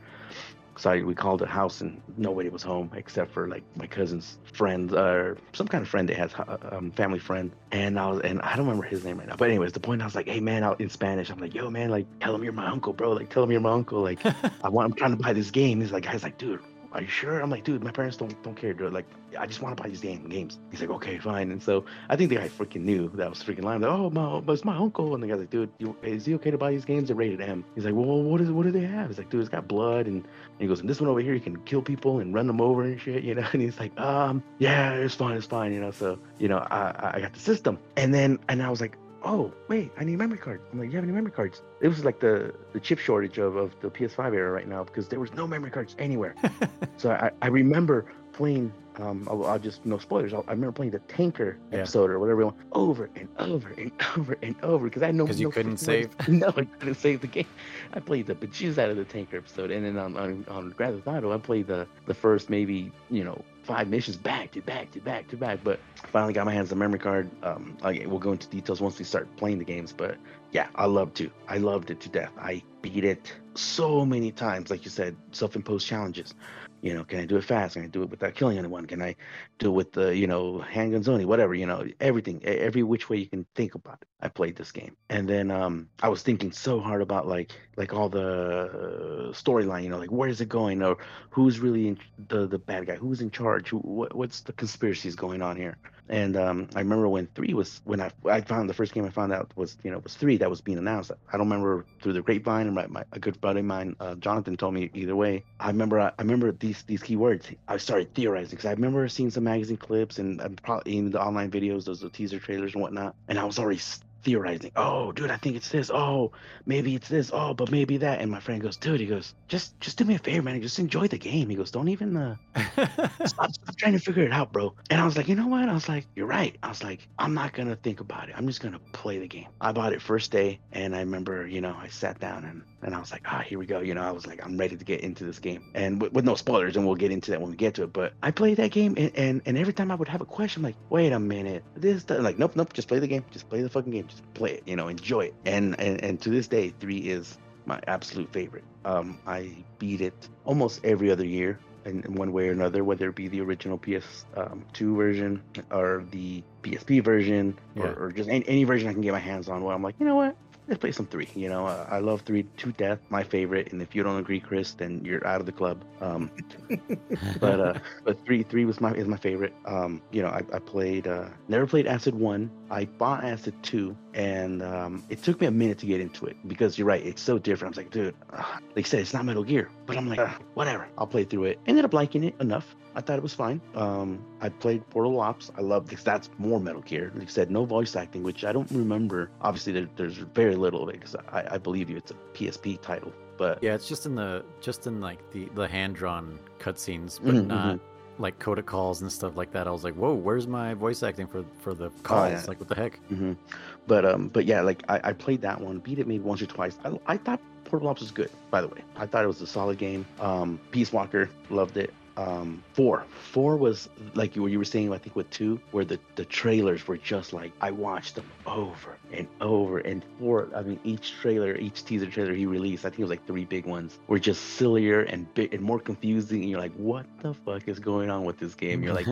So 0.81 0.91
I, 0.91 1.03
we 1.03 1.15
called 1.15 1.41
the 1.41 1.47
house 1.47 1.83
and 1.83 2.01
nobody 2.17 2.49
was 2.49 2.63
home 2.63 2.91
except 2.95 3.33
for 3.33 3.47
like 3.47 3.63
my 3.77 3.87
cousin's 3.87 4.39
friend 4.55 4.91
or 4.93 5.37
some 5.53 5.69
kind 5.69 5.83
of 5.83 5.89
friend 5.89 6.09
they 6.09 6.15
has 6.15 6.33
uh, 6.35 6.57
um, 6.73 6.91
family 6.93 7.19
friend. 7.19 7.53
And 7.71 7.99
I 7.99 8.11
was, 8.11 8.21
and 8.23 8.41
I 8.41 8.57
don't 8.57 8.67
remember 8.67 8.87
his 8.87 9.05
name 9.05 9.19
right 9.19 9.29
now. 9.29 9.37
But 9.37 9.51
anyways, 9.51 9.73
the 9.73 9.81
point 9.81 10.01
I 10.01 10.07
was 10.07 10.15
like, 10.15 10.27
hey 10.27 10.41
man, 10.41 10.65
out 10.65 10.81
in 10.81 10.89
Spanish, 10.89 11.29
I'm 11.29 11.39
like, 11.39 11.55
yo 11.55 11.69
man, 11.69 11.91
like 11.91 12.07
tell 12.21 12.35
him 12.35 12.43
you're 12.43 12.55
my 12.55 12.67
uncle, 12.67 12.95
bro. 12.95 13.13
Like 13.13 13.29
tell 13.29 13.43
him 13.43 13.51
you're 13.51 13.61
my 13.61 13.73
uncle. 13.73 14.01
Like 14.01 14.25
I 14.65 14.71
want, 14.71 14.87
I'm 14.87 14.95
trying 14.95 15.11
to 15.11 15.23
buy 15.23 15.35
this 15.35 15.51
game. 15.51 15.83
He's 15.83 15.93
like, 15.93 16.05
guy's 16.05 16.23
like, 16.23 16.39
dude, 16.39 16.61
are 16.93 17.01
you 17.03 17.09
sure? 17.09 17.41
I'm 17.41 17.51
like, 17.51 17.65
dude, 17.65 17.85
my 17.85 17.91
parents 17.93 18.17
don't 18.17 18.41
don't 18.43 18.57
care, 18.57 18.73
dude. 18.75 18.93
Like, 18.93 19.07
I 19.39 19.47
just 19.47 19.63
want 19.63 19.77
to 19.77 19.83
buy 19.83 19.89
these 19.89 20.01
damn 20.01 20.29
games. 20.29 20.59
He's 20.71 20.81
like, 20.81 20.91
okay, 20.91 21.19
fine. 21.19 21.53
And 21.53 21.63
so 21.63 21.85
I 22.09 22.17
think 22.17 22.31
the 22.31 22.37
guy 22.37 22.49
freaking 22.49 22.81
knew 22.83 23.09
that 23.15 23.27
I 23.27 23.29
was 23.29 23.43
freaking 23.45 23.63
lying. 23.63 23.81
Like, 23.83 23.91
oh, 23.93 24.11
my, 24.11 24.41
but 24.41 24.53
it's 24.55 24.65
my 24.65 24.77
uncle. 24.77 25.15
And 25.15 25.23
the 25.23 25.29
guy's 25.29 25.39
like, 25.39 25.51
dude, 25.51 25.71
you, 25.79 25.95
is 26.03 26.27
he 26.27 26.35
okay 26.35 26.51
to 26.51 26.59
buy 26.59 26.73
these 26.73 26.85
games? 26.85 27.07
They're 27.09 27.17
rated 27.17 27.41
M. 27.41 27.65
He's 27.77 27.85
like, 27.85 27.95
well, 27.95 28.23
what 28.23 28.41
is 28.41 28.51
what 28.51 28.65
do 28.65 28.73
they 28.73 28.81
have? 28.81 29.09
He's 29.09 29.19
like, 29.19 29.31
dude, 29.31 29.41
it's 29.41 29.49
got 29.49 29.69
blood, 29.69 30.07
and, 30.07 30.17
and 30.25 30.27
he 30.59 30.67
goes, 30.67 30.81
and 30.81 30.91
this 30.91 31.01
one 31.01 31.09
over 31.09 31.21
here, 31.21 31.35
you 31.35 31.41
can 31.41 31.57
kill 31.63 31.83
people 31.83 32.19
and 32.19 32.35
run 32.35 32.47
them 32.49 32.61
over 32.61 32.83
and 32.83 33.01
shit, 33.01 33.23
you 33.23 33.35
know. 33.35 33.47
And 33.53 33.63
he's 33.63 33.79
like, 33.79 33.99
um, 34.01 34.43
yeah, 34.59 34.93
it's 34.95 35.15
fine, 35.15 35.37
it's 35.37 35.47
fine, 35.47 35.73
you 35.73 35.81
know. 35.81 35.91
So 35.93 36.19
you 36.39 36.49
know, 36.49 36.59
I 36.59 36.91
I- 36.91 37.13
I 37.17 37.21
got 37.21 37.33
the 37.33 37.41
system, 37.41 37.79
and 37.97 38.13
then 38.13 38.39
and 38.49 38.63
I 38.63 38.69
was 38.71 38.81
like. 38.81 38.97
Oh 39.23 39.53
wait, 39.69 39.93
I 39.99 40.05
need 40.05 40.15
a 40.15 40.17
memory 40.17 40.39
card. 40.39 40.63
I'm 40.73 40.79
like, 40.79 40.89
you 40.91 40.95
have 40.97 41.05
any 41.05 41.13
memory 41.13 41.33
cards? 41.33 41.63
It 41.81 41.89
was 41.89 42.05
like 42.05 42.21
the 42.21 42.55
the 42.73 42.81
chip 42.81 42.99
shortage 42.99 43.39
of, 43.39 43.57
of 43.57 43.75
the 43.81 43.91
PS5 43.91 44.35
era 44.35 44.51
right 44.51 44.67
now 44.67 44.83
because 44.85 45.09
there 45.09 45.21
was 45.21 45.33
no 45.35 45.47
memory 45.47 45.71
cards 45.71 45.95
anywhere. 45.99 46.35
So 46.97 47.13
I, 47.13 47.31
I 47.41 47.47
remember 47.49 48.05
playing. 48.33 48.73
Um, 48.99 49.27
I'll, 49.31 49.45
I'll 49.47 49.59
just 49.59 49.87
no 49.87 49.99
spoilers. 49.99 50.35
I'll, 50.35 50.45
I 50.49 50.53
remember 50.53 50.73
playing 50.73 50.93
the 50.93 50.99
Tanker 51.01 51.57
Yeah. 51.73 51.79
episode 51.79 52.11
or 52.11 52.19
whatever, 52.19 52.45
one, 52.47 52.55
over 52.73 53.09
and 53.17 53.29
over 53.39 53.69
and 53.79 53.93
over 54.17 54.37
and 54.43 54.57
over 54.63 54.85
because 54.87 55.03
I 55.03 55.11
know 55.11 55.27
'Cause 55.27 55.41
you 55.41 55.47
no 55.47 55.53
couldn't 55.53 55.77
save. 55.79 56.11
No, 56.29 56.49
I 56.49 56.65
couldn't 56.65 56.97
save 56.97 57.21
the 57.21 57.27
game. 57.27 57.47
I 57.95 58.01
played 58.01 58.27
the 58.27 58.35
bejesus 58.35 58.79
out 58.79 58.91
of 58.91 58.97
the 58.97 59.05
Tanker 59.05 59.37
episode, 59.39 59.71
and 59.71 59.85
then 59.87 59.97
on 59.97 60.17
on, 60.17 60.45
on 60.49 60.71
Grand 60.71 60.97
Theft 60.97 61.09
Auto, 61.17 61.33
I 61.33 61.39
played 61.39 61.67
the 61.67 61.87
the 62.07 62.15
first 62.15 62.51
maybe 62.51 62.91
you 63.11 63.25
know 63.25 63.43
five 63.63 63.89
missions 63.89 64.17
back 64.17 64.51
to 64.53 64.61
back 64.61 64.91
to 64.93 65.01
back 65.01 65.29
to 65.29 65.37
back. 65.37 65.61
But 65.63 65.79
finally 66.11 66.33
got 66.33 66.45
my 66.47 66.53
hands 66.53 66.73
on 66.73 66.79
the 66.79 66.85
memory 66.85 66.99
card. 66.99 67.31
Um, 67.45 67.77
I, 67.83 68.05
we'll 68.07 68.19
go 68.19 68.33
into 68.33 68.49
details 68.49 68.81
once 68.81 68.99
we 68.99 69.05
start 69.05 69.29
playing 69.37 69.59
the 69.59 69.65
games, 69.65 69.93
but 69.93 70.17
yeah, 70.53 70.67
I 70.75 70.87
loved 70.87 71.17
to. 71.19 71.31
I 71.49 71.59
loved 71.59 71.91
it 71.91 72.01
to 72.01 72.09
death. 72.09 72.33
I 72.39 72.63
beat 72.83 73.05
it 73.05 73.33
so 73.55 74.05
many 74.05 74.33
times, 74.33 74.71
like 74.71 74.85
you 74.85 74.91
said, 74.91 75.15
self-imposed 75.33 75.87
challenges. 75.87 76.35
You 76.83 76.95
know, 76.95 77.05
can 77.05 77.21
I 77.21 77.27
do 77.27 77.37
it 77.37 77.45
fast? 77.45 77.75
Can 77.75 77.85
I 77.85 77.89
do 77.89 78.03
it 78.03 78.11
without 78.11 78.35
killing 78.35 78.59
anyone? 78.59 78.87
Can 78.87 79.03
I 79.03 79.17
do 79.59 79.69
it 79.69 79.75
with 79.75 79.93
the, 79.93 80.17
you 80.17 80.27
know, 80.27 80.65
handguns 80.73 81.09
only? 81.09 81.25
Whatever, 81.25 81.55
you 81.55 81.67
know, 81.67 81.87
everything, 82.01 82.43
every 82.45 82.83
which 82.83 83.09
way 83.11 83.19
you 83.19 83.27
can 83.27 83.47
think 83.55 83.75
about 83.75 83.99
it. 84.03 84.09
I 84.21 84.29
played 84.29 84.57
this 84.57 84.73
game, 84.73 84.97
and 85.09 85.29
then 85.29 85.51
um, 85.51 85.89
I 86.03 86.09
was 86.09 86.23
thinking 86.23 86.53
so 86.53 86.81
hard 86.81 87.03
about 87.03 87.27
like, 87.27 87.53
like 87.81 87.95
all 87.95 88.09
the 88.09 88.21
uh, 88.21 89.33
storyline. 89.33 89.83
You 89.85 89.89
know, 89.89 89.99
like 89.99 90.13
where 90.13 90.29
is 90.29 90.41
it 90.41 90.49
going, 90.49 90.83
or 90.83 90.99
who's 91.31 91.59
really 91.59 91.89
in, 91.89 91.99
the 92.29 92.47
the 92.47 92.59
bad 92.59 92.87
guy? 92.87 92.97
Who's 92.97 93.21
in 93.23 93.31
charge? 93.31 93.71
Who, 93.71 93.79
what, 93.79 94.15
what's 94.15 94.41
the 94.43 94.53
conspiracies 94.53 95.17
going 95.17 95.41
on 95.41 95.57
here? 95.57 95.79
And 96.11 96.37
um, 96.37 96.69
I 96.75 96.81
remember 96.81 97.09
when 97.09 97.29
three 97.35 97.55
was 97.55 97.81
when 97.85 98.01
I 98.01 98.11
I 98.27 98.41
found 98.43 98.69
the 98.69 98.75
first 98.75 98.93
game 98.93 99.05
I 99.05 99.11
found 99.11 99.33
out 99.33 99.51
was 99.57 99.79
you 99.83 99.91
know 99.91 99.99
was 99.99 100.15
three 100.15 100.37
that 100.39 100.51
was 100.51 100.61
being 100.61 100.77
announced. 100.77 101.13
I 101.33 101.37
don't 101.39 101.49
remember 101.49 101.87
through 102.03 102.15
the 102.15 102.23
grapevine 102.23 102.67
and 102.67 102.75
my, 102.75 102.87
my 102.89 103.05
a 103.13 103.19
good 103.19 103.41
buddy 103.41 103.61
of 103.61 103.67
mine 103.67 103.97
uh, 104.01 104.17
Jonathan 104.17 104.57
told 104.57 104.75
me 104.75 104.91
either 104.93 105.17
way. 105.17 105.45
I 105.59 105.69
remember 105.69 106.01
I, 106.01 106.09
I 106.19 106.23
remember 106.23 106.53
these 106.53 106.83
these 106.83 107.03
keywords. 107.03 107.45
I 107.67 107.79
started 107.79 108.13
theorizing 108.15 108.51
because 108.51 108.67
I 108.67 108.73
remember 108.73 109.09
seeing 109.09 109.31
some 109.31 109.45
magazine 109.45 109.79
clips 109.79 110.19
and, 110.19 110.41
probably 110.63 110.99
in 110.99 111.11
the 111.11 111.23
online 111.23 111.51
videos, 111.51 111.85
those 111.85 112.01
the 112.01 112.11
teaser 112.11 112.41
trailers 112.41 112.75
and 112.75 112.83
whatnot. 112.83 113.15
And 113.29 113.39
I 113.39 113.45
was 113.45 113.59
already 113.59 113.81
theorizing. 114.23 114.73
Oh, 114.77 115.13
dude, 115.13 115.31
I 115.31 115.37
think 115.37 115.57
it's 115.57 115.69
this. 115.71 115.91
Oh, 115.91 116.33
maybe 116.67 116.95
it's 116.95 117.09
this. 117.09 117.31
Oh, 117.33 117.55
but 117.55 117.71
maybe 117.71 117.99
that. 117.99 118.21
And 118.21 118.31
my 118.31 118.41
friend 118.41 118.61
goes, 118.61 118.77
dude, 118.77 119.01
he 119.01 119.07
goes, 119.07 119.35
just 119.49 119.79
just 119.81 119.99
do 119.99 120.05
me 120.05 120.15
a 120.15 120.19
favor, 120.19 120.43
man. 120.43 120.61
Just 120.63 120.79
enjoy 120.79 121.09
the 121.09 121.19
game. 121.19 121.49
He 121.49 121.57
goes, 121.57 121.71
don't 121.71 121.89
even 121.89 122.17
uh, 122.17 122.37
stop, 123.27 123.53
stop 123.53 123.77
trying 123.77 123.93
to 123.93 123.99
figure 123.99 124.25
it 124.25 124.33
out, 124.33 124.53
bro. 124.53 124.75
And 124.91 125.01
I 125.01 125.05
was 125.05 125.17
like, 125.17 125.29
you 125.29 125.35
know 125.35 125.47
what? 125.49 125.69
I 125.69 125.73
was 125.73 125.89
like, 125.89 126.07
you're 126.15 126.27
right. 126.27 126.57
I 126.63 126.69
was 126.69 126.83
like, 126.83 127.09
I'm 127.19 127.35
not 127.35 127.53
gonna 127.53 127.77
think 127.77 128.01
about 128.01 128.29
it. 128.29 128.35
I'm 128.37 128.47
just 128.47 128.61
gonna 128.61 128.81
play 128.93 129.19
the 129.19 129.29
game. 129.29 129.49
I 129.61 129.73
bought 129.73 129.93
it 129.93 130.03
first 130.03 130.31
day, 130.31 130.61
and 130.73 130.95
I 130.95 131.01
remember, 131.01 131.47
you 131.47 131.61
know, 131.61 131.77
I 131.79 131.89
sat 131.89 132.21
down 132.21 132.45
and 132.45 132.63
and 132.83 132.95
I 132.95 132.99
was 133.01 133.13
like, 133.13 133.23
ah, 133.27 133.41
here 133.41 133.59
we 133.59 133.67
go. 133.67 133.81
You 133.81 133.95
know, 133.95 134.03
I 134.03 134.11
was 134.11 134.27
like, 134.27 134.45
I'm 134.45 134.57
ready 134.57 134.77
to 134.77 134.85
get 134.85 135.01
into 135.01 135.25
this 135.25 135.39
game, 135.39 135.71
and 135.75 136.01
with, 136.01 136.13
with 136.13 136.25
no 136.25 136.35
spoilers, 136.35 136.77
and 136.77 136.87
we'll 136.87 136.97
get 136.97 137.11
into 137.11 137.31
that 137.33 137.41
when 137.41 137.51
we 137.51 137.57
get 137.57 137.75
to 137.75 137.83
it. 137.85 137.93
But 137.93 138.15
I 138.23 138.31
played 138.31 138.57
that 138.59 138.71
game, 138.71 138.95
and 138.97 139.11
and, 139.17 139.43
and 139.47 139.59
every 139.59 139.73
time 139.73 139.91
I 139.91 139.95
would 139.95 140.09
have 140.09 140.21
a 140.21 140.27
question, 140.27 140.61
I'm 140.61 140.65
like, 140.65 140.77
wait 140.91 141.13
a 141.13 141.19
minute, 141.21 141.65
this, 141.77 142.05
that, 142.05 142.23
like, 142.23 142.39
nope, 142.39 142.57
nope, 142.57 142.73
just 142.73 142.89
play 142.89 142.99
the 142.99 143.07
game, 143.09 143.25
just 143.31 143.49
play 143.49 143.63
the 143.63 143.69
fucking 143.71 143.93
game, 143.93 144.07
just 144.09 144.23
play 144.35 144.53
it, 144.55 144.63
you 144.67 144.77
know, 144.77 144.89
enjoy 144.89 145.27
it. 145.27 145.35
And 145.45 145.79
and 145.81 146.03
and 146.03 146.21
to 146.23 146.31
this 146.31 146.49
day, 146.49 146.73
three 146.81 146.99
is 146.99 147.37
my 147.67 147.81
absolute 147.87 148.33
favorite. 148.33 148.65
Um, 148.85 149.19
I 149.27 149.55
beat 149.79 150.01
it 150.01 150.29
almost 150.47 150.81
every 150.85 151.11
other 151.11 151.25
year 151.27 151.59
in, 151.85 152.03
in 152.05 152.15
one 152.15 152.33
way 152.33 152.49
or 152.49 152.53
another, 152.53 152.83
whether 152.85 153.09
it 153.11 153.15
be 153.15 153.29
the 153.29 153.41
original 153.43 153.79
PS2 153.79 154.25
um, 154.37 154.65
two 154.73 154.97
version 154.97 155.43
or 155.71 156.05
the 156.11 156.43
PSP 156.63 157.03
version 157.05 157.59
Yeah. 157.77 157.85
or, 157.85 158.05
or 158.07 158.13
just 158.13 158.29
any, 158.31 158.47
any 158.49 158.65
version 158.65 158.89
I 158.89 158.93
can 158.95 159.03
get 159.03 159.13
my 159.13 159.19
hands 159.19 159.49
on. 159.51 159.63
Where 159.63 159.75
I'm 159.75 159.83
like, 159.83 159.95
you 160.01 160.07
know 160.07 160.17
what? 160.17 160.35
Let's 160.71 160.79
play 160.79 160.93
some 160.93 161.07
three. 161.07 161.29
You 161.35 161.49
know, 161.49 161.67
uh, 161.67 161.85
I 161.91 161.99
love 161.99 162.21
three 162.21 162.45
to 162.45 162.71
death, 162.71 163.01
my 163.09 163.25
favorite. 163.25 163.73
And 163.73 163.83
if 163.83 163.93
you 163.93 164.05
don't 164.05 164.21
agree, 164.21 164.39
Chris, 164.39 164.73
then 164.73 165.05
you're 165.05 165.27
out 165.27 165.41
of 165.41 165.47
the 165.47 165.51
club. 165.51 165.85
Um, 166.01 166.31
but 167.41 167.59
uh, 167.61 167.75
but 168.05 168.25
three 168.25 168.45
three 168.45 168.65
was 168.65 168.81
my 168.81 168.93
is 168.93 169.09
my 169.09 169.17
favorite. 169.17 169.53
Um, 169.67 170.01
you 170.13 170.23
know, 170.23 170.29
I, 170.29 170.43
I 170.55 170.61
played 170.61 171.09
uh, 171.09 171.25
never 171.49 171.67
played 171.67 171.89
Acid 171.89 172.15
one. 172.15 172.53
I 172.71 172.85
bought 172.85 173.25
Acid 173.25 173.61
two, 173.65 173.97
and 174.15 174.63
um, 174.63 175.03
it 175.09 175.25
took 175.25 175.41
me 175.41 175.49
a 175.49 175.51
minute 175.51 175.79
to 175.79 175.87
get 175.87 176.01
into 176.01 176.27
it 176.27 176.37
because 176.47 176.79
you're 176.79 176.87
right, 176.87 177.05
it's 177.05 177.21
so 177.21 177.37
different. 177.37 177.77
I 177.77 177.81
was 177.81 177.85
like, 177.85 177.91
dude, 177.91 178.15
uh, 178.33 178.45
like 178.77 178.87
I 178.87 178.89
said, 178.89 179.01
it's 179.01 179.13
not 179.13 179.25
Metal 179.25 179.43
Gear, 179.43 179.69
but 179.87 179.97
I'm 179.97 180.09
like, 180.09 180.21
"Ah, 180.21 180.39
whatever, 180.55 180.87
I'll 180.97 181.09
play 181.09 181.25
through 181.25 181.45
it. 181.47 181.59
Ended 181.67 181.85
up 181.85 181.93
liking 181.93 182.23
it 182.23 182.37
enough. 182.39 182.77
I 182.95 183.01
thought 183.01 183.17
it 183.19 183.23
was 183.23 183.35
fine. 183.35 183.61
Um, 183.75 184.19
I 184.41 184.49
played 184.49 184.89
Portable 184.91 185.21
Ops. 185.21 185.51
I 185.57 185.61
love 185.61 185.87
because 185.87 186.05
that's 186.05 186.29
more 186.39 186.59
Metal 186.61 186.81
Gear. 186.83 187.13
Like 187.15 187.29
I 187.29 187.31
said, 187.31 187.51
no 187.51 187.65
voice 187.65 187.95
acting, 187.97 188.23
which 188.23 188.45
I 188.45 188.53
don't 188.53 188.71
remember. 188.71 189.31
Obviously, 189.43 189.73
there, 189.73 189.89
there's 189.97 190.17
very 190.17 190.57
little 190.57 190.83
of 190.83 190.89
it 190.89 191.01
because 191.01 191.15
I, 191.31 191.47
I 191.53 191.59
believe 191.59 191.89
you, 191.91 191.97
it's 191.97 192.11
a 192.11 192.15
PSP 192.35 192.81
title. 192.81 193.13
But 193.37 193.63
yeah, 193.63 193.75
it's 193.75 193.89
just 193.89 194.07
in 194.07 194.15
the 194.15 194.45
just 194.61 194.87
in 194.87 195.01
like 195.01 195.19
the 195.33 195.47
the 195.55 195.67
hand 195.67 195.95
drawn 195.95 196.39
cutscenes, 196.59 197.19
but 197.23 197.35
Mhm, 197.35 197.47
not 197.47 197.79
like 198.19 198.39
codec 198.39 198.67
calls 198.67 199.01
and 199.01 199.11
stuff 199.11 199.35
like 199.37 199.51
that. 199.53 199.67
I 199.67 199.71
was 199.71 199.83
like, 199.83 199.95
whoa, 199.95 200.13
where's 200.13 200.47
my 200.47 200.75
voice 200.75 201.03
acting 201.03 201.27
for 201.27 201.45
for 201.61 201.73
the 201.75 201.89
calls? 202.03 202.29
yeah. 202.31 202.45
Like, 202.47 202.59
what 202.61 202.69
the 202.69 202.75
heck? 202.75 202.99
hmm 203.09 203.33
But 203.87 204.05
um, 204.05 204.29
but 204.29 204.45
yeah, 204.45 204.61
like 204.61 204.83
I, 204.89 205.01
I 205.05 205.13
played 205.15 205.41
that 205.43 205.59
one, 205.61 205.79
beat 205.79 205.99
it 206.01 206.07
maybe 206.07 206.23
once 206.23 206.43
or 206.43 206.47
twice. 206.47 206.77
I, 206.85 206.99
I 207.07 207.17
thought 207.17 207.41
Portable 207.65 207.89
Ops 207.89 208.01
was 208.03 208.11
good, 208.11 208.31
by 208.51 208.61
the 208.61 208.69
way. 208.69 208.81
I 208.97 209.07
thought 209.07 209.25
it 209.25 209.29
was 209.29 209.41
a 209.41 209.47
solid 209.47 209.79
game. 209.79 210.05
Um, 210.21 210.61
Peace 210.71 210.93
Walker, 210.93 211.31
loved 211.49 211.77
it. 211.79 211.95
Um 212.17 212.63
four. 212.73 213.05
Four 213.33 213.57
was 213.57 213.89
like 214.15 214.35
what 214.37 214.51
you 214.51 214.59
were 214.59 214.65
saying. 214.65 214.93
I 214.93 214.99
think 214.99 215.17
with 215.17 215.31
two, 215.31 215.61
where 215.71 215.85
the 215.85 215.99
the 216.17 216.25
trailers 216.25 216.87
were 216.87 216.97
just 216.97 217.33
like 217.33 217.53
I 217.61 217.71
watched 217.71 218.17
them 218.17 218.27
over 218.47 218.97
and 219.13 219.29
over. 219.41 219.79
And 219.79 220.05
four, 220.19 220.49
I 220.55 220.63
mean, 220.63 220.81
each 220.85 221.13
trailer, 221.21 221.57
each 221.57 221.85
teaser 221.85 222.07
trailer 222.07 222.35
he 222.35 222.47
released, 222.47 222.85
I 222.85 222.91
think 222.91 223.01
it 223.01 223.05
was 223.05 223.11
like 223.11 223.27
three 223.27 223.45
big 223.45 223.67
ones, 223.67 223.99
were 224.09 224.19
just 224.19 224.43
sillier 224.57 225.03
and 225.03 225.27
and 225.37 225.61
more 225.61 225.79
confusing. 225.79 226.43
And 226.43 226.51
you're 226.51 226.61
like, 226.61 226.75
what 226.75 227.07
the 227.21 227.35
fuck 227.35 227.69
is 227.69 227.79
going 227.79 228.11
on 228.11 228.25
with 228.25 228.39
this 228.39 228.55
game? 228.55 228.83
You're 228.83 228.95
like, 228.95 229.07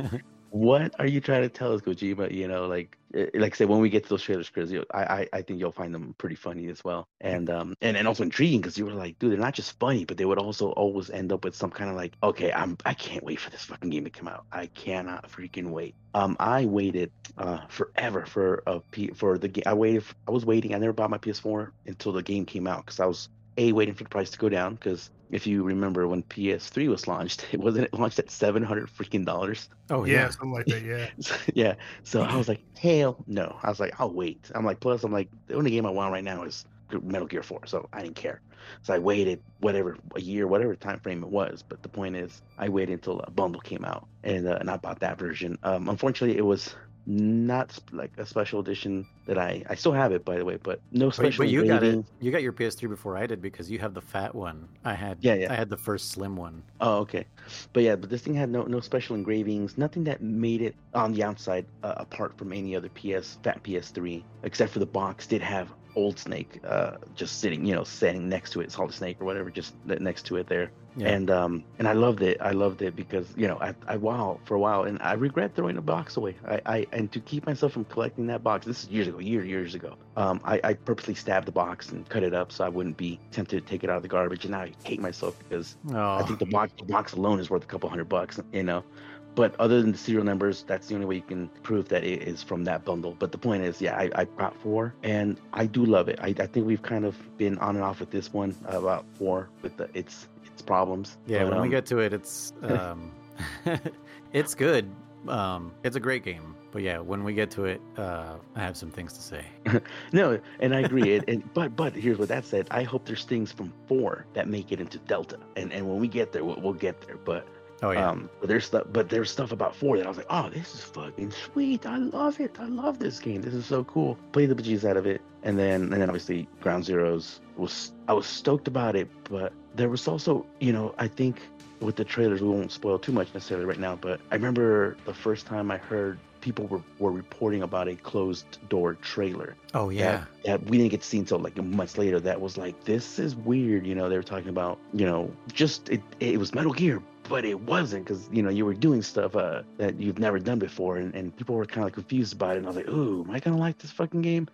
what 0.51 0.95
are 0.99 1.07
you 1.07 1.21
trying 1.21 1.43
to 1.43 1.49
tell 1.49 1.73
us, 1.73 1.81
Kojima? 1.81 2.33
You 2.33 2.49
know, 2.49 2.67
like 2.67 2.97
eh, 3.15 3.27
like 3.35 3.55
I 3.55 3.57
said, 3.57 3.69
when 3.69 3.81
we 3.81 3.91
get 3.91 4.05
to 4.05 4.09
those 4.09 4.23
trailers, 4.23 4.49
Chris, 4.49 4.71
you 4.71 4.85
I, 4.93 5.03
I 5.03 5.29
I 5.35 5.43
think 5.43 5.61
you'll 5.61 5.73
find 5.73 5.95
them 5.95 6.15
pretty 6.19 6.37
funny 6.37 6.69
as 6.69 6.83
well, 6.85 7.09
and 7.21 7.51
um 7.51 7.75
and, 7.81 7.97
and 7.97 8.09
also 8.09 8.23
intriguing 8.23 8.61
because 8.61 8.79
you 8.79 8.87
were 8.87 8.93
like, 8.93 9.19
dude, 9.19 9.33
they're 9.33 9.39
not 9.39 9.55
just 9.55 9.79
funny, 9.79 10.05
but 10.05 10.17
they 10.17 10.25
would 10.25 10.39
also 10.39 10.71
always 10.73 11.11
end 11.11 11.33
up 11.33 11.45
with 11.45 11.55
some 11.55 11.71
kind 11.71 11.91
of 11.91 11.97
like, 11.97 12.17
okay, 12.23 12.53
I'm 12.53 12.77
I 12.85 12.95
can't 12.95 13.25
wait 13.25 13.41
for 13.41 13.51
this 13.51 13.65
fucking 13.65 13.91
game 13.91 14.05
to 14.05 14.11
come 14.11 14.29
out. 14.29 14.47
I 14.53 14.67
cannot 14.67 15.31
freaking 15.31 15.71
wait. 15.71 15.95
Um, 16.15 16.37
I 16.41 16.67
waited 16.67 17.13
uh 17.37 17.67
forever 17.69 18.27
for 18.27 18.63
a 18.67 18.81
P 18.81 19.09
for 19.09 19.39
the 19.39 19.49
game. 19.49 19.65
I 19.67 19.75
waited. 19.75 20.05
I 20.27 20.31
was 20.33 20.45
waiting. 20.47 20.75
I 20.75 20.79
never 20.79 20.93
bought 20.93 21.11
my 21.11 21.19
PS4 21.19 21.73
until 21.87 22.13
the 22.13 22.23
game 22.23 22.45
came 22.47 22.67
out 22.67 22.85
because 22.87 23.01
I 23.01 23.07
was 23.07 23.29
a 23.59 23.73
waiting 23.73 23.95
for 23.95 24.05
the 24.05 24.11
price 24.11 24.31
to 24.31 24.39
go 24.39 24.49
down 24.49 24.75
because 24.75 25.11
if 25.31 25.47
you 25.47 25.63
remember 25.63 26.07
when 26.09 26.23
PS3 26.25 26.89
was 26.89 27.07
launched, 27.07 27.47
it 27.53 27.61
wasn't 27.61 27.87
it 27.87 27.95
launched 27.95 28.19
at 28.19 28.31
seven 28.31 28.63
hundred 28.63 28.89
freaking 28.89 29.25
dollars. 29.25 29.69
Oh 29.91 30.05
yeah, 30.05 30.13
yeah. 30.15 30.31
something 30.31 30.53
like 30.53 30.67
that. 30.69 30.83
Yeah. 30.83 31.09
yeah. 31.55 31.75
So 32.03 32.23
I 32.23 32.37
was 32.37 32.49
like, 32.49 32.63
hell 32.77 33.25
no. 33.27 33.57
I 33.63 33.69
was 33.69 33.81
like, 33.81 33.99
I'll 34.01 34.13
wait. 34.13 34.51
I'm 34.55 34.65
like, 34.65 34.81
plus 34.81 35.05
I'm 35.05 35.13
like, 35.13 35.29
the 35.47 35.55
only 35.55 35.71
game 35.71 35.87
I 35.87 35.91
want 35.91 36.13
right 36.13 36.25
now 36.25 36.45
is 36.45 36.65
Metal 37.03 37.27
Gear 37.27 37.43
4, 37.43 37.67
so 37.67 37.89
I 37.93 38.03
didn't 38.03 38.17
care. 38.17 38.41
So 38.83 38.95
I 38.95 38.99
waited 38.99 39.43
whatever 39.61 39.97
a 40.17 40.21
year, 40.21 40.47
whatever 40.47 40.75
time 40.75 41.01
frame 41.01 41.23
it 41.23 41.29
was. 41.31 41.63
But 41.67 41.83
the 41.83 41.89
point 41.89 42.17
is, 42.17 42.43
I 42.59 42.69
waited 42.69 42.93
until 42.93 43.21
a 43.21 43.31
bundle 43.31 43.61
came 43.61 43.85
out, 43.85 44.07
and 44.25 44.47
uh, 44.47 44.59
and 44.61 44.71
I 44.71 44.77
bought 44.77 45.01
that 45.01 45.19
version. 45.19 45.59
Um, 45.63 45.89
unfortunately, 45.89 46.37
it 46.37 46.45
was 46.45 46.75
not 47.09 47.73
sp- 47.73 47.89
like 47.93 48.13
a 48.19 48.27
special 48.27 48.61
edition 48.61 49.07
that 49.25 49.39
I 49.39 49.65
I 49.69 49.75
still 49.77 49.93
have 49.93 50.13
it 50.13 50.27
by 50.27 50.37
the 50.37 50.45
way, 50.45 50.59
but 50.63 50.81
no 50.93 51.09
special. 51.09 51.45
but 51.45 51.51
you 51.51 51.67
got 51.67 51.83
it. 51.83 52.05
You 52.21 52.31
got 52.31 52.43
your 52.43 52.53
PS3 52.53 52.87
before 52.89 53.17
I 53.17 53.27
did 53.27 53.41
because 53.41 53.71
you 53.71 53.79
have 53.79 53.95
the 53.95 54.03
fat 54.03 54.35
one. 54.35 54.69
I 54.85 54.93
had. 54.93 55.17
Yeah, 55.21 55.35
yeah. 55.35 55.51
I 55.51 55.57
had 55.57 55.71
the 55.71 55.77
first 55.79 56.11
slim 56.11 56.37
one. 56.37 56.63
Oh, 56.83 56.99
okay. 56.99 57.25
But 57.73 57.83
yeah, 57.83 57.97
but 57.97 58.11
this 58.11 58.21
thing 58.21 58.35
had 58.35 58.51
no 58.51 58.65
no 58.65 58.81
special 58.81 59.17
engravings, 59.17 59.79
nothing 59.79 60.05
that 60.05 60.21
made 60.21 60.61
it 60.61 60.77
on 60.93 61.13
the 61.15 61.23
outside 61.23 61.65
uh, 61.83 61.95
apart 61.97 62.37
from 62.37 62.53
any 62.53 62.77
other 62.77 62.91
PS 62.91 63.39
fat 63.43 63.63
PS3, 63.63 64.23
except 64.43 64.73
for 64.73 64.79
the 64.79 64.87
box 64.87 65.27
did 65.27 65.41
have 65.41 65.73
Old 65.97 66.19
Snake 66.19 66.61
uh, 66.65 66.99
just 67.15 67.41
sitting, 67.41 67.65
you 67.65 67.75
know, 67.75 67.85
sitting 67.85 68.29
next 68.29 68.51
to 68.51 68.61
it, 68.61 68.71
Solid 68.71 68.93
Snake 68.93 69.17
or 69.21 69.25
whatever, 69.25 69.51
just 69.51 69.75
next 69.87 70.27
to 70.27 70.37
it 70.37 70.47
there. 70.47 70.71
Yeah. 70.97 71.09
And 71.09 71.31
um 71.31 71.65
and 71.79 71.87
I 71.87 71.93
loved 71.93 72.23
it. 72.23 72.39
I 72.41 72.53
loved 72.53 72.83
it 72.83 72.97
because 72.97 73.33
you 73.37 73.47
know 73.47 73.59
I 73.61 73.75
I 73.87 73.97
wow 73.97 74.41
for 74.45 74.55
a 74.55 74.59
while, 74.59 74.85
and 74.85 74.99
I 75.01 75.13
regret 75.15 75.55
throwing 75.55 75.77
the 75.77 75.83
box 75.83 76.17
away. 76.17 76.37
I 76.47 76.61
I 76.67 76.87
and 76.93 77.11
to 77.13 77.21
keep 77.21 77.47
myself 77.47 77.73
from 77.73 77.85
collecting 77.85 78.27
that 78.29 78.43
box. 78.43 78.67
This 78.67 78.85
is 78.85 78.91
years 78.91 79.07
ago, 79.07 79.19
years 79.19 79.47
years 79.47 79.75
ago. 79.75 79.97
Um, 80.17 80.41
I 80.45 80.61
I 80.65 80.73
purposely 80.75 81.15
stabbed 81.15 81.47
the 81.47 81.53
box 81.53 81.91
and 81.91 82.09
cut 82.09 82.23
it 82.23 82.35
up 82.35 82.51
so 82.53 82.65
I 82.65 82.69
wouldn't 82.69 82.97
be 82.97 83.21
tempted 83.31 83.65
to 83.65 83.71
take 83.71 83.85
it 83.85 83.91
out 83.91 83.97
of 83.97 84.03
the 84.03 84.09
garbage. 84.09 84.45
And 84.45 84.53
now 84.53 84.63
I 84.63 84.73
hate 84.85 85.01
myself 85.01 85.39
because 85.39 85.77
oh, 85.93 86.17
I 86.17 86.23
think 86.23 86.39
the 86.39 86.47
box, 86.47 86.73
the 86.79 86.85
box 86.85 87.13
alone 87.13 87.41
is 87.41 87.51
worth 87.51 87.63
a 87.63 87.67
couple 87.67 87.89
hundred 87.89 88.09
bucks, 88.09 88.41
you 88.53 88.63
know. 88.65 88.85
But 89.35 89.55
other 89.61 89.81
than 89.81 89.93
the 89.93 89.99
serial 89.99 90.25
numbers, 90.25 90.65
that's 90.67 90.89
the 90.89 90.95
only 90.95 91.07
way 91.07 91.15
you 91.15 91.23
can 91.23 91.49
prove 91.63 91.89
that 91.91 92.03
it 92.03 92.23
is 92.23 92.43
from 92.43 92.65
that 92.65 92.85
bundle. 92.85 93.15
But 93.17 93.31
the 93.31 93.39
point 93.39 93.63
is, 93.63 93.81
yeah, 93.81 93.97
I, 93.97 94.11
I 94.15 94.25
got 94.25 94.57
four, 94.61 94.95
and 95.05 95.41
I 95.53 95.67
do 95.67 95.85
love 95.85 96.09
it. 96.09 96.19
I, 96.21 96.35
I 96.41 96.47
think 96.47 96.67
we've 96.67 96.83
kind 96.83 97.05
of 97.05 97.15
been 97.39 97.57
on 97.59 97.77
and 97.77 97.85
off 97.85 98.01
with 98.01 98.11
this 98.11 98.33
one 98.33 98.57
about 98.67 99.05
four 99.15 99.49
with 99.63 99.77
the 99.77 99.89
its 99.95 100.27
its 100.59 100.67
problems. 100.67 101.17
yeah. 101.27 101.45
But, 101.45 101.53
when 101.53 101.61
we 101.61 101.67
um, 101.69 101.71
get 101.71 101.87
to 101.87 101.99
it, 101.99 102.13
it's 102.13 102.53
um, 102.63 103.13
it's 104.33 104.55
good. 104.55 104.91
Um, 105.29 105.73
it's 105.85 105.97
a 105.97 106.01
great 106.01 106.25
game. 106.25 106.57
But 106.71 106.83
yeah, 106.83 106.99
when 106.99 107.25
we 107.25 107.33
get 107.33 107.51
to 107.53 107.65
it, 107.65 107.81
uh, 107.97 108.35
I 108.55 108.61
have 108.61 108.77
some 108.77 108.91
things 108.91 109.13
to 109.15 109.23
say. 109.23 109.47
no, 110.13 110.39
and 110.61 110.75
I 110.75 110.81
agree. 110.81 111.15
and, 111.15 111.25
and 111.29 111.55
but 111.55 111.77
but 111.77 111.95
here's 111.95 112.19
what 112.19 112.29
that 112.29 112.45
said. 112.45 112.67
I 112.71 112.83
hope 112.83 113.07
there's 113.07 113.25
things 113.25 113.53
from 113.53 113.73
four 113.87 114.27
that 114.35 114.49
make 114.49 114.73
it 114.73 114.81
into 114.81 114.99
Delta, 114.99 115.39
and 115.57 115.73
and 115.73 115.89
when 115.89 115.99
we 115.99 116.09
get 116.09 116.33
there, 116.33 116.45
we'll, 116.45 116.61
we'll 116.61 116.73
get 116.75 117.01
there. 117.07 117.17
But 117.17 117.47
Oh 117.83 117.91
yeah. 117.91 118.11
Um, 118.11 118.29
but 118.41 118.49
there's 118.49 118.65
stuff, 118.65 118.85
but 118.93 119.09
there's 119.09 119.31
stuff 119.31 119.53
about 119.53 119.75
four 119.75 119.97
that 119.97 120.07
I 120.07 120.09
was 120.09 120.17
like, 120.17 120.27
oh, 120.31 120.51
this 120.51 120.75
is 120.75 120.83
fucking 120.83 121.31
sweet. 121.31 121.87
I 121.87 121.97
love 121.97 122.41
it. 122.41 122.57
I 122.59 122.65
love 122.65 122.99
this 122.99 123.21
game. 123.21 123.41
This 123.41 123.55
is 123.55 123.67
so 123.67 123.85
cool. 123.85 124.19
Played 124.33 124.51
the 124.51 124.55
bejesus 124.55 124.89
out 124.89 124.97
of 124.97 125.07
it, 125.07 125.21
and 125.43 125.59
then 125.59 125.83
and 125.83 125.93
then 125.93 126.09
obviously 126.09 126.49
Ground 126.61 126.85
Zeroes 126.85 127.41
was 127.57 127.93
I 128.09 128.13
was 128.13 128.27
stoked 128.27 128.69
about 128.69 128.97
it, 128.97 129.09
but 129.25 129.53
there 129.75 129.89
was 129.89 130.09
also, 130.09 130.45
you 130.61 130.73
know, 130.73 130.95
I 130.99 131.07
think 131.07 131.41
with 131.81 131.95
the 131.95 132.05
trailers 132.05 132.41
we 132.41 132.49
won't 132.49 132.73
spoil 132.73 132.99
too 132.99 133.13
much 133.13 133.33
necessarily 133.33 133.65
right 133.65 133.79
now, 133.79 133.95
but 133.95 134.21
I 134.33 134.35
remember 134.35 134.97
the 135.05 135.15
first 135.15 135.47
time 135.47 135.71
I 135.71 135.77
heard 135.77 136.19
people 136.41 136.67
were, 136.67 136.83
were 136.99 137.13
reporting 137.13 137.63
about 137.63 137.89
a 137.89 137.95
closed 137.97 138.59
door 138.69 138.95
trailer 138.95 139.57
oh 139.75 139.91
yeah. 139.91 140.25
that, 140.45 140.45
that 140.45 140.65
we 140.67 140.79
didn't 140.79 140.91
get 140.91 141.01
to 141.01 141.07
see 141.07 141.19
until 141.19 141.39
like 141.39 141.57
months 141.57 141.99
later 141.99 142.21
that 142.21 142.41
was 142.41 142.57
like 142.57 142.85
this 142.85 143.19
is 143.19 143.35
weird 143.35 143.85
you 143.87 143.95
know 143.95 144.09
they 144.09 144.17
were 144.17 144.23
talking 144.23 144.49
about 144.49 144.79
you 144.93 145.05
know 145.05 145.31
just 145.53 145.89
it, 145.89 146.01
it 146.21 146.39
was 146.39 146.55
metal 146.55 146.73
gear 146.73 147.03
but 147.29 147.45
it 147.45 147.61
wasn't 147.61 148.05
because 148.05 148.29
you 148.33 148.43
know 148.43 148.49
you 148.51 148.65
were 148.65 148.75
doing 148.75 149.03
stuff 149.03 149.37
uh, 149.37 149.63
that 149.77 150.01
you've 150.01 150.19
never 150.19 150.39
done 150.39 150.59
before 150.59 150.97
and, 150.97 151.15
and 151.15 151.37
people 151.37 151.55
were 151.55 151.67
kind 151.67 151.87
of 151.87 151.93
confused 151.93 152.35
about 152.35 152.57
it 152.57 152.59
and 152.59 152.67
i 152.67 152.69
was 152.69 152.77
like 152.77 152.89
ooh 152.89 153.25
am 153.27 153.31
i 153.31 153.39
gonna 153.39 153.57
like 153.57 153.79
this 153.79 153.91
fucking 153.91 154.23
game 154.23 154.49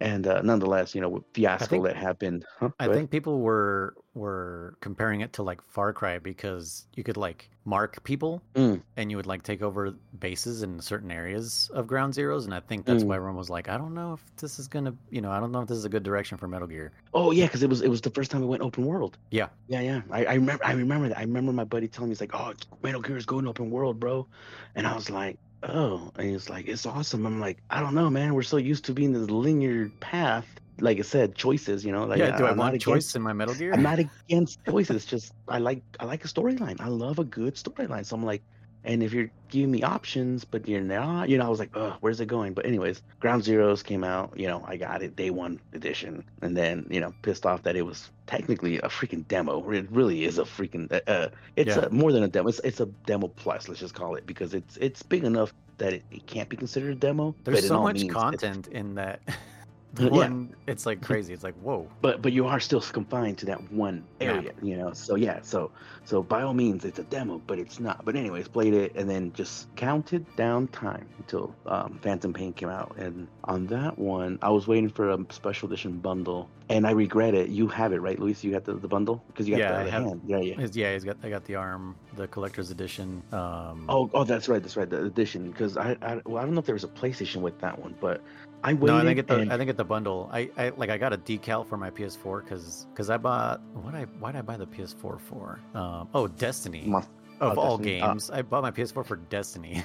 and 0.00 0.26
uh, 0.26 0.40
nonetheless 0.42 0.94
you 0.94 1.00
know 1.00 1.08
with 1.08 1.24
fiasco 1.34 1.66
think- 1.66 1.84
that 1.84 1.96
happened 1.96 2.44
huh? 2.60 2.70
I 2.78 2.88
think 2.88 3.10
people 3.10 3.40
were 3.40 3.94
were 4.14 4.76
comparing 4.80 5.20
it 5.20 5.32
to 5.34 5.44
like 5.44 5.62
Far 5.62 5.92
Cry 5.92 6.18
because 6.18 6.86
you 6.94 7.04
could 7.04 7.16
like 7.16 7.50
mark 7.64 8.02
people 8.02 8.42
Mm. 8.56 8.80
and 8.96 9.10
you 9.10 9.16
would 9.16 9.26
like 9.26 9.42
take 9.44 9.62
over 9.62 9.94
bases 10.18 10.62
in 10.64 10.80
certain 10.80 11.12
areas 11.12 11.70
of 11.72 11.86
Ground 11.86 12.14
Zeroes, 12.14 12.44
and 12.44 12.52
I 12.54 12.58
think 12.58 12.84
that's 12.84 13.04
Mm. 13.04 13.08
why 13.08 13.16
everyone 13.16 13.36
was 13.36 13.48
like, 13.50 13.68
I 13.68 13.76
don't 13.78 13.94
know 13.94 14.14
if 14.14 14.22
this 14.36 14.58
is 14.58 14.66
gonna, 14.66 14.92
you 15.10 15.20
know, 15.20 15.30
I 15.30 15.38
don't 15.38 15.52
know 15.52 15.60
if 15.60 15.68
this 15.68 15.78
is 15.78 15.84
a 15.84 15.88
good 15.88 16.02
direction 16.02 16.36
for 16.36 16.48
Metal 16.48 16.66
Gear. 16.66 16.90
oh 17.14 17.30
yeah 17.30 17.44
because 17.46 17.62
it 17.62 17.68
was 17.70 17.80
it 17.82 17.88
was 17.88 18.00
the 18.00 18.10
first 18.10 18.30
time 18.32 18.40
we 18.40 18.46
went 18.48 18.62
open 18.62 18.84
world 18.86 19.18
Yeah. 19.30 19.48
yeah 19.68 19.80
yeah 19.82 20.00
I, 20.10 20.24
I 20.24 20.34
remember 20.34 20.64
i 20.64 20.72
remember 20.72 21.08
that 21.08 21.18
i 21.18 21.22
remember 21.22 21.52
my 21.52 21.64
buddy 21.64 21.86
telling 21.88 22.08
me 22.10 22.12
he's 22.14 22.20
like 22.20 22.34
oh 22.34 22.52
metal 22.82 23.00
gear 23.00 23.16
is 23.16 23.24
going 23.26 23.46
open 23.46 23.70
world 23.70 23.98
bro 24.00 24.26
and 24.74 24.86
i 24.86 24.94
was 24.94 25.08
like 25.10 25.38
oh 25.64 26.10
and 26.16 26.30
he's 26.30 26.48
like 26.48 26.68
it's 26.68 26.86
awesome 26.86 27.26
i'm 27.26 27.40
like 27.40 27.58
i 27.70 27.80
don't 27.80 27.94
know 27.94 28.08
man 28.08 28.34
we're 28.34 28.42
so 28.42 28.56
used 28.56 28.84
to 28.84 28.92
being 28.92 29.12
this 29.12 29.28
linear 29.28 29.90
path 30.00 30.46
like 30.80 30.98
i 30.98 31.02
said 31.02 31.34
choices 31.34 31.84
you 31.84 31.90
know 31.90 32.04
like 32.04 32.18
yeah. 32.18 32.36
Do 32.36 32.44
I 32.44 32.50
not 32.50 32.56
want 32.58 32.74
against- 32.74 32.84
choice 32.84 33.14
in 33.16 33.22
my 33.22 33.32
Metal 33.32 33.54
Gear? 33.54 33.72
i'm 33.72 33.82
not 33.82 33.98
against 34.28 34.64
choices 34.64 35.04
just 35.04 35.32
i 35.48 35.58
like 35.58 35.82
i 35.98 36.04
like 36.04 36.24
a 36.24 36.28
storyline 36.28 36.80
i 36.80 36.86
love 36.88 37.18
a 37.18 37.24
good 37.24 37.54
storyline 37.56 38.06
so 38.06 38.14
i'm 38.14 38.22
like 38.22 38.42
and 38.88 39.02
if 39.02 39.12
you're 39.12 39.30
giving 39.50 39.70
me 39.70 39.82
options 39.82 40.44
but 40.44 40.66
you're 40.68 40.80
not 40.80 41.28
you 41.28 41.38
know 41.38 41.46
i 41.46 41.48
was 41.48 41.60
like 41.60 41.70
oh 41.74 41.96
where's 42.00 42.20
it 42.20 42.26
going 42.26 42.54
but 42.54 42.66
anyways 42.66 43.02
ground 43.20 43.42
zeroes 43.42 43.84
came 43.84 44.02
out 44.02 44.32
you 44.36 44.48
know 44.48 44.64
i 44.66 44.76
got 44.76 45.02
it 45.02 45.14
day 45.16 45.30
one 45.30 45.60
edition 45.74 46.24
and 46.42 46.56
then 46.56 46.86
you 46.90 47.00
know 47.00 47.14
pissed 47.22 47.46
off 47.46 47.62
that 47.62 47.76
it 47.76 47.82
was 47.82 48.10
technically 48.26 48.78
a 48.78 48.88
freaking 48.88 49.26
demo 49.28 49.70
it 49.70 49.86
really 49.90 50.24
is 50.24 50.38
a 50.38 50.42
freaking 50.44 50.90
uh, 50.92 51.00
uh 51.10 51.28
it's 51.56 51.76
Yeah. 51.76 51.86
a, 51.86 51.90
more 51.90 52.12
than 52.12 52.24
a 52.24 52.28
demo 52.28 52.48
it's, 52.48 52.60
it's 52.64 52.80
a 52.80 52.86
demo 53.06 53.28
plus 53.28 53.68
let's 53.68 53.80
just 53.80 53.94
call 53.94 54.16
it 54.16 54.26
because 54.26 54.54
it's 54.54 54.76
it's 54.78 55.02
big 55.02 55.24
enough 55.24 55.52
that 55.78 55.92
it, 55.92 56.04
it 56.10 56.26
can't 56.26 56.48
be 56.48 56.56
considered 56.56 56.92
a 56.92 56.96
demo 56.96 57.34
There's 57.44 57.66
so 57.66 57.80
much 57.82 58.08
content 58.08 58.68
in 58.68 58.96
that. 58.96 59.20
the 59.94 60.04
Yeah. 60.04 60.10
one, 60.10 60.54
it's 60.66 60.84
like 60.86 61.00
crazy. 61.00 61.32
It's 61.32 61.42
like 61.42 61.54
whoa. 61.62 61.88
but 62.02 62.20
but 62.22 62.32
you 62.32 62.46
are 62.46 62.60
still 62.60 62.80
confined 62.80 63.38
to 63.38 63.46
that 63.46 63.72
one 63.72 64.04
Yeah. 64.20 64.32
area 64.34 64.52
you 64.62 64.76
know 64.76 64.92
so 64.92 65.14
yeah 65.16 65.38
so 65.42 65.70
so 66.04 66.22
by 66.22 66.42
all 66.42 66.52
means 66.54 66.84
it's 66.84 66.98
a 66.98 67.04
demo 67.04 67.40
but 67.46 67.58
it's 67.58 67.80
not 67.80 68.04
but 68.04 68.14
anyways 68.14 68.48
played 68.48 68.74
it 68.74 68.94
and 68.94 69.08
then 69.08 69.32
just 69.32 69.74
counted 69.76 70.24
down 70.36 70.68
time 70.68 71.06
until 71.18 71.54
um, 71.66 71.98
phantom 72.02 72.32
pain 72.34 72.52
came 72.52 72.68
out 72.68 72.94
and 72.98 73.26
on 73.44 73.66
that 73.68 73.98
one 73.98 74.38
i 74.42 74.50
was 74.50 74.66
waiting 74.66 74.90
for 74.90 75.10
a 75.10 75.18
special 75.30 75.66
edition 75.68 75.98
bundle 75.98 76.48
and 76.68 76.86
i 76.86 76.90
regret 76.90 77.34
it 77.34 77.48
you 77.48 77.66
have 77.66 77.92
it 77.92 78.00
right 78.00 78.18
luis 78.18 78.44
you 78.44 78.50
got 78.52 78.64
the, 78.64 78.74
the 78.74 78.88
bundle 78.88 79.22
because 79.28 79.48
you 79.48 79.54
got 79.56 79.60
Yeah, 79.60 79.72
the, 79.72 79.78
I 79.78 79.84
the 79.84 79.90
have- 79.90 80.04
hand 80.04 80.20
yeah 80.26 80.38
yeah 80.38 80.66
yeah, 80.72 80.92
he's 80.92 81.04
got. 81.04 81.16
I 81.22 81.28
got 81.30 81.44
the 81.46 81.54
arm, 81.54 81.94
the 82.18 82.28
collector's 82.28 82.70
edition. 82.70 83.22
Um, 83.32 83.86
Oh, 83.88 84.10
oh, 84.12 84.24
that's 84.24 84.48
right, 84.48 84.60
that's 84.60 84.76
right. 84.76 84.88
The 84.90 85.04
edition, 85.04 85.50
because 85.50 85.76
I, 85.76 85.96
I, 86.02 86.20
well, 86.26 86.38
I 86.38 86.44
don't 86.44 86.52
know 86.54 86.60
if 86.60 86.66
there 86.66 86.74
was 86.74 86.84
a 86.84 86.88
PlayStation 86.88 87.40
with 87.40 87.58
that 87.60 87.78
one, 87.78 87.94
but 88.00 88.20
I 88.64 88.74
waited. 88.74 88.86
no, 88.88 88.96
I 88.98 89.04
think 89.04 89.18
at 89.20 89.28
the 89.28 89.36
and- 89.36 89.52
I 89.52 89.56
think 89.56 89.70
at 89.70 89.76
the 89.76 89.84
bundle. 89.84 90.28
I, 90.32 90.50
I 90.58 90.68
like 90.70 90.90
I 90.90 90.98
got 90.98 91.12
a 91.12 91.18
decal 91.18 91.66
for 91.66 91.76
my 91.78 91.90
PS4 91.90 92.42
because 92.42 92.86
because 92.92 93.08
I 93.08 93.16
bought 93.16 93.60
what 93.72 93.94
I 93.94 94.02
why 94.18 94.32
did 94.32 94.38
I 94.40 94.42
buy 94.42 94.56
the 94.56 94.66
PS4 94.66 95.20
for? 95.20 95.60
Um, 95.74 96.08
oh, 96.12 96.26
Destiny. 96.26 96.82
My- 96.86 97.04
of 97.40 97.56
oh, 97.56 97.60
all 97.60 97.76
Destiny. 97.78 98.00
Ah. 98.00 98.08
games, 98.08 98.30
I 98.30 98.42
bought 98.42 98.62
my 98.62 98.72
PS4 98.72 99.06
for 99.06 99.14
Destiny. 99.14 99.84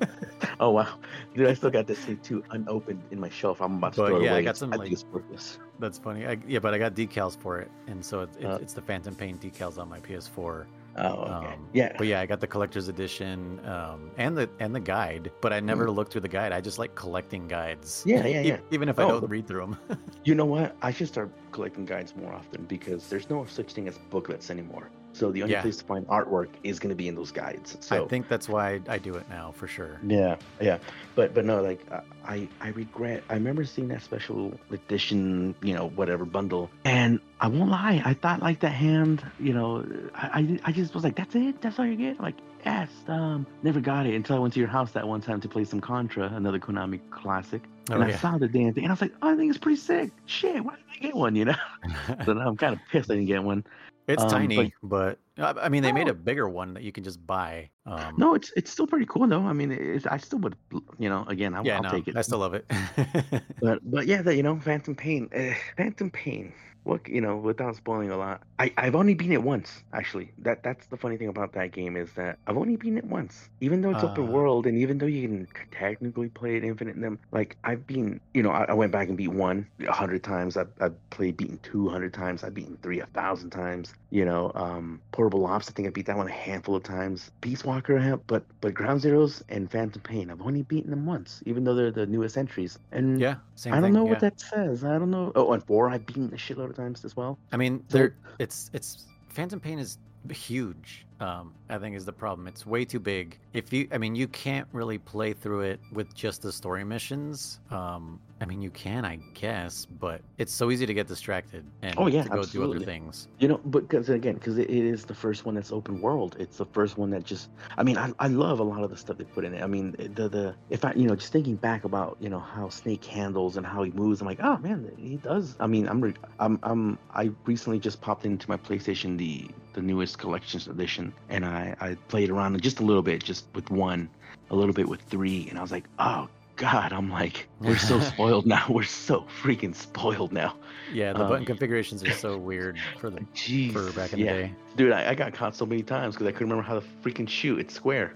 oh 0.60 0.70
wow, 0.70 0.88
dude, 1.34 1.46
I 1.48 1.52
still 1.52 1.68
got 1.70 1.86
this 1.86 1.98
thing 1.98 2.16
too 2.22 2.42
unopened 2.50 3.02
in 3.10 3.20
my 3.20 3.28
shelf. 3.28 3.60
I'm 3.60 3.76
about 3.76 3.92
to 3.92 4.00
But 4.00 4.06
throw 4.08 4.20
it 4.20 4.24
yeah, 4.24 4.36
I 4.36 4.40
got 4.42 4.56
some, 4.56 4.72
I 4.72 4.76
like- 4.76 4.84
think 4.86 4.94
it's 4.94 5.04
worthless. 5.12 5.58
That's 5.78 5.98
funny. 5.98 6.24
I, 6.24 6.38
yeah, 6.48 6.60
but 6.60 6.72
I 6.72 6.78
got 6.78 6.94
decals 6.94 7.36
for 7.38 7.58
it, 7.58 7.70
and 7.88 8.02
so 8.02 8.20
it's 8.22 8.36
it's, 8.38 8.46
Uh, 8.46 8.58
it's 8.62 8.72
the 8.72 8.80
Phantom 8.80 9.14
Pain 9.14 9.36
decals 9.38 9.76
on 9.76 9.86
my 9.90 10.00
PS4. 10.00 10.64
Oh, 10.96 11.22
okay. 11.22 11.52
Um, 11.54 11.68
yeah. 11.72 11.92
But 11.98 12.06
yeah, 12.06 12.20
I 12.20 12.26
got 12.26 12.40
the 12.40 12.46
collector's 12.46 12.88
edition 12.88 13.60
um, 13.66 14.10
and 14.16 14.36
the 14.36 14.48
and 14.60 14.74
the 14.74 14.80
guide, 14.80 15.32
but 15.40 15.52
I 15.52 15.60
never 15.60 15.90
looked 15.90 16.12
through 16.12 16.20
the 16.22 16.28
guide. 16.28 16.52
I 16.52 16.60
just 16.60 16.78
like 16.78 16.94
collecting 16.94 17.48
guides. 17.48 18.02
Hmm. 18.04 18.10
Yeah, 18.10 18.26
yeah, 18.26 18.42
E- 18.42 18.48
yeah. 18.48 18.58
Even 18.70 18.88
if 18.88 18.98
I 18.98 19.02
Oh, 19.04 19.20
don't 19.20 19.28
read 19.30 19.46
through 19.48 19.60
them. 19.60 19.78
You 20.24 20.34
know 20.34 20.46
what? 20.46 20.76
I 20.82 20.90
should 20.90 21.08
start 21.08 21.30
collecting 21.52 21.84
guides 21.84 22.14
more 22.16 22.32
often 22.32 22.64
because 22.64 23.08
there's 23.08 23.28
no 23.28 23.44
such 23.44 23.72
thing 23.72 23.88
as 23.88 23.98
booklets 24.10 24.50
anymore. 24.50 24.90
So 25.14 25.30
the 25.30 25.42
only 25.42 25.54
Yeah. 25.54 25.62
place 25.62 25.76
to 25.78 25.84
find 25.84 26.06
artwork 26.08 26.48
is 26.64 26.78
going 26.78 26.90
to 26.90 26.96
be 26.96 27.08
in 27.08 27.14
those 27.14 27.30
guides. 27.30 27.76
So 27.80 28.04
I 28.04 28.08
think 28.08 28.28
that's 28.28 28.48
why 28.48 28.80
I 28.88 28.98
do 28.98 29.14
it 29.14 29.28
now 29.30 29.52
for 29.52 29.66
sure. 29.66 29.98
yeah, 30.06 30.36
yeah, 30.60 30.78
but 31.14 31.32
but 31.34 31.44
no, 31.44 31.62
like 31.62 31.80
uh, 31.90 32.00
I 32.26 32.48
I 32.60 32.68
regret. 32.68 33.22
I 33.30 33.34
remember 33.34 33.64
seeing 33.64 33.88
that 33.88 34.02
special 34.02 34.52
edition, 34.72 35.54
you 35.62 35.74
know, 35.74 35.88
whatever 35.90 36.24
bundle, 36.24 36.68
and 36.84 37.20
I 37.40 37.46
won't 37.48 37.70
lie, 37.70 38.02
I 38.04 38.14
thought 38.14 38.42
like 38.42 38.60
that 38.60 38.70
hand, 38.70 39.24
you 39.38 39.54
know, 39.54 39.84
I 40.14 40.58
I, 40.64 40.68
I 40.68 40.72
just 40.72 40.94
was 40.94 41.04
like, 41.04 41.16
that's 41.16 41.34
it, 41.34 41.62
that's 41.62 41.78
all 41.78 41.86
you 41.86 41.96
get. 41.96 42.16
I'm 42.18 42.24
like 42.24 42.36
yes, 42.64 42.88
um, 43.08 43.46
never 43.62 43.78
got 43.80 44.06
it 44.06 44.14
until 44.14 44.36
I 44.36 44.38
went 44.38 44.54
to 44.54 44.60
your 44.60 44.68
house 44.70 44.92
that 44.92 45.06
one 45.06 45.20
time 45.20 45.40
to 45.42 45.48
play 45.48 45.64
some 45.64 45.80
Contra, 45.80 46.28
another 46.34 46.58
Konami 46.58 46.98
classic, 47.10 47.62
Oh, 47.90 47.94
and 47.94 48.04
I 48.04 48.12
saw 48.12 48.38
the 48.38 48.48
damn 48.48 48.72
thing, 48.72 48.84
and 48.84 48.90
I 48.90 48.94
was 48.94 49.02
like, 49.02 49.12
oh, 49.20 49.32
I 49.32 49.36
think 49.36 49.50
it's 49.50 49.58
pretty 49.58 49.76
sick. 49.80 50.10
Shit, 50.26 50.64
why 50.64 50.74
didn't 50.76 50.86
I 50.90 50.98
get 51.06 51.14
one? 51.14 51.36
You 51.36 51.44
know, 51.46 51.54
so 52.24 52.32
now 52.32 52.48
I'm 52.48 52.56
kind 52.56 52.72
of 52.72 52.80
pissed 52.90 53.10
I 53.10 53.14
didn't 53.14 53.26
get 53.26 53.42
one. 53.42 53.64
It's 54.06 54.22
Um, 54.22 54.28
tiny, 54.28 54.72
but, 54.82 55.18
I 55.38 55.52
I 55.52 55.68
mean, 55.70 55.82
they 55.82 55.92
made 55.92 56.08
Oh. 56.08 56.10
a 56.10 56.14
bigger 56.14 56.46
one 56.48 56.74
that 56.74 56.82
you 56.82 56.92
can 56.92 57.02
just 57.04 57.26
buy. 57.26 57.70
Um, 57.86 58.14
No, 58.18 58.34
it's 58.34 58.52
it's 58.56 58.70
still 58.70 58.86
pretty 58.86 59.06
cool 59.06 59.26
though. 59.26 59.40
I 59.42 59.52
mean, 59.54 59.72
I 60.10 60.18
still 60.18 60.38
would, 60.40 60.56
you 60.98 61.08
know, 61.08 61.24
again, 61.28 61.54
I, 61.54 61.62
yeah, 61.62 61.76
I'll 61.76 61.82
no, 61.84 61.90
take 61.90 62.08
it. 62.08 62.16
I 62.16 62.20
still 62.22 62.38
love 62.40 62.52
it. 62.54 62.66
But 63.60 63.80
but 63.90 64.06
yeah, 64.06 64.20
that 64.22 64.36
you 64.36 64.42
know, 64.42 64.60
Phantom 64.60 64.94
Pain, 64.94 65.28
uh, 65.34 65.54
Phantom 65.76 66.10
Pain. 66.10 66.52
What 66.84 67.08
you 67.08 67.20
know, 67.20 67.36
without 67.36 67.76
spoiling 67.76 68.10
a 68.10 68.16
lot, 68.16 68.42
I 68.58 68.72
I've 68.76 68.94
only 68.94 69.14
beaten 69.14 69.32
it 69.32 69.42
once. 69.42 69.82
Actually, 69.92 70.32
that 70.38 70.62
that's 70.62 70.86
the 70.86 70.96
funny 70.96 71.16
thing 71.16 71.28
about 71.28 71.52
that 71.54 71.72
game 71.72 71.96
is 71.96 72.12
that 72.12 72.38
I've 72.46 72.56
only 72.58 72.76
beaten 72.76 72.98
it 72.98 73.04
once. 73.04 73.48
Even 73.60 73.80
though 73.80 73.90
it's 73.90 74.04
open 74.04 74.24
Uh. 74.24 74.26
world, 74.26 74.66
and 74.66 74.78
even 74.78 74.98
though 74.98 75.06
you 75.06 75.26
can 75.26 75.48
technically 75.72 76.28
play 76.28 76.56
it 76.56 76.64
infinite, 76.64 77.00
them 77.00 77.18
like 77.32 77.56
I've 77.64 77.86
been, 77.86 78.20
you 78.34 78.42
know, 78.42 78.50
I, 78.50 78.64
I 78.68 78.74
went 78.74 78.92
back 78.92 79.08
and 79.08 79.16
beat 79.16 79.28
one 79.32 79.66
a 79.86 79.92
hundred 79.92 80.22
times. 80.22 80.56
I've 80.56 80.68
I've 80.80 81.10
played 81.10 81.36
beaten 81.36 81.58
two 81.62 81.88
hundred 81.88 82.12
times. 82.12 82.44
I've 82.44 82.54
beaten 82.54 82.76
three 82.82 83.00
a 83.00 83.06
thousand 83.06 83.50
times. 83.50 83.94
You 84.10 84.24
know, 84.24 84.52
um, 84.54 85.00
Portable 85.12 85.46
Ops. 85.46 85.68
I 85.68 85.72
think 85.72 85.88
I 85.88 85.90
beat 85.90 86.06
that 86.06 86.16
one 86.16 86.28
a 86.28 86.32
handful 86.32 86.76
of 86.76 86.82
times. 86.84 87.30
Peace 87.40 87.64
Walker, 87.64 87.98
I 87.98 88.02
have, 88.02 88.26
but 88.26 88.44
but 88.60 88.74
Ground 88.74 89.00
Zeroes 89.00 89.42
and 89.48 89.70
Phantom 89.70 90.02
Pain, 90.02 90.30
I've 90.30 90.42
only 90.42 90.62
beaten 90.62 90.90
them 90.90 91.06
once, 91.06 91.42
even 91.46 91.64
though 91.64 91.74
they're 91.74 91.90
the 91.90 92.06
newest 92.06 92.36
entries. 92.36 92.78
And 92.92 93.20
yeah, 93.20 93.36
same 93.54 93.72
I 93.72 93.76
don't 93.76 93.84
thing. 93.84 93.92
know 93.94 94.04
yeah. 94.04 94.10
what 94.10 94.20
that 94.20 94.40
says. 94.40 94.84
I 94.84 94.98
don't 94.98 95.10
know. 95.10 95.32
Oh, 95.34 95.52
and 95.52 95.62
four 95.64 95.88
I've 95.90 96.04
beaten 96.06 96.26
a 96.32 96.36
shitload 96.36 96.70
of 96.70 96.76
times 96.76 97.04
as 97.04 97.16
well. 97.16 97.38
I 97.52 97.56
mean, 97.56 97.84
So- 97.88 97.98
there 97.98 98.16
it's 98.38 98.70
it's 98.72 99.06
Phantom 99.28 99.60
Pain 99.60 99.78
is 99.78 99.98
huge. 100.30 101.06
Um, 101.20 101.54
I 101.68 101.78
think 101.78 101.96
is 101.96 102.04
the 102.04 102.12
problem. 102.12 102.48
It's 102.48 102.66
way 102.66 102.84
too 102.84 103.00
big. 103.00 103.38
If 103.52 103.72
you, 103.72 103.88
I 103.92 103.98
mean, 103.98 104.14
you 104.16 104.26
can't 104.28 104.66
really 104.72 104.98
play 104.98 105.32
through 105.32 105.60
it 105.62 105.80
with 105.92 106.12
just 106.14 106.42
the 106.42 106.52
story 106.52 106.84
missions. 106.84 107.60
Um, 107.70 108.20
I 108.40 108.46
mean, 108.46 108.60
you 108.60 108.70
can, 108.70 109.04
I 109.04 109.16
guess, 109.32 109.86
but 109.86 110.20
it's 110.38 110.52
so 110.52 110.70
easy 110.70 110.86
to 110.86 110.92
get 110.92 111.06
distracted 111.06 111.64
and 111.82 111.94
Oh, 111.96 112.08
yeah, 112.08 112.24
to 112.24 112.28
go 112.28 112.44
do 112.44 112.64
other 112.64 112.80
things. 112.80 113.28
You 113.38 113.48
know, 113.48 113.58
because 113.58 114.08
again, 114.10 114.34
because 114.34 114.58
it, 114.58 114.68
it 114.68 114.84
is 114.84 115.04
the 115.04 115.14
first 115.14 115.46
one 115.46 115.54
that's 115.54 115.72
open 115.72 116.00
world. 116.00 116.36
It's 116.38 116.58
the 116.58 116.66
first 116.66 116.98
one 116.98 117.10
that 117.10 117.24
just. 117.24 117.48
I 117.78 117.84
mean, 117.84 117.96
I, 117.96 118.12
I 118.18 118.26
love 118.26 118.58
a 118.58 118.64
lot 118.64 118.82
of 118.82 118.90
the 118.90 118.96
stuff 118.96 119.16
they 119.16 119.24
put 119.24 119.44
in 119.44 119.54
it. 119.54 119.62
I 119.62 119.66
mean, 119.68 119.92
the 120.14 120.28
the 120.28 120.54
if 120.68 120.84
I 120.84 120.92
you 120.94 121.06
know 121.06 121.14
just 121.14 121.32
thinking 121.32 121.54
back 121.56 121.84
about 121.84 122.16
you 122.20 122.28
know 122.28 122.40
how 122.40 122.68
Snake 122.68 123.04
handles 123.04 123.56
and 123.56 123.64
how 123.64 123.84
he 123.84 123.92
moves, 123.92 124.20
I'm 124.20 124.26
like, 124.26 124.40
oh 124.42 124.58
man, 124.58 124.92
he 124.98 125.16
does. 125.16 125.56
I 125.60 125.68
mean, 125.68 125.88
I'm 125.88 126.00
re- 126.00 126.14
I'm 126.40 126.58
I'm 126.64 126.98
I 127.14 127.30
recently 127.46 127.78
just 127.78 128.00
popped 128.00 128.26
into 128.26 128.50
my 128.50 128.56
PlayStation 128.56 129.16
the 129.16 129.48
the 129.74 129.82
newest 129.82 130.18
collections 130.18 130.68
edition, 130.68 131.13
and 131.28 131.44
I 131.44 131.74
I 131.80 131.94
played 132.08 132.30
around 132.30 132.60
just 132.62 132.80
a 132.80 132.84
little 132.84 133.02
bit, 133.02 133.22
just 133.22 133.46
with 133.54 133.70
one, 133.70 134.08
a 134.50 134.56
little 134.56 134.74
bit 134.74 134.88
with 134.88 135.00
three, 135.02 135.46
and 135.48 135.58
I 135.58 135.62
was 135.62 135.72
like, 135.72 135.84
oh. 135.98 136.28
God, 136.56 136.92
I'm 136.92 137.10
like, 137.10 137.48
we're 137.60 137.76
so 137.76 137.98
spoiled 138.00 138.46
now. 138.46 138.64
We're 138.68 138.84
so 138.84 139.26
freaking 139.42 139.74
spoiled 139.74 140.32
now. 140.32 140.56
Yeah, 140.92 141.12
the 141.12 141.22
Um, 141.22 141.28
button 141.28 141.44
configurations 141.46 142.04
are 142.04 142.12
so 142.12 142.36
weird 142.36 142.78
for 143.00 143.10
the 143.10 143.20
Jeez. 143.34 143.72
for 143.72 143.90
back 143.92 144.12
in 144.12 144.20
yeah. 144.20 144.32
the 144.32 144.38
day. 144.44 144.54
Dude, 144.76 144.92
I, 144.92 145.10
I 145.10 145.14
got 145.14 145.32
caught 145.32 145.56
so 145.56 145.66
many 145.66 145.82
times 145.82 146.14
because 146.14 146.26
I 146.28 146.32
couldn't 146.32 146.50
remember 146.50 146.62
how 146.62 146.78
to 146.78 146.86
freaking 147.02 147.28
shoot. 147.28 147.58
It's 147.58 147.74
square. 147.74 148.14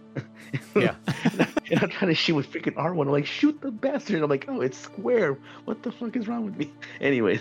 Yeah. 0.76 0.95
and 1.70 1.82
I'm 1.82 1.89
trying 1.91 2.11
to 2.11 2.14
shoot 2.14 2.34
with 2.34 2.51
freaking 2.53 2.74
R1. 2.74 3.03
I'm 3.03 3.09
like, 3.11 3.26
shoot 3.26 3.61
the 3.61 3.70
bastard. 3.70 4.16
And 4.16 4.24
I'm 4.24 4.30
like, 4.30 4.45
oh, 4.49 4.61
it's 4.61 4.78
square. 4.78 5.39
What 5.64 5.82
the 5.82 5.91
fuck 5.91 6.14
is 6.16 6.28
wrong 6.28 6.45
with 6.45 6.57
me? 6.57 6.72
Anyways, 7.01 7.41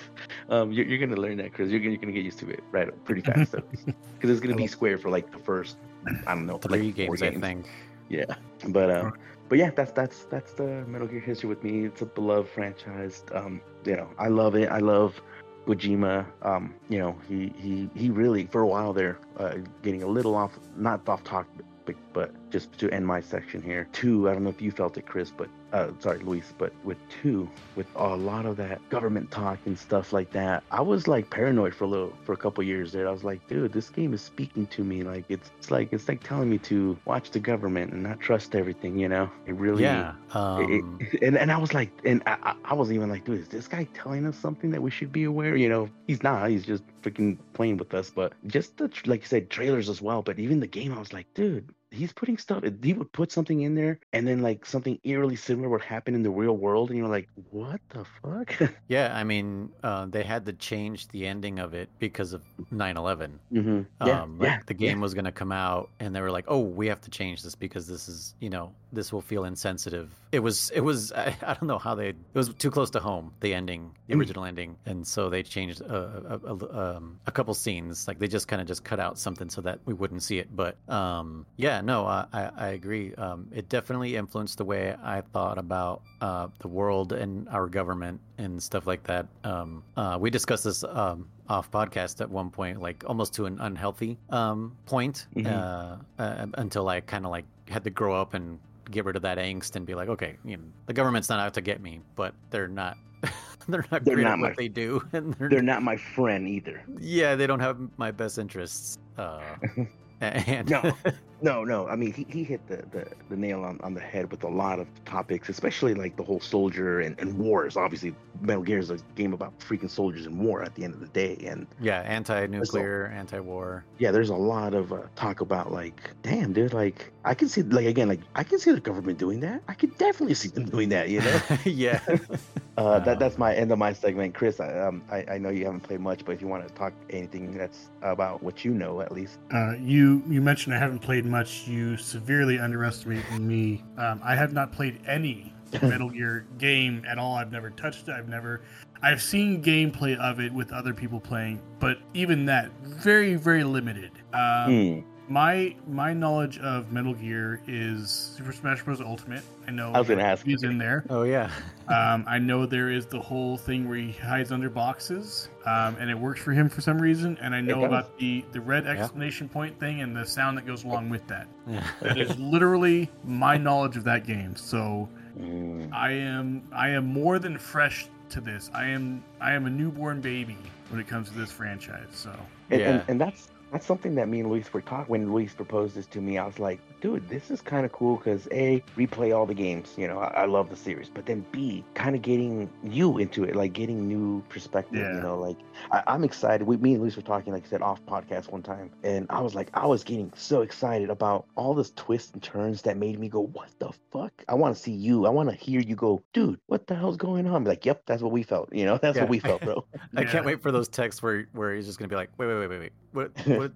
um, 0.49 0.71
you're, 0.71 0.85
you're 0.85 0.97
going 0.99 1.13
to 1.13 1.21
learn 1.21 1.37
that, 1.37 1.53
Chris. 1.53 1.69
You're, 1.69 1.79
gonna- 1.79 1.91
you're 1.91 2.01
going 2.01 2.13
to 2.13 2.19
get 2.19 2.25
used 2.25 2.39
to 2.39 2.49
it 2.49 2.63
right 2.71 2.89
pretty 3.05 3.21
fast. 3.21 3.51
Because 3.51 4.29
it's 4.29 4.39
going 4.39 4.55
to 4.55 4.55
be 4.55 4.67
square 4.67 4.97
for 4.97 5.09
like 5.09 5.31
the 5.31 5.39
first, 5.39 5.77
I 6.25 6.33
don't 6.33 6.45
know, 6.47 6.57
Three 6.57 6.91
like 6.93 7.07
four 7.07 7.15
games, 7.17 7.21
I 7.21 7.39
think. 7.39 7.67
Yeah. 8.09 8.25
But, 8.69 8.89
uh, 8.89 9.11
but 9.49 9.57
yeah, 9.57 9.71
that's 9.71 9.91
that's 9.91 10.25
that's 10.25 10.53
the 10.53 10.85
Metal 10.87 11.07
Gear 11.07 11.19
history 11.19 11.49
with 11.49 11.63
me. 11.63 11.85
It's 11.85 12.01
a 12.01 12.05
beloved 12.05 12.49
franchise. 12.49 13.23
Um, 13.33 13.61
you 13.85 13.95
know, 13.95 14.09
I 14.17 14.27
love 14.27 14.55
it. 14.55 14.69
I 14.69 14.79
love 14.79 15.21
Kojima. 15.65 16.25
Um, 16.41 16.75
you 16.89 16.99
know, 16.99 17.15
he 17.27 17.53
he 17.57 17.89
he 17.95 18.09
really 18.09 18.45
for 18.47 18.61
a 18.61 18.67
while 18.67 18.93
there, 18.93 19.17
uh, 19.37 19.55
getting 19.83 20.03
a 20.03 20.07
little 20.07 20.35
off, 20.35 20.59
not 20.75 21.07
off 21.07 21.23
topic, 21.23 21.97
but 22.13 22.31
just 22.49 22.77
to 22.79 22.89
end 22.91 23.05
my 23.05 23.21
section 23.21 23.61
here. 23.61 23.87
Two, 23.93 24.29
I 24.29 24.33
don't 24.33 24.43
know 24.43 24.49
if 24.49 24.61
you 24.61 24.71
felt 24.71 24.97
it, 24.97 25.05
Chris, 25.05 25.31
but 25.31 25.49
uh, 25.73 25.91
sorry, 25.99 26.19
Luis, 26.19 26.53
but 26.57 26.73
with 26.83 26.97
two, 27.09 27.49
with 27.75 27.87
a 27.95 28.15
lot 28.15 28.45
of 28.45 28.57
that 28.57 28.87
government 28.89 29.29
talk 29.31 29.59
and 29.65 29.77
stuff 29.77 30.13
like 30.13 30.31
that, 30.31 30.63
I 30.71 30.81
was 30.81 31.07
like 31.07 31.29
paranoid 31.29 31.73
for 31.75 31.83
a 31.83 31.87
little, 31.87 32.13
for 32.23 32.33
a 32.33 32.37
couple 32.37 32.63
years 32.63 32.91
there. 32.91 33.07
I 33.07 33.11
was 33.11 33.23
like, 33.23 33.45
dude, 33.47 33.73
this 33.73 33.89
game 33.89 34.13
is 34.13 34.21
speaking 34.21 34.65
to 34.67 34.83
me. 34.83 35.03
Like 35.03 35.25
it's, 35.29 35.51
it's 35.57 35.69
like 35.71 35.91
it's 35.93 36.07
like 36.07 36.23
telling 36.23 36.49
me 36.49 36.57
to 36.59 36.97
watch 37.05 37.31
the 37.31 37.39
government 37.39 37.93
and 37.93 38.03
not 38.03 38.19
trust 38.19 38.55
everything. 38.55 38.97
You 38.97 39.09
know, 39.09 39.29
it 39.45 39.53
really. 39.55 39.83
Yeah. 39.83 40.13
Um, 40.33 40.99
it- 41.01 41.21
and, 41.21 41.37
and 41.37 41.51
I 41.51 41.57
was 41.57 41.73
like, 41.73 41.91
and 42.03 42.21
I, 42.25 42.37
I- 42.43 42.55
I 42.65 42.73
was 42.73 42.91
even 42.91 43.09
like, 43.09 43.25
dude, 43.25 43.39
is 43.39 43.47
this 43.47 43.67
guy 43.67 43.87
telling 43.93 44.25
us 44.25 44.37
something 44.37 44.71
that 44.71 44.81
we 44.81 44.89
should 44.91 45.11
be 45.11 45.23
aware? 45.25 45.55
You 45.55 45.69
know, 45.69 45.89
he's 46.07 46.21
not. 46.23 46.49
He's 46.49 46.65
just 46.65 46.83
freaking 47.01 47.37
playing 47.53 47.77
with 47.77 47.93
us. 47.93 48.09
But 48.09 48.33
just 48.47 48.77
the 48.77 48.89
like 49.05 49.21
you 49.21 49.27
said, 49.27 49.49
trailers 49.49 49.89
as 49.89 50.01
well. 50.01 50.21
But 50.21 50.39
even 50.39 50.59
the 50.59 50.67
game, 50.67 50.93
I 50.93 50.99
was 50.99 51.13
like, 51.13 51.27
dude, 51.33 51.73
he's 51.97 52.13
putting 52.13 52.37
stuff. 52.37 52.63
He 52.83 52.93
would 52.93 53.11
put 53.11 53.31
something 53.31 53.61
in 53.61 53.75
there, 53.75 53.99
and 54.13 54.27
then 54.27 54.41
like 54.41 54.65
something 54.65 54.99
eerily 55.03 55.35
similar 55.35 55.69
would 55.69 55.81
happen 55.81 56.15
in 56.15 56.23
the 56.23 56.29
real 56.29 56.57
world, 56.57 56.89
and 56.89 56.97
you're 56.97 57.07
like, 57.07 57.27
what 57.51 57.81
the 57.89 58.05
fuck? 58.21 58.73
yeah, 58.87 59.15
I 59.15 59.23
mean, 59.23 59.69
uh, 59.83 60.05
they 60.05 60.23
had 60.23 60.45
to 60.45 60.53
change 60.53 61.07
the 61.09 61.25
ending 61.25 61.59
of 61.59 61.73
it 61.73 61.89
because 61.99 62.33
of 62.33 62.43
9/11. 62.73 63.39
mm-hmm. 63.51 63.81
Yeah, 64.05 64.21
um, 64.21 64.39
like 64.39 64.47
yeah, 64.47 64.59
the 64.65 64.73
game 64.73 65.01
was 65.01 65.13
going 65.13 65.25
to 65.25 65.31
come 65.31 65.51
out 65.51 65.89
and 65.99 66.15
they 66.15 66.21
were 66.21 66.31
like 66.31 66.45
oh 66.47 66.59
we 66.59 66.87
have 66.87 67.01
to 67.01 67.09
change 67.09 67.43
this 67.43 67.55
because 67.55 67.87
this 67.87 68.07
is 68.07 68.35
you 68.39 68.49
know 68.49 68.71
this 68.91 69.11
will 69.13 69.21
feel 69.21 69.43
insensitive. 69.45 70.09
It 70.31 70.39
was 70.39 70.69
it 70.71 70.81
was 70.81 71.11
i, 71.23 71.35
I 71.41 71.53
don't 71.53 71.63
know 71.67 71.77
how 71.77 71.95
they 71.95 72.09
it 72.09 72.15
was 72.33 72.53
too 72.53 72.71
close 72.71 72.89
to 72.91 72.99
home 72.99 73.33
the 73.41 73.53
ending 73.53 73.91
the 74.07 74.13
Mm. 74.15 74.19
original 74.19 74.45
ending. 74.45 74.77
And 74.85 75.05
so 75.05 75.29
they 75.29 75.43
changed 75.43 75.81
a, 75.81 76.39
a, 76.45 76.53
a, 76.55 76.95
um, 76.97 77.19
a 77.27 77.31
couple 77.31 77.53
scenes. 77.53 78.07
Like 78.07 78.19
they 78.19 78.27
just 78.27 78.47
kind 78.47 78.61
of 78.61 78.67
just 78.67 78.83
cut 78.85 78.99
out 78.99 79.19
something 79.19 79.49
so 79.49 79.61
that 79.61 79.79
we 79.85 79.93
wouldn't 79.93 80.23
see 80.23 80.39
it. 80.39 80.47
But 80.55 80.77
um 80.89 81.45
yeah 81.57 81.81
no 81.81 82.05
i 82.05 82.25
i, 82.33 82.43
I 82.55 82.67
agree. 82.69 83.13
Um 83.15 83.47
it 83.51 83.67
definitely 83.69 84.15
influenced 84.15 84.57
the 84.57 84.65
way 84.65 84.95
i 85.03 85.21
thought 85.21 85.57
about 85.57 86.01
uh 86.21 86.47
the 86.59 86.67
world 86.69 87.11
and 87.13 87.47
our 87.49 87.67
government 87.67 88.19
and 88.37 88.61
stuff 88.63 88.87
like 88.87 89.03
that. 89.03 89.27
Um 89.43 89.83
uh 89.97 90.17
we 90.19 90.29
discussed 90.29 90.63
this 90.63 90.83
um 90.83 91.27
off 91.49 91.71
podcast 91.71 92.19
at 92.21 92.29
one 92.29 92.49
point, 92.49 92.81
like 92.81 93.03
almost 93.07 93.33
to 93.35 93.45
an 93.45 93.57
unhealthy 93.61 94.17
um, 94.29 94.75
point, 94.85 95.27
Mhm. 95.33 95.47
uh, 95.47 95.95
uh, 96.21 96.45
until 96.57 96.89
I 96.89 96.99
kind 96.99 97.23
of 97.25 97.31
like 97.31 97.45
had 97.69 97.83
to 97.83 97.89
grow 97.89 98.19
up 98.19 98.33
and 98.33 98.59
get 98.91 99.05
rid 99.05 99.15
of 99.15 99.21
that 99.23 99.37
angst 99.37 99.75
and 99.75 99.85
be 99.85 99.93
like, 99.95 100.09
okay, 100.09 100.37
you 100.45 100.57
know, 100.57 100.63
the 100.85 100.93
government's 100.93 101.29
not 101.29 101.39
out 101.39 101.53
to 101.55 101.61
get 101.61 101.81
me, 101.81 101.99
but 102.15 102.33
they're 102.51 102.67
not. 102.67 102.97
they're 103.67 103.85
not 103.91 104.05
They're 104.05 104.15
great 104.15 104.23
not 104.23 104.33
at 104.33 104.39
my- 104.39 104.47
what 104.49 104.57
they 104.57 104.67
do, 104.69 105.01
and 105.13 105.33
they're, 105.33 105.49
they're 105.49 105.61
not 105.61 105.83
my 105.83 105.97
friend 105.97 106.47
either. 106.47 106.83
yeah, 106.99 107.35
they 107.35 107.47
don't 107.47 107.59
have 107.59 107.77
my 107.97 108.11
best 108.11 108.37
interests. 108.37 108.97
Uh, 109.17 109.41
and 110.21 110.69
No. 110.69 110.93
No, 111.41 111.63
no. 111.63 111.87
I 111.87 111.95
mean, 111.95 112.13
he, 112.13 112.25
he 112.29 112.43
hit 112.43 112.65
the, 112.67 112.77
the, 112.91 113.07
the 113.29 113.37
nail 113.37 113.63
on, 113.63 113.79
on 113.81 113.93
the 113.93 114.01
head 114.01 114.31
with 114.31 114.43
a 114.43 114.47
lot 114.47 114.79
of 114.79 114.87
topics, 115.05 115.49
especially 115.49 115.93
like 115.93 116.15
the 116.15 116.23
whole 116.23 116.39
soldier 116.39 117.01
and, 117.01 117.19
and 117.19 117.37
wars. 117.37 117.77
Obviously, 117.77 118.15
Metal 118.41 118.63
Gear 118.63 118.79
is 118.79 118.89
a 118.89 118.97
game 119.15 119.33
about 119.33 119.57
freaking 119.59 119.89
soldiers 119.89 120.25
and 120.25 120.39
war 120.39 120.63
at 120.63 120.73
the 120.75 120.83
end 120.83 120.93
of 120.93 120.99
the 120.99 121.07
day. 121.07 121.37
And 121.45 121.67
yeah, 121.79 122.01
anti-nuclear, 122.01 123.07
anti-war. 123.07 123.85
yeah, 123.99 124.11
there's 124.11 124.29
a 124.29 124.35
lot 124.35 124.73
of 124.73 124.93
uh, 124.93 125.01
talk 125.15 125.41
about 125.41 125.71
like, 125.71 126.11
damn, 126.23 126.53
dude, 126.53 126.73
like 126.73 127.11
I 127.23 127.33
can 127.33 127.49
see, 127.49 127.61
like 127.63 127.85
again, 127.85 128.07
like 128.07 128.21
I 128.35 128.43
can 128.43 128.59
see 128.59 128.71
the 128.71 128.79
government 128.79 129.19
doing 129.19 129.39
that. 129.41 129.61
I 129.67 129.73
could 129.73 129.97
definitely 129.97 130.35
see 130.35 130.49
them 130.49 130.65
doing 130.65 130.89
that. 130.89 131.09
You 131.09 131.21
know, 131.21 131.41
yeah, 131.65 131.99
uh, 132.77 132.99
that 132.99 133.19
that's 133.19 133.37
my 133.37 133.53
end 133.53 133.71
of 133.71 133.77
my 133.77 133.93
segment, 133.93 134.33
Chris. 134.33 134.59
I, 134.59 134.79
um, 134.79 135.03
I 135.11 135.25
I 135.31 135.37
know 135.37 135.49
you 135.49 135.65
haven't 135.65 135.81
played 135.81 135.99
much, 135.99 136.25
but 136.25 136.31
if 136.31 136.41
you 136.41 136.47
want 136.47 136.67
to 136.67 136.73
talk 136.73 136.93
anything 137.09 137.57
that's 137.57 137.89
about 138.01 138.41
what 138.41 138.65
you 138.65 138.71
know, 138.73 139.01
at 139.01 139.11
least. 139.11 139.39
Uh, 139.53 139.73
you 139.79 140.23
you 140.27 140.41
mentioned 140.41 140.75
I 140.75 140.79
haven't 140.79 140.99
played 140.99 141.25
much. 141.27 141.67
You 141.67 141.97
severely 141.97 142.59
underestimate 142.59 143.29
me. 143.39 143.83
Um, 143.97 144.19
I 144.23 144.35
have 144.35 144.53
not 144.53 144.71
played 144.71 144.99
any 145.07 145.53
Metal 145.81 146.09
Gear 146.09 146.45
game 146.57 147.03
at 147.07 147.17
all. 147.17 147.35
I've 147.35 147.51
never 147.51 147.69
touched 147.69 148.07
it. 148.07 148.11
I've 148.13 148.29
never. 148.29 148.61
I've 149.01 149.21
seen 149.21 149.61
gameplay 149.61 150.17
of 150.17 150.39
it 150.39 150.51
with 150.51 150.71
other 150.71 150.93
people 150.93 151.19
playing, 151.19 151.61
but 151.79 151.97
even 152.13 152.45
that, 152.45 152.71
very 152.81 153.35
very 153.35 153.63
limited. 153.63 154.11
Um, 154.33 154.65
Hmm. 154.65 154.99
My 155.27 155.75
my 155.87 156.13
knowledge 156.13 156.57
of 156.59 156.91
Metal 156.91 157.13
Gear 157.13 157.61
is 157.67 158.09
Super 158.37 158.53
Smash 158.53 158.83
Bros. 158.83 159.01
Ultimate. 159.01 159.43
I 159.67 159.71
know 159.71 159.91
I 159.93 159.99
was 159.99 160.07
gonna 160.07 160.23
ask 160.23 160.45
he's 160.45 160.63
in 160.63 160.77
there. 160.77 161.05
Oh 161.09 161.23
yeah. 161.23 161.49
Um, 161.87 162.25
I 162.27 162.39
know 162.39 162.65
there 162.65 162.89
is 162.89 163.05
the 163.05 163.19
whole 163.19 163.57
thing 163.57 163.87
where 163.87 163.97
he 163.97 164.11
hides 164.11 164.51
under 164.51 164.69
boxes, 164.69 165.49
um, 165.65 165.95
and 165.99 166.09
it 166.09 166.17
works 166.17 166.41
for 166.41 166.51
him 166.51 166.69
for 166.69 166.81
some 166.81 167.01
reason. 167.01 167.37
And 167.41 167.53
I 167.55 167.61
know 167.61 167.85
about 167.85 168.17
the 168.17 168.43
the 168.51 168.61
red 168.61 168.87
exclamation 168.87 169.49
point 169.49 169.79
thing 169.79 170.01
and 170.01 170.15
the 170.15 170.25
sound 170.25 170.57
that 170.57 170.65
goes 170.65 170.83
along 170.83 171.09
with 171.09 171.25
that. 171.27 171.47
Yeah. 171.67 171.85
That 172.01 172.17
is 172.17 172.37
literally 172.39 173.09
my 173.23 173.57
knowledge 173.57 173.97
of 173.97 174.03
that 174.05 174.25
game. 174.25 174.55
So 174.55 175.09
Mm. 175.39 175.93
I 175.93 176.09
am 176.13 176.63
I 176.71 176.89
am 176.89 177.05
more 177.05 177.37
than 177.37 177.59
fresh 177.59 178.07
to 178.29 178.41
this. 178.41 178.71
I 178.73 178.87
am 178.87 179.23
I 179.39 179.53
am 179.53 179.67
a 179.67 179.69
newborn 179.69 180.19
baby 180.19 180.57
when 180.89 180.99
it 180.99 181.07
comes 181.07 181.29
to 181.29 181.37
this 181.37 181.51
franchise. 181.51 182.07
So 182.11 182.31
And, 182.71 182.81
Yeah. 182.81 182.87
and, 182.87 183.03
and 183.09 183.21
that's 183.21 183.49
that's 183.71 183.85
something 183.85 184.15
that 184.15 184.27
me 184.29 184.39
and 184.39 184.49
Luis 184.49 184.71
were 184.73 184.81
talking 184.81 185.11
when 185.11 185.31
Luis 185.33 185.53
proposed 185.53 185.95
this 185.95 186.05
to 186.07 186.21
me. 186.21 186.37
I 186.37 186.45
was 186.45 186.59
like, 186.59 186.79
dude, 187.01 187.27
this 187.29 187.51
is 187.51 187.61
kind 187.61 187.85
of 187.85 187.91
cool 187.91 188.15
because 188.17 188.47
a 188.51 188.81
replay 188.95 189.35
all 189.35 189.45
the 189.45 189.53
games. 189.53 189.93
You 189.97 190.07
know, 190.07 190.19
I, 190.19 190.43
I 190.43 190.45
love 190.45 190.69
the 190.69 190.75
series, 190.75 191.09
but 191.09 191.25
then 191.25 191.45
b 191.51 191.83
kind 191.93 192.15
of 192.15 192.21
getting 192.21 192.69
you 192.83 193.17
into 193.17 193.43
it, 193.43 193.55
like 193.55 193.73
getting 193.73 194.07
new 194.07 194.41
perspective. 194.49 194.99
Yeah. 194.99 195.15
You 195.15 195.21
know, 195.21 195.37
like 195.37 195.57
I, 195.91 196.03
I'm 196.07 196.23
excited. 196.23 196.65
We, 196.65 196.77
me 196.77 196.93
and 196.93 197.01
Luis 197.01 197.15
were 197.15 197.21
talking, 197.21 197.53
like 197.53 197.65
I 197.65 197.69
said, 197.69 197.81
off 197.81 198.03
podcast 198.05 198.51
one 198.51 198.63
time, 198.63 198.89
and 199.03 199.25
I 199.29 199.41
was 199.41 199.53
like, 199.55 199.69
I 199.73 199.85
was 199.85 200.03
getting 200.03 200.31
so 200.35 200.61
excited 200.61 201.09
about 201.09 201.45
all 201.55 201.73
this 201.73 201.91
twists 201.95 202.31
and 202.33 202.41
turns 202.41 202.81
that 202.83 202.97
made 202.97 203.19
me 203.19 203.27
go, 203.29 203.41
what 203.41 203.69
the 203.79 203.91
fuck? 204.11 204.43
I 204.47 204.55
want 204.55 204.75
to 204.75 204.81
see 204.81 204.91
you. 204.93 205.25
I 205.25 205.29
want 205.29 205.49
to 205.49 205.55
hear 205.55 205.81
you 205.81 205.95
go, 205.95 206.23
dude. 206.33 206.59
What 206.67 206.87
the 206.87 206.95
hell's 206.95 207.17
going 207.17 207.47
on? 207.47 207.63
Be 207.63 207.69
like, 207.71 207.85
yep, 207.85 208.03
that's 208.05 208.21
what 208.21 208.31
we 208.31 208.43
felt. 208.43 208.73
You 208.73 208.85
know, 208.85 208.97
that's 209.01 209.15
Yeah. 209.17 209.23
what 209.23 209.29
we 209.29 209.39
felt, 209.39 209.61
bro. 209.61 209.85
I 210.15 210.21
Yeah. 210.21 210.31
can't 210.31 210.45
wait 210.45 210.61
for 210.61 210.71
those 210.71 210.87
texts 210.87 211.21
where 211.21 211.47
where 211.53 211.75
he's 211.75 211.85
just 211.85 211.99
gonna 211.99 212.07
be 212.09 212.15
like, 212.15 212.29
wait, 212.37 212.47
wait, 212.47 212.59
wait, 212.59 212.69
wait, 212.69 212.79
wait. 212.79 212.91
What? 213.13 213.31
What? 213.57 213.71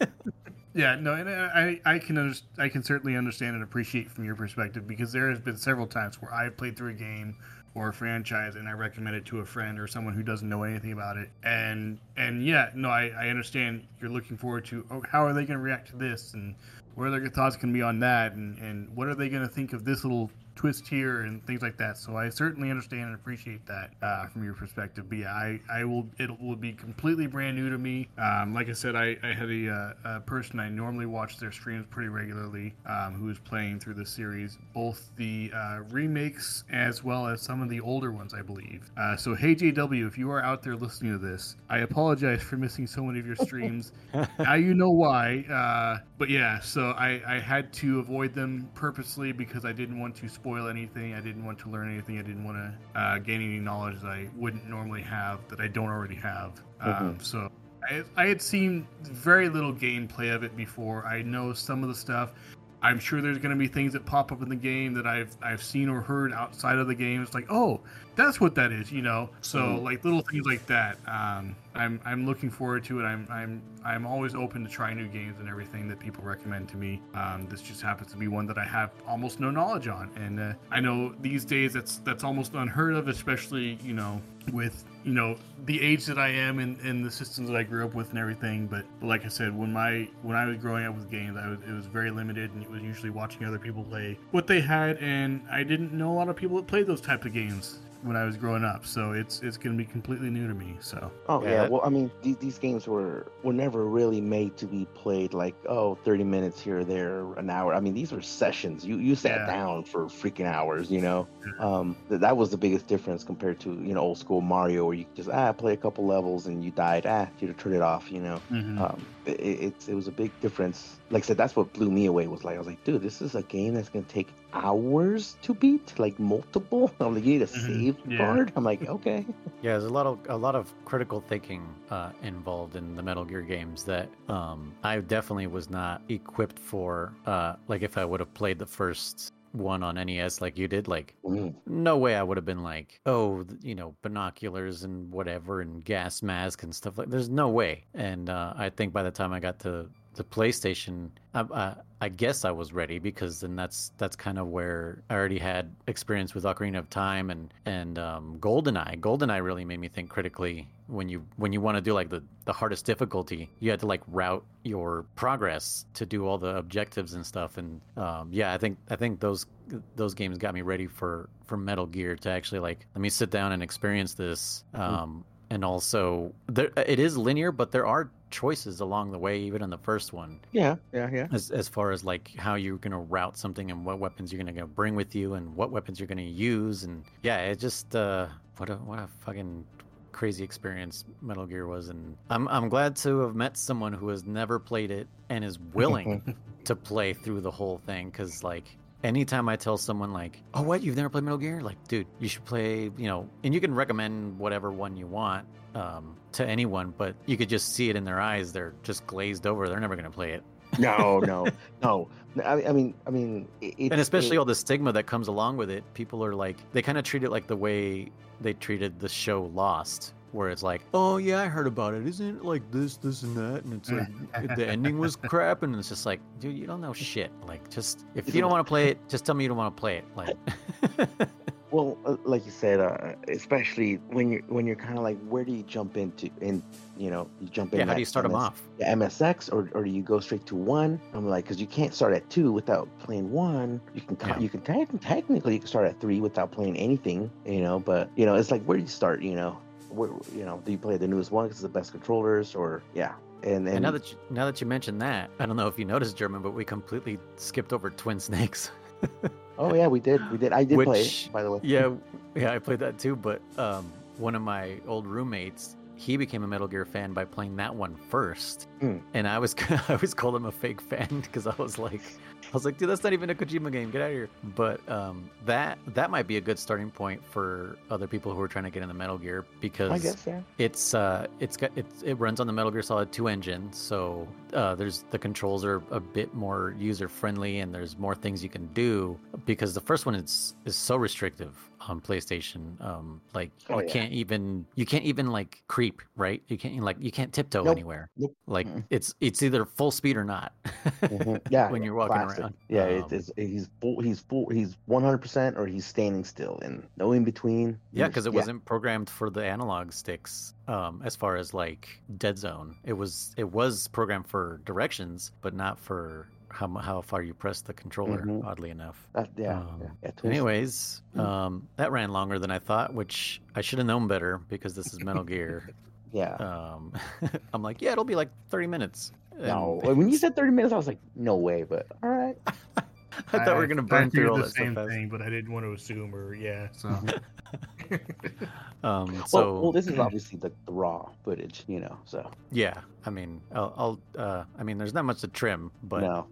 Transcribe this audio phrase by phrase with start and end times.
[0.74, 4.34] Yeah, no, and I I can under, I can certainly understand and appreciate from your
[4.34, 7.36] perspective because there has been several times where I've played through a game
[7.76, 10.64] or a franchise and I recommend it to a friend or someone who doesn't know
[10.64, 15.02] anything about it, and and yeah, no, I, I understand you're looking forward to oh,
[15.08, 16.56] how are they going to react to this and
[16.96, 19.46] what are their thoughts going to be on that and and what are they going
[19.46, 21.96] to think of this little twist here and things like that.
[21.96, 25.08] So I certainly understand and appreciate that uh, from your perspective.
[25.08, 28.08] But yeah, I, I will it will be completely brand new to me.
[28.18, 31.52] Um, like I said, I, I had a, uh, a person I normally watch their
[31.52, 37.02] streams pretty regularly um, who is playing through the series, both the uh, remakes as
[37.02, 38.90] well as some of the older ones, I believe.
[38.96, 42.56] Uh, so hey JW, if you are out there listening to this, I apologize for
[42.56, 43.92] missing so many of your streams.
[44.38, 45.44] now you know why.
[45.50, 50.14] Uh, but yeah, so I, I had to avoid them purposely because I didn't want
[50.16, 51.14] to spoil anything.
[51.14, 52.18] I didn't want to learn anything.
[52.18, 55.68] I didn't want to uh, gain any knowledge that I wouldn't normally have that I
[55.68, 56.60] don't already have.
[56.82, 57.50] Um, so
[57.90, 61.06] I, I had seen very little gameplay of it before.
[61.06, 62.34] I know some of the stuff.
[62.84, 65.34] I'm sure there's going to be things that pop up in the game that I've
[65.42, 67.22] I've seen or heard outside of the game.
[67.22, 67.80] It's like, oh,
[68.14, 69.30] that's what that is, you know.
[69.40, 69.82] So Mhm.
[69.82, 70.98] like little things like that.
[71.08, 73.04] Um, I'm I'm looking forward to it.
[73.04, 76.76] I'm I'm I'm always open to try new games and everything that people recommend to
[76.76, 77.00] me.
[77.14, 80.38] Um, this just happens to be one that I have almost no knowledge on, and
[80.38, 84.20] uh, I know these days that's that's almost unheard of, especially you know
[84.52, 85.36] with you know
[85.66, 88.18] the age that I am and, and the systems that I grew up with and
[88.18, 88.66] everything.
[88.66, 91.58] But like I said, when my when I was growing up with games, I was
[91.66, 94.98] it was very limited, and it was usually watching other people play what they had,
[94.98, 98.16] and I didn't know a lot of people that played those types of games when
[98.16, 98.86] I was growing up.
[98.86, 100.76] So it's it's going to be completely new to me.
[100.80, 104.56] So Oh Yeah, yeah, well I mean these, these games were were never really made
[104.58, 107.74] to be played like oh 30 minutes here or there an hour.
[107.74, 108.84] I mean these were sessions.
[108.84, 109.46] You you sat Yeah.
[109.46, 111.28] down for freaking hours, you know.
[111.44, 111.52] Yeah.
[111.58, 114.94] Um th- that was the biggest difference compared to you know old school Mario where
[114.94, 117.72] you could just ah play a couple levels and you died ah you to turn
[117.74, 118.40] it off, you know.
[118.50, 118.78] mhm.
[118.80, 121.00] Um it, it, it's- it was a big difference.
[121.10, 122.26] Like I said, that's what blew me away.
[122.26, 125.54] Was like I was like, dude, this is a game that's gonna take hours to
[125.54, 126.90] beat, like multiple.
[127.00, 128.16] I'm like, you need a Mhm, save yeah.
[128.18, 128.52] card.
[128.56, 129.26] I'm like, okay.
[129.62, 133.24] Yeah, there's a lot of a lot of critical thinking uh, involved in the Metal
[133.24, 137.14] Gear games that um, I definitely was not equipped for.
[137.24, 140.86] Uh, like if I would have played the first one on NES like you did,
[140.88, 141.54] like Mm.
[141.66, 146.22] no way I would have been like, oh, you know, binoculars and whatever and gas
[146.22, 147.08] mask and stuff like.
[147.08, 147.84] There's no way.
[147.94, 152.08] And uh, I think by the time I got to the PlayStation, I, I, I
[152.08, 156.34] guess I was ready because then that's that's kind of where I already had experience
[156.34, 159.00] with Ocarina of Time and and um, GoldenEye.
[159.00, 162.22] GoldenEye really made me think critically when you when you want to do like the
[162.44, 167.14] the hardest difficulty, you had to like route your progress to do all the objectives
[167.14, 167.56] and stuff.
[167.56, 169.46] And um, yeah, I think I think those
[169.96, 173.30] those games got me ready for for Metal Gear to actually like let me sit
[173.30, 174.64] down and experience this.
[174.74, 179.62] Um, and also, there it is linear, but there are choices along the way, even
[179.62, 181.28] in the first one, Yeah, yeah, yeah.
[181.32, 184.66] as as far as like how you're gonna route something and what weapons you're gonna
[184.66, 186.84] bring with you and what weapons you're gonna use.
[186.84, 188.26] And yeah, it just uh,
[188.56, 189.64] what a what a fucking
[190.12, 191.88] crazy experience Metal Gear was.
[191.88, 195.58] And I'm I'm glad to have met someone who has never played it and is
[195.72, 196.34] willing
[196.64, 200.82] to play through the whole thing because like anytime i tell someone like oh what?
[200.82, 201.60] You've never played metal gear?
[201.60, 205.46] Like dude you should play you know and you can recommend whatever one you want
[205.74, 208.52] um, to anyone but you could just see it in their eyes.
[208.52, 209.68] They're just glazed over.
[209.68, 210.42] They're never going to play it.
[210.78, 211.46] No, no,
[211.82, 212.08] no.
[212.44, 215.56] I, I mean, I mean, it, and especially it- all the stigma that comes along
[215.56, 215.84] with it.
[215.94, 219.44] People are like they kind of treat it like the way they treated the show
[219.54, 223.22] lost where it's like oh yeah i heard about it isn't it like this this
[223.22, 226.66] and that and it's like the ending was crap and it's just like dude you
[226.66, 229.44] don't know shit like just if you don't want to play it just tell me
[229.44, 230.36] you don't want to play it like
[231.74, 235.44] Well, uh, like you said, uh, especially when you're when you're kind of like, where
[235.44, 236.30] do you jump into?
[236.40, 236.62] And
[236.96, 237.80] you know, you jump in.
[237.80, 238.62] Yeah, how do you start them off?
[238.78, 241.00] the MSX, or, or do you go straight to one?
[241.14, 243.80] I'm like, because you can't start at two without playing one.
[243.92, 244.38] You can Yeah.
[244.38, 247.80] you can te- technically you can start at three without playing anything, you know.
[247.80, 249.20] But you know, it's like where do you start?
[249.22, 249.58] You know,
[250.34, 253.12] you know, do you play the newest one because it's the best controllers, or yeah,
[253.42, 255.78] and And and now that you, now that you mentioned that, I don't know if
[255.78, 258.70] you noticed, German, but we completely skipped over Twin Snakes.
[259.58, 261.60] oh yeah, we did we did I did play Which- it by the way.
[261.62, 261.90] yeah,
[262.34, 263.16] yeah, I played that too.
[263.16, 267.56] But um, one of my old roommates, he became a Metal Gear fan by playing
[267.56, 268.98] that one first, Hmm.
[269.14, 272.02] and I was I always called him a fake fan because I was like,
[272.48, 273.90] I was like, dude, that's not even a Kojima game.
[273.90, 274.28] Get out of here.
[274.54, 278.48] But um, that that might be a good starting point for other people who are
[278.48, 280.40] trying to get into Metal Gear because I guess yeah.
[280.58, 284.28] it's uh it's got it's, it runs on the Metal Gear Solid 2 engine, so
[284.52, 288.48] uh, there's the controls are a bit more user friendly and there's more things you
[288.48, 291.54] can do because the first one is is so restrictive
[291.88, 292.80] on PlayStation.
[292.84, 293.92] Um, like Oh, you yeah.
[293.92, 296.42] can't even you can't even like creep, right?
[296.48, 297.72] You can't like you can't tiptoe Nope.
[297.76, 298.10] anywhere.
[298.16, 298.34] Nope.
[298.46, 298.84] Like Mm-mm.
[298.90, 300.52] it's it's either full speed or not.
[301.02, 301.40] Mhm.
[301.50, 302.40] Yeah, when you're walking classic.
[302.40, 302.54] around.
[302.68, 306.24] Yeah, Um, it's, it's he's full, he's full, he's one hundred percent, or he's standing
[306.24, 307.78] still, and no in between.
[307.92, 310.54] Yeah, because it wasn't programmed for the analog sticks.
[310.68, 315.54] Um, as far as like Dead Zone, it was it was programmed for directions, but
[315.54, 318.22] not for how how far you press the controller.
[318.22, 318.44] Mhm.
[318.44, 319.06] Oddly enough.
[319.14, 320.30] That, yeah, Um, yeah, yeah.
[320.30, 321.20] Anyways, Mm.
[321.20, 324.92] um, that ran longer than I thought, which I should have known better because this
[324.92, 325.68] is Metal Gear.
[326.12, 326.34] yeah.
[326.36, 326.92] Um,
[327.52, 329.12] I'm like, yeah, it'll be like 30 minutes.
[329.36, 331.64] No, when you said thirty minutes, I was like, no way.
[331.64, 332.36] But all right.
[333.32, 334.86] I thought we were gonna burn through all the that same stuff.
[334.86, 334.96] fast.
[334.96, 336.68] thing, but I didn't want to assume or yeah.
[336.72, 336.90] So
[338.84, 341.96] Um, Well, well, this is obviously the, the raw footage, you know.
[342.04, 342.74] So yeah,
[343.06, 346.26] I mean, I'll, I'll uh, I mean, there's not much to trim, but no,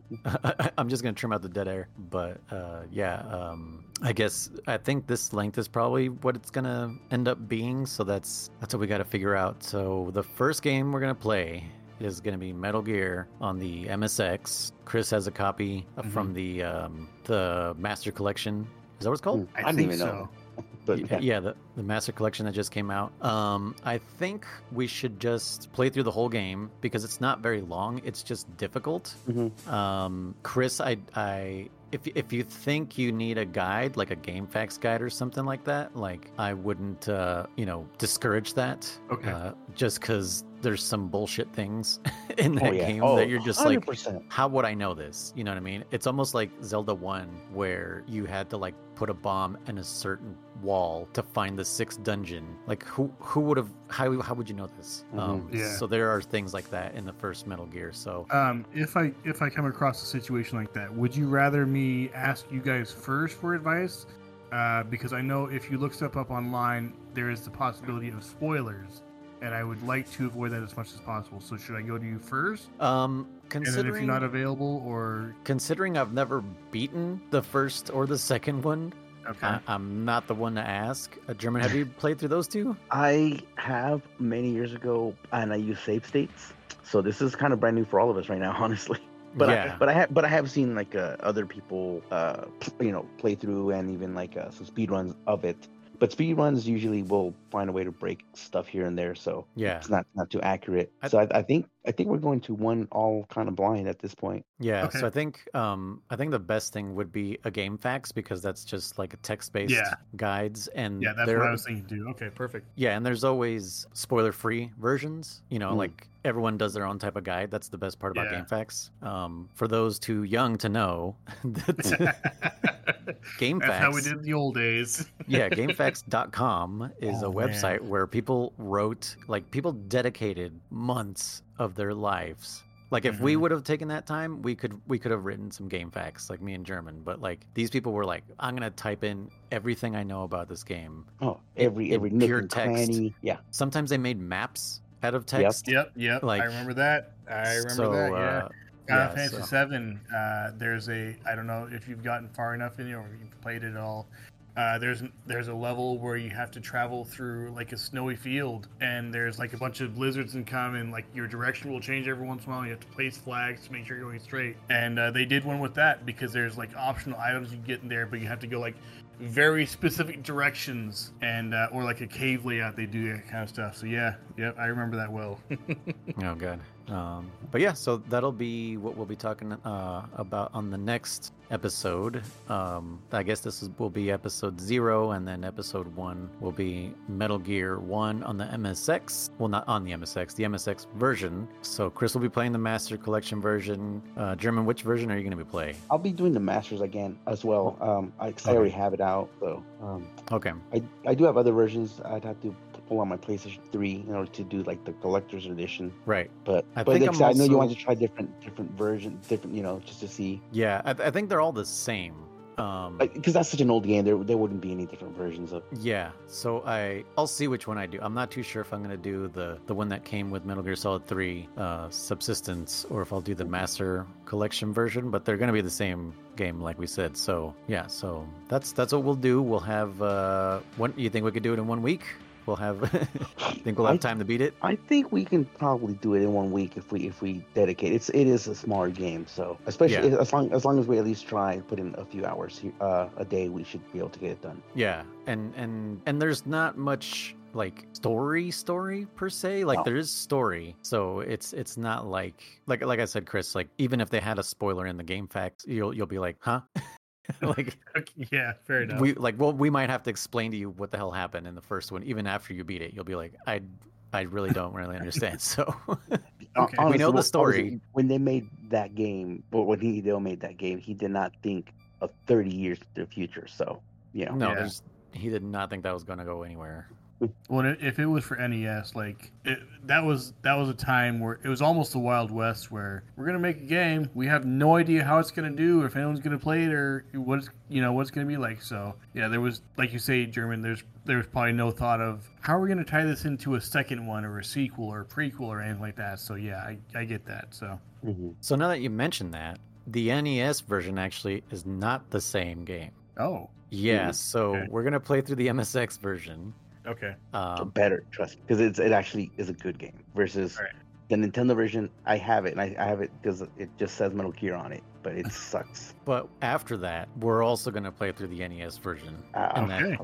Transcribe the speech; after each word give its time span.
I'm 0.77 0.91
just 0.91 1.03
gonna 1.03 1.15
trim 1.15 1.33
out 1.33 1.41
the 1.41 1.49
dead 1.49 1.67
air. 1.67 1.89
But 2.11 2.39
uh, 2.51 2.83
yeah, 2.91 3.21
um, 3.21 3.87
I 4.03 4.13
guess 4.13 4.51
I 4.67 4.77
think 4.77 5.07
this 5.07 5.33
length 5.33 5.57
is 5.57 5.67
probably 5.67 6.11
what 6.11 6.37
it's 6.37 6.51
gonna 6.51 6.95
end 7.11 7.27
up 7.27 7.49
being. 7.49 7.87
So 7.87 8.05
that's 8.05 8.51
that's 8.61 8.75
what 8.75 8.81
we 8.81 8.87
got 8.87 8.99
to 8.99 9.05
figure 9.07 9.35
out. 9.35 9.63
So 9.63 10.11
the 10.13 10.23
first 10.23 10.63
game 10.63 10.93
we're 10.93 11.01
gonna 11.01 11.15
play 11.15 11.65
is 12.05 12.21
gonna 12.21 12.39
be 12.39 12.53
Metal 12.53 12.83
Gear 12.83 13.29
on 13.41 13.59
the 13.59 13.87
MSX. 13.87 14.73
Chris 14.85 15.11
has 15.11 15.27
a 15.27 15.31
copy 15.31 15.87
from 16.11 16.33
the 16.35 16.63
um, 16.63 17.09
the 17.25 17.75
Master 17.79 18.11
Collection. 18.13 18.67
Is 18.99 19.05
that 19.05 19.11
what 19.11 19.15
it's 19.15 19.21
called? 19.21 19.49
I, 19.57 19.61
I 19.61 19.63
didn't 19.73 19.77
think 19.77 19.93
even 19.95 20.07
know. 20.07 20.29
but 20.85 21.11
yeah, 21.11 21.19
yeah, 21.21 21.41
the, 21.41 21.55
the 21.77 21.83
master 21.83 22.13
collection 22.13 22.45
that 22.45 22.53
just 22.53 22.71
came 22.73 22.91
out 22.91 23.13
um 23.25 23.75
i 23.85 23.97
think 23.97 24.45
we 24.73 24.87
should 24.87 25.19
just 25.21 25.73
play 25.73 25.89
through 25.89 26.03
the 26.03 26.11
whole 26.11 26.29
game 26.29 26.69
because 26.81 27.05
it's 27.05 27.21
not 27.21 27.39
very 27.41 27.61
long 27.63 28.01
it's 28.05 28.23
just 28.23 28.55
difficult 28.57 29.15
Mhm. 29.31 29.67
um 29.69 30.35
chris 30.43 30.81
i 30.81 30.97
i 31.15 31.71
if, 31.93 32.01
if 32.09 32.33
you 32.33 32.43
think 32.43 32.99
you 32.99 33.13
need 33.13 33.39
a 33.39 33.45
guide 33.45 33.97
like 33.97 34.11
a 34.11 34.17
GameFAQs 34.17 34.81
guide 34.81 35.01
or 35.03 35.09
something 35.09 35.45
like 35.45 35.63
that 35.65 35.97
like 35.97 36.31
i 36.37 36.53
wouldn't 36.53 37.09
uh 37.09 37.47
you 37.57 37.65
know 37.65 37.87
discourage 37.99 38.53
that 38.55 38.91
Okay. 39.11 39.31
uh, 39.31 39.53
just 39.77 40.01
because 40.01 40.45
there's 40.63 40.83
some 40.83 41.09
bullshit 41.09 41.53
things 41.53 42.01
in 42.39 42.55
that 42.55 42.69
oh 42.69 42.73
yeah, 42.73 42.87
game 42.87 43.03
oh, 43.03 43.17
that 43.17 43.29
you're 43.29 43.39
just 43.41 43.65
like 43.65 43.81
100%. 43.85 44.23
how 44.29 44.49
would 44.49 44.65
I 44.65 44.75
know 44.75 44.95
this? 44.95 45.33
You 45.37 45.45
know 45.45 45.51
what 45.51 45.59
I 45.59 45.61
mean? 45.61 45.85
It's 45.91 46.07
almost 46.07 46.35
like 46.35 46.51
Zelda 46.63 46.95
1 46.95 47.29
where 47.53 48.05
you 48.07 48.25
had 48.25 48.49
to 48.51 48.57
like 48.57 48.75
put 48.95 49.11
a 49.11 49.15
bomb 49.15 49.59
in 49.67 49.79
a 49.79 49.85
certain 49.85 50.37
wall 50.63 51.09
to 51.13 51.23
find 51.23 51.59
the 51.59 51.65
sixth 51.65 52.03
dungeon. 52.05 52.57
Like 52.67 52.85
who 52.85 53.13
who 53.19 53.41
would 53.41 53.57
have 53.57 53.69
how 53.89 54.21
how 54.23 54.35
would 54.35 54.49
you 54.49 54.55
know 54.55 54.69
this? 54.79 55.05
Mhm. 55.13 55.19
Um 55.19 55.49
Yeah. 55.53 55.67
so 55.77 55.87
there 55.87 56.09
are 56.11 56.23
things 56.23 56.55
like 56.55 56.71
that 56.71 56.95
in 56.95 57.05
the 57.05 57.13
first 57.13 57.47
Metal 57.47 57.67
Gear. 57.67 57.93
So 57.93 58.27
Um, 58.31 58.65
if 58.73 58.97
I 58.97 59.13
if 59.25 59.43
I 59.43 59.51
come 59.51 59.67
across 59.67 60.03
a 60.03 60.07
situation 60.07 60.57
like 60.59 60.73
that, 60.75 60.95
would 60.95 61.15
you 61.17 61.29
rather 61.29 61.67
me 61.67 62.11
ask 62.15 62.47
you 62.51 62.61
guys 62.61 62.93
first 62.93 63.37
for 63.39 63.55
advice? 63.55 64.07
Uh, 64.53 64.83
because 64.85 65.13
I 65.15 65.23
know 65.23 65.47
if 65.47 65.71
you 65.71 65.79
look 65.79 65.95
stuff 65.95 66.17
up 66.17 66.31
online, 66.31 66.93
there 67.15 67.31
is 67.31 67.41
the 67.41 67.51
possibility 67.51 68.11
of 68.11 68.23
spoilers, 68.23 69.03
and 69.43 69.53
I 69.55 69.65
would 69.65 69.83
like 69.87 70.11
to 70.13 70.27
avoid 70.27 70.53
that 70.53 70.63
as 70.63 70.77
much 70.77 70.95
as 70.95 71.01
possible. 71.01 71.41
So 71.41 71.57
should 71.57 71.75
I 71.75 71.83
go 71.83 71.99
to 71.99 72.07
you 72.07 72.19
first, 72.19 72.69
um 72.81 73.27
and 73.43 73.45
if 73.45 73.51
considering 73.51 74.05
you're 74.05 74.13
not 74.15 74.23
available, 74.23 74.83
or 74.87 75.35
considering 75.45 75.99
I've 75.99 76.15
never 76.15 76.41
beaten 76.71 77.21
the 77.31 77.43
first 77.43 77.91
or 77.93 78.07
the 78.07 78.17
second 78.17 78.63
one, 78.63 78.95
okay, 79.29 79.47
I, 79.47 79.61
I'm 79.67 80.05
not 80.05 80.27
the 80.27 80.35
one 80.35 80.55
to 80.55 80.67
ask. 80.67 81.15
Uh, 81.29 81.35
German, 81.35 81.61
have 81.61 81.75
you 81.75 81.85
played 82.03 82.19
through 82.19 82.31
those 82.31 82.49
two? 82.49 82.77
I 82.91 83.41
have 83.57 84.01
many 84.19 84.51
years 84.51 84.73
ago, 84.73 85.15
and 85.33 85.53
I 85.53 85.57
use 85.57 85.79
save 85.81 86.07
states. 86.07 86.55
So 86.85 87.03
this 87.03 87.21
is 87.21 87.35
kind 87.37 87.53
of 87.53 87.61
brand 87.61 87.77
new 87.77 87.85
for 87.85 88.01
all 88.01 88.11
of 88.11 88.17
us 88.17 88.29
right 88.29 88.41
now, 88.41 88.53
honestly. 88.59 89.01
But 89.35 89.49
yeah. 89.49 89.73
I, 89.75 89.79
but 89.79 89.89
I 89.89 89.93
have 89.93 90.15
but 90.15 90.25
I 90.25 90.29
have 90.29 90.51
seen 90.51 90.75
like 90.75 90.95
uh, 90.95 91.17
other 91.21 91.47
people 91.47 92.03
uh 92.11 92.45
you 92.81 92.93
know 92.93 93.07
play 93.19 93.35
through 93.35 93.71
and 93.71 93.91
even 93.91 94.15
like 94.15 94.37
uh, 94.37 94.51
some 94.51 94.67
speed 94.67 94.91
runs 94.91 95.15
of 95.27 95.45
it. 95.45 95.69
But 96.03 96.11
speed 96.11 96.35
runs 96.37 96.67
usually 96.69 97.05
will 97.05 97.33
find 97.53 97.71
a 97.71 97.73
way 97.73 97.85
to 97.85 97.93
break 97.93 98.25
stuff 98.35 98.67
here 98.67 98.87
and 98.87 98.99
there, 98.99 99.15
so 99.15 99.47
yeah. 99.55 99.77
it's 99.79 99.89
not 99.89 100.05
not 100.17 100.31
too 100.31 100.41
accurate. 100.41 100.93
I- 101.01 101.07
so 101.09 101.21
I, 101.21 101.29
I 101.31 101.43
think 101.43 101.69
I 101.85 101.91
think 101.91 102.09
we're 102.09 102.19
going 102.19 102.41
to 102.43 102.55
one 102.55 102.87
all 102.93 103.27
kind 103.29 103.49
of 103.49 103.57
blind 103.57 103.89
at 103.89 103.99
this 103.99 104.15
point. 104.15 104.45
Yeah, 104.61 104.85
Okay. 104.85 105.01
so 105.01 105.07
I 105.07 105.11
think 105.11 105.41
um 105.55 106.01
I 106.11 106.17
think 106.17 106.31
the 106.31 106.39
best 106.39 106.73
thing 106.73 106.95
would 106.95 107.11
be 107.11 107.39
a 107.45 107.51
GameFAQs 107.51 108.15
because 108.15 108.41
that's 108.41 108.65
just 108.65 108.99
like 108.99 109.15
a 109.15 109.17
text-based 109.19 109.73
Yeah. 109.75 109.95
guides 110.17 110.69
and 110.69 111.03
yeah, 111.03 111.13
that's 111.13 111.27
there- 111.27 111.39
what 111.41 111.49
I 111.49 111.51
was 111.51 111.65
thinking 111.65 111.87
too. 111.87 112.07
Okay, 112.11 112.31
perfect. 112.31 112.67
Yeah, 112.77 112.97
and 112.97 113.05
there's 113.05 113.25
always 113.25 113.87
spoiler-free 113.95 114.71
versions, 114.79 115.43
you 115.49 115.59
know, 115.59 115.73
Mm. 115.73 115.77
like 115.79 116.09
everyone 116.25 116.57
does 116.57 116.73
their 116.73 116.87
own 116.87 117.01
type 117.01 117.17
of 117.17 117.25
guide. 117.25 117.51
That's 117.51 117.69
the 117.69 117.79
best 117.79 117.99
part 117.99 118.13
about 118.13 118.31
Yeah. 118.31 118.43
GameFAQs. 118.45 118.91
Um 119.03 119.49
for 119.55 119.67
those 119.67 119.99
too 119.99 120.23
young 120.23 120.57
to 120.59 120.69
know, 120.69 121.17
that 121.45 123.17
game 123.39 123.59
That's 123.59 123.71
facts 123.73 123.85
how 123.85 123.93
we 123.93 124.03
did 124.03 124.13
in 124.19 124.23
the 124.23 124.35
old 124.35 124.55
days. 124.55 125.07
yeah, 125.27 125.49
gamefaqs.com 125.49 126.93
is 127.01 127.23
Oh, 127.23 127.31
a 127.31 127.35
man. 127.35 127.49
website 127.49 127.81
where 127.81 128.07
people 128.07 128.53
wrote, 128.59 129.17
like, 129.29 129.51
people 129.51 129.73
dedicated 129.73 130.59
months 130.71 131.43
of 131.59 131.75
their 131.75 131.95
lives. 131.95 132.63
Like, 132.91 133.07
if 133.07 133.21
we 133.21 133.35
Mhm. 133.37 133.41
would 133.41 133.51
have 133.53 133.65
taken 133.65 133.89
that 133.89 134.05
time, 134.07 134.43
we 134.43 134.55
could 134.55 134.79
we 134.87 134.99
could 134.99 135.13
have 135.13 135.25
written 135.25 135.51
some 135.51 135.67
GameFAQs, 135.69 136.29
like 136.29 136.43
me 136.43 136.53
and 136.53 136.65
German. 136.67 137.01
But 137.03 137.21
like, 137.23 137.47
these 137.55 137.71
people 137.71 137.93
were 137.93 138.05
like, 138.05 138.23
I'm 138.39 138.55
gonna 138.55 138.71
type 138.71 139.03
in 139.03 139.31
everything 139.51 139.97
I 139.97 140.03
know 140.03 140.25
about 140.25 140.47
this 140.49 140.63
game. 140.63 141.07
Oh, 141.23 141.41
every 141.57 141.89
in 141.89 141.95
every 141.95 142.11
nook 142.11 142.29
pure 142.29 142.39
and 142.41 142.51
text. 142.51 142.69
cranny. 142.93 143.15
Yeah. 143.23 143.39
Sometimes 143.51 143.89
they 143.89 143.97
made 143.99 144.19
maps 144.21 144.83
out 145.03 145.15
of 145.15 145.25
text. 145.25 145.69
Yep, 145.69 145.93
yep. 145.97 146.23
Like- 146.23 146.43
I 146.43 146.45
remember 146.45 146.75
that. 146.75 147.13
I 147.31 147.55
remember 147.57 147.71
so, 147.71 147.93
that. 147.93 148.11
Yeah. 148.11 148.17
uh, 148.19 148.49
Final 148.89 149.05
yeah, 149.05 149.09
Fantasy 149.15 149.37
so- 149.37 149.43
Seven. 149.47 150.01
Uh, 150.15 150.51
there's 150.59 150.89
a 150.91 151.17
I 151.25 151.35
don't 151.35 151.47
know 151.47 151.69
if 151.73 151.89
you've 151.89 152.03
gotten 152.03 152.29
far 152.29 152.55
enough 152.55 152.79
in 152.79 152.89
it 152.89 152.93
or 152.95 153.09
you've 153.19 153.41
played 153.41 153.63
it 153.65 153.71
at 153.71 153.77
all. 153.79 154.07
Uh, 154.55 154.79
there's 154.79 155.03
there's 155.27 155.49
a 155.49 155.55
level 155.55 155.99
where 155.99 156.17
you 156.17 156.29
have 156.29 156.51
to 156.51 156.61
travel 156.61 157.05
through 157.05 157.51
like 157.57 157.73
a 157.73 157.77
snowy 157.77 158.17
field, 158.17 158.69
and 158.81 159.13
there's 159.13 159.39
like 159.39 159.55
a 159.55 159.57
bunch 159.57 159.81
of 159.81 159.95
blizzards 159.95 160.35
and 160.35 160.47
come, 160.47 160.75
and 160.75 160.93
like 160.93 161.07
your 161.15 161.27
direction 161.27 161.73
will 161.73 161.81
change 161.81 162.07
every 162.07 162.27
once 162.27 162.45
in 162.45 162.53
a 162.53 162.55
while. 162.55 162.65
You 162.65 162.73
have 162.73 162.81
to 162.81 162.87
place 162.89 163.17
flags 163.17 163.67
to 163.67 163.73
make 163.73 163.87
sure 163.87 163.97
you're 163.97 164.07
going 164.07 164.21
straight. 164.21 164.57
And 164.69 164.99
uh, 164.99 165.11
they 165.11 165.25
did 165.25 165.45
one 165.45 165.59
with 165.59 165.75
that 165.75 166.05
because 166.05 166.33
there's 166.33 166.59
like 166.59 166.77
optional 166.77 167.19
items 167.19 167.51
you 167.51 167.59
get 167.59 167.83
in 167.83 167.89
there, 167.89 168.05
but 168.05 168.21
you 168.21 168.27
have 168.27 168.41
to 168.41 168.47
go 168.47 168.61
like 168.61 168.75
very 169.21 169.65
specific 169.65 170.23
directions, 170.23 171.13
and 171.23 171.55
uh, 171.55 171.69
or 171.73 171.83
like 171.85 172.03
a 172.03 172.07
cave 172.07 172.45
layout. 172.45 172.77
They 172.77 172.87
do 172.87 173.11
that 173.15 173.29
kind 173.29 173.43
of 173.45 173.49
stuff. 173.49 173.77
So 173.79 173.87
yeah, 173.87 174.17
yep, 174.37 174.59
I 174.59 174.67
remember 174.67 174.97
that 174.97 175.11
well. 175.11 175.41
Oh 176.23 176.35
god. 176.35 176.61
Um, 176.89 177.31
but 177.51 177.61
yeah, 177.61 177.73
so 177.73 177.99
that'll 178.09 178.33
be 178.33 178.77
what 178.77 178.97
we'll 178.97 179.07
be 179.07 179.17
talking 179.17 179.53
uh, 179.53 180.07
about 180.17 180.51
on 180.55 180.71
the 180.71 180.79
next 180.79 181.33
episode. 181.51 182.23
Um, 182.49 182.99
I 183.13 183.23
guess 183.23 183.41
this 183.41 183.63
is, 183.63 183.71
will 183.79 183.91
be 183.91 184.11
episode 184.11 184.59
zero, 184.61 185.11
and 185.13 185.27
then 185.29 185.45
episode 185.45 185.87
one 185.95 186.31
will 186.41 186.53
be 186.53 186.95
Metal 187.09 187.39
Gear 187.39 187.79
One 187.79 188.23
on 188.23 188.39
the 188.39 188.45
MSX. 188.45 189.31
Well, 189.39 189.49
not 189.49 189.69
on 189.69 189.85
the 189.85 189.93
MSX, 189.93 190.35
the 190.35 190.45
MSX 190.45 190.87
version. 190.95 191.47
So 191.61 191.91
Chris 191.91 192.15
will 192.15 192.23
be 192.23 192.29
playing 192.29 192.53
the 192.53 192.59
Master 192.59 192.97
Collection 192.97 193.41
version. 193.41 194.03
Uh, 194.17 194.35
German, 194.35 194.65
which 194.65 194.83
version 194.83 195.11
are 195.11 195.17
you 195.17 195.23
going 195.23 195.37
to 195.37 195.45
be 195.45 195.49
playing? 195.49 195.77
I'll 195.91 195.99
be 195.99 196.13
doing 196.13 196.33
the 196.33 196.41
Masters 196.41 196.81
again 196.81 197.19
as 197.27 197.45
well. 197.45 197.77
Um, 197.81 198.13
I, 198.19 198.33
'cause 198.33 198.47
I 198.47 198.51
Okay. 198.51 198.57
already 198.57 198.73
have 198.73 198.95
it 198.95 199.01
out, 199.01 199.29
so 199.41 199.63
um, 199.83 200.07
Okay. 200.31 200.53
I 200.73 200.83
I 201.07 201.15
do 201.15 201.25
have 201.25 201.37
other 201.37 201.53
versions. 201.53 202.01
I'd 202.05 202.25
have 202.25 202.41
to 202.43 202.55
on 203.01 203.09
my 203.09 203.17
PlayStation 203.17 203.59
3 203.73 204.05
in 204.09 204.15
order 204.15 204.31
to 204.33 204.45
do 204.45 204.63
like 204.65 204.85
the 204.85 204.93
collector's 204.95 205.47
edition. 205.47 205.93
Right. 206.07 206.31
But 206.45 206.65
I 206.77 206.83
but 206.83 206.93
think 206.93 207.03
like 207.03 207.09
I 207.09 207.13
I'm 207.13 207.19
said, 207.19 207.25
I 207.29 207.33
know 207.33 207.45
you 207.45 207.51
also- 207.51 207.59
want 207.59 207.71
to 207.71 207.77
try 207.77 207.95
different 207.95 208.41
different 208.41 208.71
versions, 208.73 209.27
different 209.27 209.55
you 209.57 209.63
know, 209.63 209.81
just 209.85 210.01
to 210.01 210.09
see 210.09 210.41
Yeah, 210.53 210.83
I, 210.85 210.91
I 210.91 211.11
think 211.11 211.29
they're 211.29 211.41
all 211.41 211.53
the 211.53 211.67
same. 211.67 212.15
Um, 212.59 212.99
because 212.99 213.33
that's 213.33 213.49
such 213.49 213.63
an 213.63 213.71
old 213.71 213.85
game. 213.87 214.05
There 214.05 214.17
there 214.19 214.37
wouldn't 214.37 214.61
be 214.61 214.73
any 214.73 214.85
different 214.85 215.17
versions 215.17 215.53
of. 215.53 215.63
Yeah, 215.81 216.11
so 216.27 216.63
I 216.67 217.03
I'll 217.17 217.27
see 217.27 217.49
which 217.49 217.67
one 217.67 217.79
I 217.79 217.87
do. 217.87 217.99
I'm 218.03 218.13
not 218.13 218.31
too 218.31 218.43
sure 218.43 218.61
if 218.61 218.75
I'm 218.75 218.83
gonna 218.83 218.97
do 218.99 219.29
the 219.29 219.59
the 219.67 219.75
one 219.75 219.89
that 219.89 220.05
came 220.05 220.31
with 220.31 220.45
Metal 220.45 220.63
Gear 220.63 220.77
Solid 220.77 221.07
3 221.07 221.49
uh, 221.57 221.89
Subsistence 221.89 222.85
or 222.91 223.01
if 223.01 223.11
I'll 223.11 223.23
do 223.23 223.35
the 223.35 223.47
Master 223.47 224.07
Collection 224.27 224.71
version. 224.73 225.11
But 225.11 225.25
they're 225.25 225.39
gonna 225.39 225.53
be 225.55 225.63
the 225.63 225.71
same 225.71 226.13
game, 226.37 226.61
like 226.61 226.79
we 226.79 226.87
said. 226.87 227.17
So 227.17 227.55
yeah, 227.69 227.87
so 227.87 228.29
that's 228.49 228.73
that's 228.73 228.93
what 228.93 229.03
we'll 229.03 229.15
do. 229.15 229.41
We'll 229.41 229.59
have 229.61 230.01
uh, 230.03 230.61
one. 230.77 230.93
You 230.99 231.09
think 231.09 231.25
we 231.25 231.33
could 231.33 231.43
do 231.43 231.55
it 231.55 231.59
in 231.59 231.67
one 231.67 231.81
week? 231.81 232.03
We'll 232.47 232.57
have. 232.57 232.79
think 233.65 233.79
we'll 233.79 233.87
have 233.87 233.95
I- 233.97 233.99
time 233.99 234.19
to 234.19 234.25
beat 234.25 234.41
it? 234.41 234.55
I 234.63 234.77
think 234.77 235.13
we 235.13 235.25
can 235.25 235.45
probably 235.45 235.95
do 235.95 236.15
it 236.15 236.23
in 236.23 236.33
one 236.33 236.51
week 236.51 236.77
if 236.77 236.91
we 236.93 237.07
if 237.07 237.23
we 237.23 237.45
dedicate. 237.55 237.93
It's 237.93 238.09
it 238.11 238.27
is 238.27 238.47
a 238.49 238.55
smaller 238.55 238.91
game, 238.91 239.27
so 239.27 239.59
especially 239.67 240.11
Yeah. 240.11 240.19
as 240.19 240.33
long 240.33 240.53
as 240.53 240.65
long 240.65 240.79
as 240.79 240.87
we 240.87 240.99
at 240.99 241.05
least 241.05 241.27
try 241.27 241.53
and 241.55 241.67
put 241.67 241.79
in 241.79 241.95
a 241.99 242.05
few 242.05 242.25
hours 242.25 242.61
uh, 242.81 243.09
a 243.17 243.25
day, 243.25 243.49
we 243.49 243.65
should 243.65 243.81
be 243.93 243.99
able 243.99 244.11
to 244.11 244.19
get 244.19 244.31
it 244.31 244.43
done. 244.43 244.63
Yeah, 244.75 245.03
and 245.27 245.55
and 245.57 246.01
and 246.07 246.21
there's 246.21 246.45
not 246.47 246.77
much 246.77 247.35
like 247.55 247.85
story 247.93 248.51
story 248.51 249.07
per 249.15 249.29
se 249.29 249.63
like 249.67 249.77
No. 249.81 249.85
there 249.85 249.97
is 249.97 250.11
story 250.11 250.75
so 250.81 251.21
it's 251.21 251.53
it's 251.53 251.77
not 251.77 252.07
like 252.07 252.43
like 252.67 252.83
like 252.83 252.99
i 252.99 253.05
said 253.05 253.27
chris 253.27 253.55
like 253.55 253.69
even 253.77 254.01
if 254.01 254.09
they 254.09 254.21
had 254.21 254.39
a 254.39 254.43
spoiler 254.43 254.87
in 254.87 254.97
the 254.97 255.05
GameFAQs 255.05 255.67
you'll 255.67 255.95
you'll 255.95 256.07
be 256.07 256.19
like 256.19 256.37
huh 256.41 256.63
like 257.43 257.77
Okay, 257.97 258.27
yeah, 258.33 258.55
fair 258.65 258.83
enough. 258.83 259.01
we 259.01 259.15
like 259.15 259.39
well 259.39 259.53
we 259.53 259.71
might 259.71 259.91
have 259.91 260.03
to 260.05 260.11
explain 260.11 260.51
to 260.51 260.57
you 260.57 260.71
what 260.71 260.91
the 260.91 260.97
hell 260.97 261.11
happened 261.13 261.47
in 261.47 261.55
the 261.55 261.61
first 261.63 261.93
one 261.93 262.03
even 262.05 262.27
after 262.27 262.53
you 262.55 262.65
beat 262.65 262.83
it 262.83 262.93
you'll 262.95 263.05
be 263.05 263.15
like 263.15 263.35
i 263.47 263.61
i 264.13 264.23
really 264.23 264.51
don't 264.51 264.75
really 264.75 264.97
understand 264.97 265.41
so 265.53 265.73
Okay. 266.57 266.77
Hon- 266.79 266.91
We 266.91 266.99
know 266.99 267.07
the 267.07 267.13
honestly, 267.19 267.23
story. 267.23 267.81
when 267.93 268.09
they 268.09 268.19
made 268.19 268.47
that 268.69 268.95
game, 268.95 269.43
but 269.51 269.63
when 269.63 269.81
Hideo 269.81 270.21
made 270.21 270.41
that 270.41 270.59
game, 270.59 270.79
he 270.79 270.93
did 270.93 271.11
not 271.11 271.33
think 271.43 271.73
of 272.03 272.11
30 272.27 272.55
years 272.55 272.79
to 272.79 272.87
the 272.95 273.07
future. 273.07 273.47
So, 273.47 273.81
you 274.13 274.27
know, 274.27 274.35
no 274.35 274.49
Yeah. 274.49 274.55
there's 274.57 274.83
he 275.15 275.31
did 275.31 275.43
not 275.43 275.71
think 275.71 275.83
that 275.85 275.95
was 275.95 276.05
going 276.05 276.19
to 276.19 276.27
go 276.27 276.43
anywhere 276.43 276.89
Well, 277.49 277.67
i- 277.67 277.77
if 277.81 277.99
it 277.99 278.07
was 278.07 278.25
for 278.25 278.37
NES, 278.37 278.95
like 278.97 279.31
it, 279.45 279.61
that 279.87 280.05
was 280.05 280.33
that 280.43 280.55
was 280.55 280.69
a 280.69 280.75
time 280.75 281.21
where 281.21 281.39
it 281.43 281.49
was 281.49 281.63
almost 281.63 281.93
the 281.93 281.99
Wild 281.99 282.31
West, 282.31 282.71
where 282.71 283.05
we're 283.17 283.27
gonna 283.27 283.39
make 283.39 283.59
a 283.59 283.65
game, 283.65 284.09
we 284.15 284.27
have 284.27 284.45
no 284.45 284.77
idea 284.77 285.05
how 285.05 285.19
it's 285.19 285.31
gonna 285.31 285.51
do, 285.51 285.83
if 285.85 285.95
anyone's 285.97 286.21
gonna 286.21 286.39
play 286.39 286.65
it, 286.65 286.73
or 286.73 287.05
what's 287.15 287.49
you 287.69 287.81
know 287.81 287.93
what 287.93 288.03
it's 288.03 288.11
gonna 288.11 288.27
be 288.27 288.37
like. 288.37 288.61
So 288.63 288.95
yeah, 289.15 289.29
there 289.29 289.41
was 289.41 289.63
like 289.77 289.93
you 289.93 289.99
say, 289.99 290.27
German. 290.27 290.63
There's 290.63 290.83
there 291.05 291.17
was 291.19 291.27
probably 291.27 291.53
no 291.53 291.71
thought 291.71 292.01
of 292.01 292.29
how 292.41 292.57
are 292.57 292.61
we 292.61 292.69
gonna 292.69 292.85
tie 292.85 293.05
this 293.05 293.25
into 293.25 293.55
a 293.55 293.61
second 293.61 294.07
one 294.07 294.25
or 294.25 294.39
a 294.39 294.45
sequel 294.45 294.87
or 294.89 295.01
a 295.03 295.05
prequel 295.05 295.43
or 295.49 295.61
anything 295.61 295.81
like 295.83 295.97
that. 295.97 296.19
So 296.21 296.35
yeah, 296.35 296.59
I, 296.59 296.79
I 296.95 297.05
get 297.05 297.25
that. 297.27 297.49
So 297.55 297.79
Mhm. 298.05 298.35
so 298.41 298.57
now 298.57 298.69
that 298.69 298.81
you 298.81 298.91
mentioned 298.91 299.35
that 299.35 299.59
the 299.87 300.11
nes 300.23 300.61
version 300.61 300.99
actually 300.99 301.43
is 301.51 301.67
not 301.67 302.09
the 302.11 302.21
same 302.21 302.65
game 302.65 302.93
oh 303.19 303.49
Yeah, 303.71 304.11
so 304.13 304.55
Okay. 304.57 304.67
we're 304.71 304.83
gonna 304.85 305.01
play 305.01 305.21
through 305.23 305.37
the 305.37 305.49
MSX 305.49 305.97
version. 305.99 306.53
Okay 306.87 307.15
So 307.33 307.39
Um, 307.39 307.69
better, 307.71 308.05
trust 308.11 308.37
me, 308.37 308.43
because 308.47 308.61
it's 308.61 308.79
it 308.79 308.93
actually 308.93 309.31
is 309.37 309.49
a 309.49 309.53
good 309.55 309.79
game 309.79 309.99
versus 310.15 310.57
Alright. 310.57 310.75
the 311.09 311.17
Nintendo 311.17 311.55
version. 311.55 311.91
I 312.07 312.17
have 312.17 312.47
it, 312.47 312.53
and 312.53 312.61
I, 312.61 312.75
I 312.79 312.85
have 312.85 313.01
it 313.01 313.11
because 313.21 313.43
it 313.59 313.69
just 313.79 313.97
says 313.97 314.13
Metal 314.15 314.33
Gear 314.33 314.55
on 314.55 314.73
it, 314.73 314.83
but 315.03 315.15
it 315.17 315.31
sucks. 315.33 315.95
but 316.05 316.29
after 316.43 316.77
that, 316.79 317.09
we're 317.21 317.43
also 317.43 317.71
gonna 317.71 317.93
play 317.93 318.13
through 318.13 318.29
the 318.29 318.47
NES 318.49 318.79
version. 318.79 319.23
Uh, 319.35 319.53
And 319.55 319.71
that- 319.71 320.01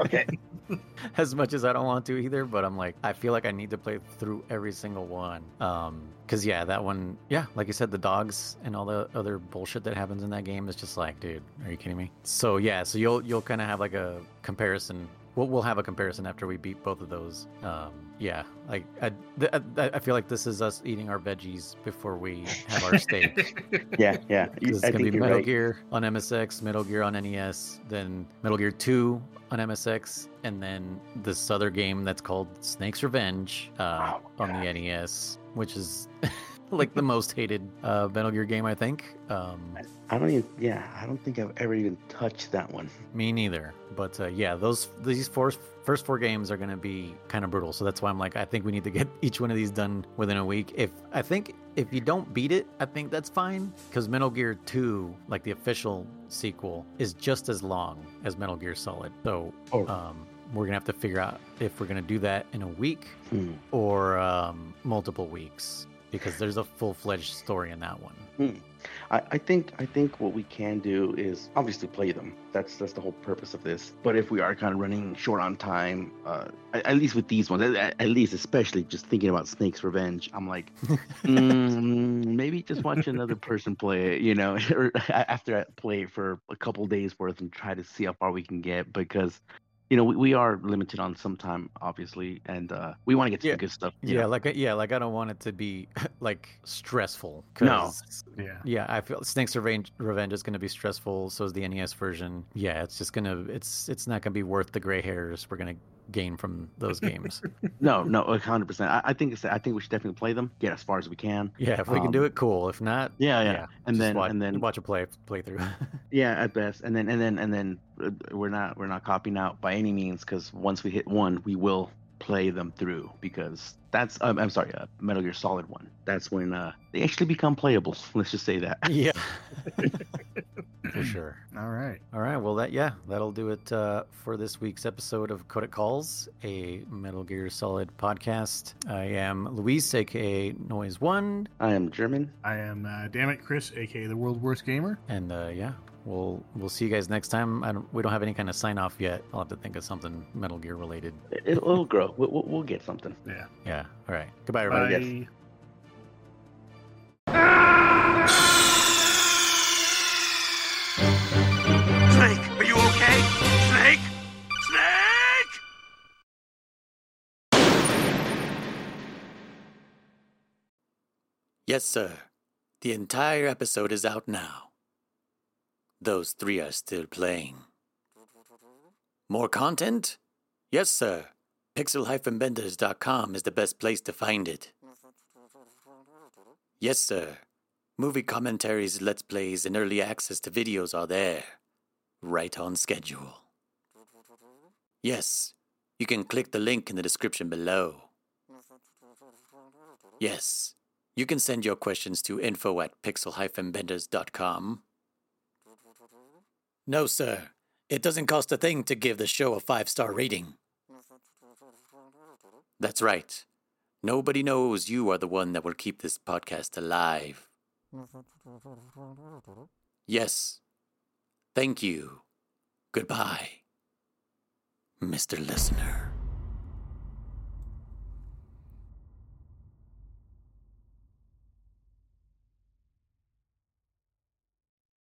okay. 0.00 0.26
as 1.16 1.34
much 1.34 1.52
as 1.52 1.64
I 1.64 1.72
don't 1.72 1.86
want 1.86 2.06
to 2.06 2.16
either, 2.16 2.44
but 2.44 2.64
I'm 2.64 2.76
like, 2.76 2.96
I 3.02 3.12
feel 3.12 3.32
like 3.32 3.46
I 3.46 3.50
need 3.50 3.70
to 3.70 3.78
play 3.78 3.98
through 4.18 4.44
every 4.50 4.72
single 4.72 5.06
one. 5.06 5.42
Um, 5.60 6.02
cause 6.26 6.44
yeah, 6.44 6.64
that 6.64 6.82
one, 6.82 7.16
yeah, 7.28 7.46
like 7.54 7.66
you 7.66 7.72
said, 7.72 7.90
the 7.90 7.98
dogs 7.98 8.56
and 8.64 8.74
all 8.74 8.84
the 8.84 9.08
other 9.14 9.38
bullshit 9.38 9.84
that 9.84 9.94
happens 9.94 10.22
in 10.22 10.30
that 10.30 10.44
game 10.44 10.68
is 10.68 10.76
just 10.76 10.96
like, 10.96 11.18
dude, 11.20 11.42
are 11.64 11.70
you 11.70 11.76
kidding 11.76 11.96
me? 11.96 12.10
So 12.22 12.56
yeah, 12.56 12.82
so 12.82 12.98
you'll 12.98 13.22
you'll 13.24 13.42
kind 13.42 13.60
of 13.60 13.66
have 13.66 13.80
like 13.80 13.94
a 13.94 14.20
comparison. 14.42 15.08
We'll 15.36 15.48
we'll 15.48 15.62
have 15.62 15.78
a 15.78 15.82
comparison 15.82 16.26
after 16.26 16.46
we 16.46 16.56
beat 16.56 16.82
both 16.82 17.00
of 17.00 17.08
those. 17.08 17.48
Um, 17.62 17.90
yeah, 18.20 18.44
like 18.68 18.84
I, 19.02 19.10
I 19.52 19.60
I 19.94 19.98
feel 19.98 20.14
like 20.14 20.28
this 20.28 20.46
is 20.46 20.62
us 20.62 20.80
eating 20.84 21.10
our 21.10 21.18
veggies 21.18 21.74
before 21.84 22.16
we 22.16 22.44
have 22.68 22.84
our 22.84 22.98
steak. 22.98 23.64
Yeah, 23.98 24.16
yeah. 24.28 24.48
You- 24.60 24.68
'Cause 24.72 24.76
It's 24.76 24.80
gonna 24.82 24.92
think 24.92 24.96
be 24.98 25.04
you're 25.16 25.20
Metal 25.20 25.36
right. 25.38 25.44
Gear 25.44 25.78
on 25.90 26.02
MSX, 26.02 26.62
Metal 26.62 26.84
Gear 26.84 27.02
on 27.02 27.14
NES, 27.14 27.80
then 27.88 28.26
Metal 28.42 28.56
Gear 28.58 28.70
2 28.70 29.20
on 29.50 29.58
MSX, 29.58 30.28
and 30.44 30.62
then 30.62 31.00
this 31.16 31.50
other 31.50 31.70
game 31.70 32.04
that's 32.04 32.20
called 32.20 32.46
Snake's 32.60 33.02
Revenge 33.02 33.70
uh, 33.80 34.14
Oh, 34.14 34.30
on 34.44 34.48
the 34.52 34.72
NES, 34.72 35.38
which 35.54 35.76
is 35.76 36.08
like 36.70 36.94
the 36.94 37.02
most 37.02 37.32
hated 37.32 37.68
uh, 37.82 38.08
Metal 38.12 38.30
Gear 38.30 38.44
game, 38.44 38.64
I 38.66 38.74
think. 38.74 39.14
Um, 39.28 39.76
I 40.10 40.18
don't 40.18 40.30
even. 40.30 40.44
Yeah, 40.58 40.86
I 41.00 41.06
don't 41.06 41.22
think 41.22 41.38
I've 41.38 41.52
ever 41.58 41.74
even 41.74 41.96
touched 42.08 42.52
that 42.52 42.70
one. 42.72 42.88
me 43.14 43.32
neither. 43.32 43.72
But 43.96 44.18
uh, 44.20 44.26
yeah, 44.28 44.54
those 44.56 44.88
these 45.00 45.28
four 45.28 45.52
first 45.84 46.04
four 46.06 46.18
games 46.18 46.50
are 46.50 46.56
gonna 46.56 46.76
be 46.76 47.14
kind 47.28 47.44
of 47.44 47.50
brutal. 47.50 47.72
So 47.72 47.84
that's 47.84 48.02
why 48.02 48.10
I'm 48.10 48.18
like, 48.18 48.36
I 48.36 48.44
think 48.44 48.64
we 48.64 48.72
need 48.72 48.84
to 48.84 48.90
get 48.90 49.06
each 49.22 49.40
one 49.40 49.50
of 49.50 49.56
these 49.56 49.70
done 49.70 50.04
within 50.16 50.36
a 50.36 50.44
week. 50.44 50.72
If 50.74 50.90
I 51.12 51.22
think 51.22 51.54
if 51.76 51.92
you 51.92 52.00
don't 52.00 52.32
beat 52.34 52.52
it, 52.52 52.66
I 52.80 52.84
think 52.86 53.10
that's 53.10 53.28
fine 53.30 53.72
because 53.88 54.08
Metal 54.08 54.30
Gear 54.30 54.54
Two, 54.66 55.14
like 55.28 55.42
the 55.42 55.52
official 55.52 56.06
sequel, 56.28 56.84
is 56.98 57.14
just 57.14 57.48
as 57.48 57.62
long 57.62 58.04
as 58.24 58.36
Metal 58.36 58.56
Gear 58.56 58.74
Solid. 58.74 59.12
So 59.24 59.52
Oh. 59.72 59.86
um, 59.86 60.26
we're 60.52 60.64
gonna 60.66 60.74
have 60.76 60.84
to 60.84 60.92
figure 60.92 61.20
out 61.20 61.40
if 61.60 61.80
we're 61.80 61.86
gonna 61.86 62.02
do 62.02 62.18
that 62.20 62.46
in 62.52 62.62
a 62.62 62.68
week 62.68 63.06
Hmm. 63.30 63.52
or 63.72 64.18
um, 64.18 64.74
multiple 64.84 65.26
weeks 65.26 65.86
because 66.14 66.38
there's 66.38 66.56
a 66.56 66.62
full 66.62 66.94
fledged 66.94 67.34
story 67.34 67.72
in 67.72 67.80
that 67.80 68.00
one. 68.00 68.14
I, 69.10 69.20
I 69.32 69.38
think 69.38 69.72
I 69.80 69.86
think 69.86 70.20
what 70.20 70.32
we 70.32 70.44
can 70.44 70.78
do 70.78 71.12
is 71.18 71.48
obviously 71.56 71.88
play 71.88 72.12
them. 72.12 72.36
That's 72.52 72.76
that's 72.76 72.92
the 72.92 73.00
whole 73.00 73.12
purpose 73.12 73.52
of 73.52 73.64
this. 73.64 73.92
But 74.04 74.14
if 74.14 74.30
we 74.30 74.38
are 74.38 74.54
kind 74.54 74.74
of 74.74 74.80
running 74.80 75.16
short 75.16 75.40
on 75.40 75.56
time, 75.56 76.12
uh, 76.24 76.48
at, 76.72 76.86
at 76.86 76.96
least 76.98 77.16
with 77.16 77.26
these 77.26 77.50
ones, 77.50 77.76
at, 77.76 78.00
at 78.00 78.08
least 78.08 78.32
especially 78.32 78.84
just 78.84 79.06
thinking 79.06 79.28
about 79.28 79.48
Snake's 79.48 79.82
Revenge, 79.82 80.30
I'm 80.32 80.48
like, 80.48 80.72
mm, 81.24 82.24
maybe 82.24 82.62
just 82.62 82.84
watch 82.84 83.08
another 83.08 83.34
person 83.34 83.74
play 83.74 84.14
it, 84.14 84.22
you 84.22 84.36
know, 84.36 84.56
after 85.08 85.58
I 85.58 85.64
play 85.74 86.02
it 86.02 86.12
for 86.12 86.38
a 86.48 86.54
couple 86.54 86.86
days 86.86 87.18
worth 87.18 87.40
and 87.40 87.52
try 87.52 87.74
to 87.74 87.82
see 87.82 88.04
how 88.04 88.12
far 88.12 88.30
we 88.30 88.42
can 88.44 88.60
get 88.60 88.92
because. 88.92 89.40
You 89.90 89.98
know, 89.98 90.04
we, 90.04 90.16
we 90.16 90.34
are 90.34 90.58
limited 90.62 90.98
on 90.98 91.14
some 91.14 91.36
time, 91.36 91.68
obviously, 91.82 92.40
and 92.46 92.72
uh, 92.72 92.94
we 93.04 93.14
want 93.14 93.26
to 93.26 93.30
get 93.30 93.40
to 93.42 93.48
Yeah. 93.48 93.52
the 93.54 93.58
good 93.58 93.70
stuff. 93.70 93.92
you 94.02 94.14
Yeah, 94.14 94.22
know. 94.22 94.28
like 94.28 94.46
I- 94.46 94.50
yeah, 94.52 94.72
like 94.72 94.92
I 94.92 94.98
don't 94.98 95.12
want 95.12 95.30
it 95.30 95.40
to 95.40 95.52
be 95.52 95.88
like 96.20 96.48
stressful. 96.64 97.44
No. 97.60 97.66
'cause 97.66 98.24
yeah 98.38 98.58
Yeah, 98.64 98.86
I 98.88 99.00
feel 99.02 99.22
Snake's 99.22 99.54
Revenge, 99.54 99.92
Revenge 99.98 100.32
is 100.32 100.42
going 100.42 100.54
to 100.54 100.58
be 100.58 100.68
stressful. 100.68 101.28
So 101.30 101.44
is 101.44 101.52
the 101.52 101.68
NES 101.68 101.92
version. 101.92 102.44
Yeah, 102.54 102.82
it's 102.82 102.96
just 102.96 103.12
gonna 103.12 103.44
it's 103.48 103.88
it's 103.90 104.06
not 104.06 104.22
gonna 104.22 104.32
be 104.32 104.42
worth 104.42 104.72
the 104.72 104.80
gray 104.80 105.02
hairs 105.02 105.46
we're 105.50 105.58
gonna 105.58 105.76
gain 106.12 106.36
from 106.36 106.68
those 106.78 107.00
games. 107.00 107.42
No, 107.80 108.02
no, 108.02 108.22
a 108.22 108.38
hundred 108.38 108.66
percent. 108.66 108.90
I, 108.90 109.00
I 109.04 109.12
think 109.12 109.32
it's. 109.32 109.44
I 109.44 109.58
think 109.58 109.76
we 109.76 109.82
should 109.82 109.90
definitely 109.90 110.18
play 110.18 110.32
them. 110.32 110.50
Get 110.58 110.72
as 110.72 110.82
far 110.82 110.98
as 110.98 111.08
we 111.08 111.16
can. 111.16 111.52
yeah, 111.58 111.80
if 111.80 111.88
we 111.88 112.00
can 112.00 112.10
do 112.10 112.20
Um, 112.20 112.24
it, 112.26 112.34
cool. 112.34 112.68
If 112.70 112.80
not, 112.80 113.12
Yeah, 113.18 113.42
yeah. 113.42 113.52
yeah, 113.52 113.66
and 113.86 114.00
then 114.00 114.16
watch, 114.16 114.30
and 114.30 114.40
then 114.40 114.60
watch 114.60 114.78
a 114.78 114.82
play 114.82 115.04
playthrough. 115.26 115.66
yeah, 116.10 116.32
at 116.42 116.54
best. 116.54 116.80
And 116.82 116.96
then 116.96 117.08
and 117.10 117.20
then 117.20 117.38
and 117.38 117.52
then 117.52 117.78
uh, 118.02 118.10
we're 118.30 118.48
not 118.48 118.78
we're 118.78 118.86
not 118.86 119.04
copying 119.04 119.36
out 119.36 119.60
by 119.60 119.74
any 119.74 119.92
means 119.92 120.20
because 120.20 120.52
once 120.54 120.82
we 120.84 120.90
hit 120.90 121.06
one, 121.06 121.42
we 121.44 121.56
will 121.56 121.90
play 122.20 122.48
them 122.48 122.72
through 122.76 123.10
because 123.20 123.74
that's 123.90 124.16
um, 124.22 124.38
I'm 124.38 124.50
sorry, 124.50 124.72
uh, 124.74 124.86
Metal 125.00 125.22
Gear 125.22 125.34
Solid 125.34 125.68
one. 125.68 125.90
That's 126.06 126.30
when 126.30 126.54
uh, 126.54 126.72
they 126.92 127.02
actually 127.02 127.26
become 127.26 127.54
playable. 127.54 127.96
Let's 128.14 128.30
just 128.30 128.46
say 128.46 128.58
that. 128.60 128.78
yeah, 128.90 129.12
for 130.94 131.04
sure. 131.04 131.36
all 131.56 131.68
right 131.68 132.00
All 132.12 132.20
right, 132.20 132.36
well 132.36 132.54
that 132.56 132.72
yeah, 132.72 132.92
that'll 133.08 133.32
do 133.32 133.50
it 133.50 133.70
uh, 133.72 134.04
for 134.10 134.36
this 134.36 134.60
week's 134.60 134.86
episode 134.86 135.30
of 135.30 135.46
Codec 135.48 135.70
Calls, 135.70 136.28
a 136.42 136.82
Metal 136.90 137.24
Gear 137.24 137.50
Solid 137.50 137.90
podcast. 137.98 138.74
I 138.88 139.04
am 139.04 139.48
Luis, 139.56 139.92
aka 139.94 140.52
Noise 140.52 141.00
One, 141.00 141.48
I 141.60 141.72
am 141.74 141.90
German. 141.90 142.30
I 142.44 142.56
am 142.56 142.86
uh, 142.86 143.08
damn 143.08 143.28
it 143.30 143.44
Chris 143.44 143.72
aka 143.76 144.06
the 144.06 144.16
world's 144.16 144.40
worst 144.40 144.64
gamer 144.64 144.98
and 145.08 145.32
uh, 145.32 145.50
yeah, 145.54 145.72
we'll 146.04 146.42
we'll 146.54 146.68
see 146.68 146.84
you 146.84 146.90
guys 146.90 147.08
next 147.08 147.28
time. 147.28 147.64
I 147.64 147.72
don't, 147.72 147.92
we 147.92 148.02
don't 148.02 148.12
have 148.12 148.22
any 148.22 148.34
kind 148.34 148.48
of 148.48 148.56
sign 148.56 148.78
off 148.78 148.96
yet. 148.98 149.22
I'll 149.32 149.40
have 149.40 149.48
to 149.48 149.56
think 149.56 149.76
of 149.76 149.84
something 149.84 150.24
Metal 150.34 150.58
Gear 150.58 150.76
related. 150.76 151.14
It, 151.30 151.62
will 151.62 151.84
grow. 151.84 152.14
We'll, 152.16 152.30
we'll, 152.30 152.44
we'll 152.46 152.62
get 152.62 152.82
something. 152.82 153.14
Yeah. 153.26 153.46
Yeah. 153.66 153.84
All 154.08 154.14
right. 154.14 154.28
Goodbye, 154.46 154.64
everybody. 154.66 154.94
Bye. 154.94 155.00
Yes. 155.20 155.28
Yes, 171.74 171.84
sir. 171.84 172.12
The 172.82 172.92
entire 172.92 173.48
episode 173.48 173.90
is 173.90 174.04
out 174.04 174.28
now. 174.28 174.70
Those 176.00 176.30
three 176.30 176.60
are 176.60 176.70
still 176.70 177.04
playing. 177.04 177.64
More 179.28 179.48
content? 179.48 180.16
Yes, 180.70 180.88
sir. 180.88 181.30
Pixel-benders.com 181.76 183.34
is 183.34 183.42
the 183.42 183.50
best 183.50 183.80
place 183.80 184.00
to 184.02 184.12
find 184.12 184.46
it. 184.46 184.70
Yes, 186.78 187.00
sir. 187.00 187.38
Movie 187.98 188.22
commentaries, 188.22 189.02
let's 189.02 189.22
plays, 189.22 189.66
and 189.66 189.76
early 189.76 190.00
access 190.00 190.38
to 190.42 190.52
videos 190.52 190.96
are 190.96 191.08
there. 191.08 191.42
Right 192.22 192.56
on 192.56 192.76
schedule. 192.76 193.40
Yes, 195.02 195.54
you 195.98 196.06
can 196.06 196.22
click 196.22 196.52
the 196.52 196.60
link 196.60 196.88
in 196.88 196.94
the 196.94 197.02
description 197.02 197.48
below. 197.48 198.10
Yes, 200.20 200.76
you 201.16 201.26
can 201.26 201.38
send 201.38 201.64
your 201.64 201.76
questions 201.76 202.22
to 202.22 202.40
info 202.40 202.80
at 202.80 203.00
pixel-benders.com. 203.02 204.82
No, 206.86 207.06
sir. 207.06 207.48
It 207.88 208.02
doesn't 208.02 208.26
cost 208.26 208.52
a 208.52 208.56
thing 208.56 208.84
to 208.84 208.94
give 208.94 209.18
the 209.18 209.26
show 209.26 209.54
a 209.54 209.60
five 209.60 209.88
star 209.88 210.12
rating. 210.12 210.54
That's 212.80 213.00
right. 213.00 213.44
Nobody 214.02 214.42
knows 214.42 214.90
you 214.90 215.10
are 215.10 215.18
the 215.18 215.28
one 215.28 215.52
that 215.52 215.64
will 215.64 215.74
keep 215.74 216.02
this 216.02 216.18
podcast 216.18 216.76
alive. 216.76 217.48
Yes. 220.06 220.60
Thank 221.54 221.82
you. 221.82 222.22
Goodbye, 222.92 223.48
Mr. 225.00 225.38
Listener. 225.38 226.13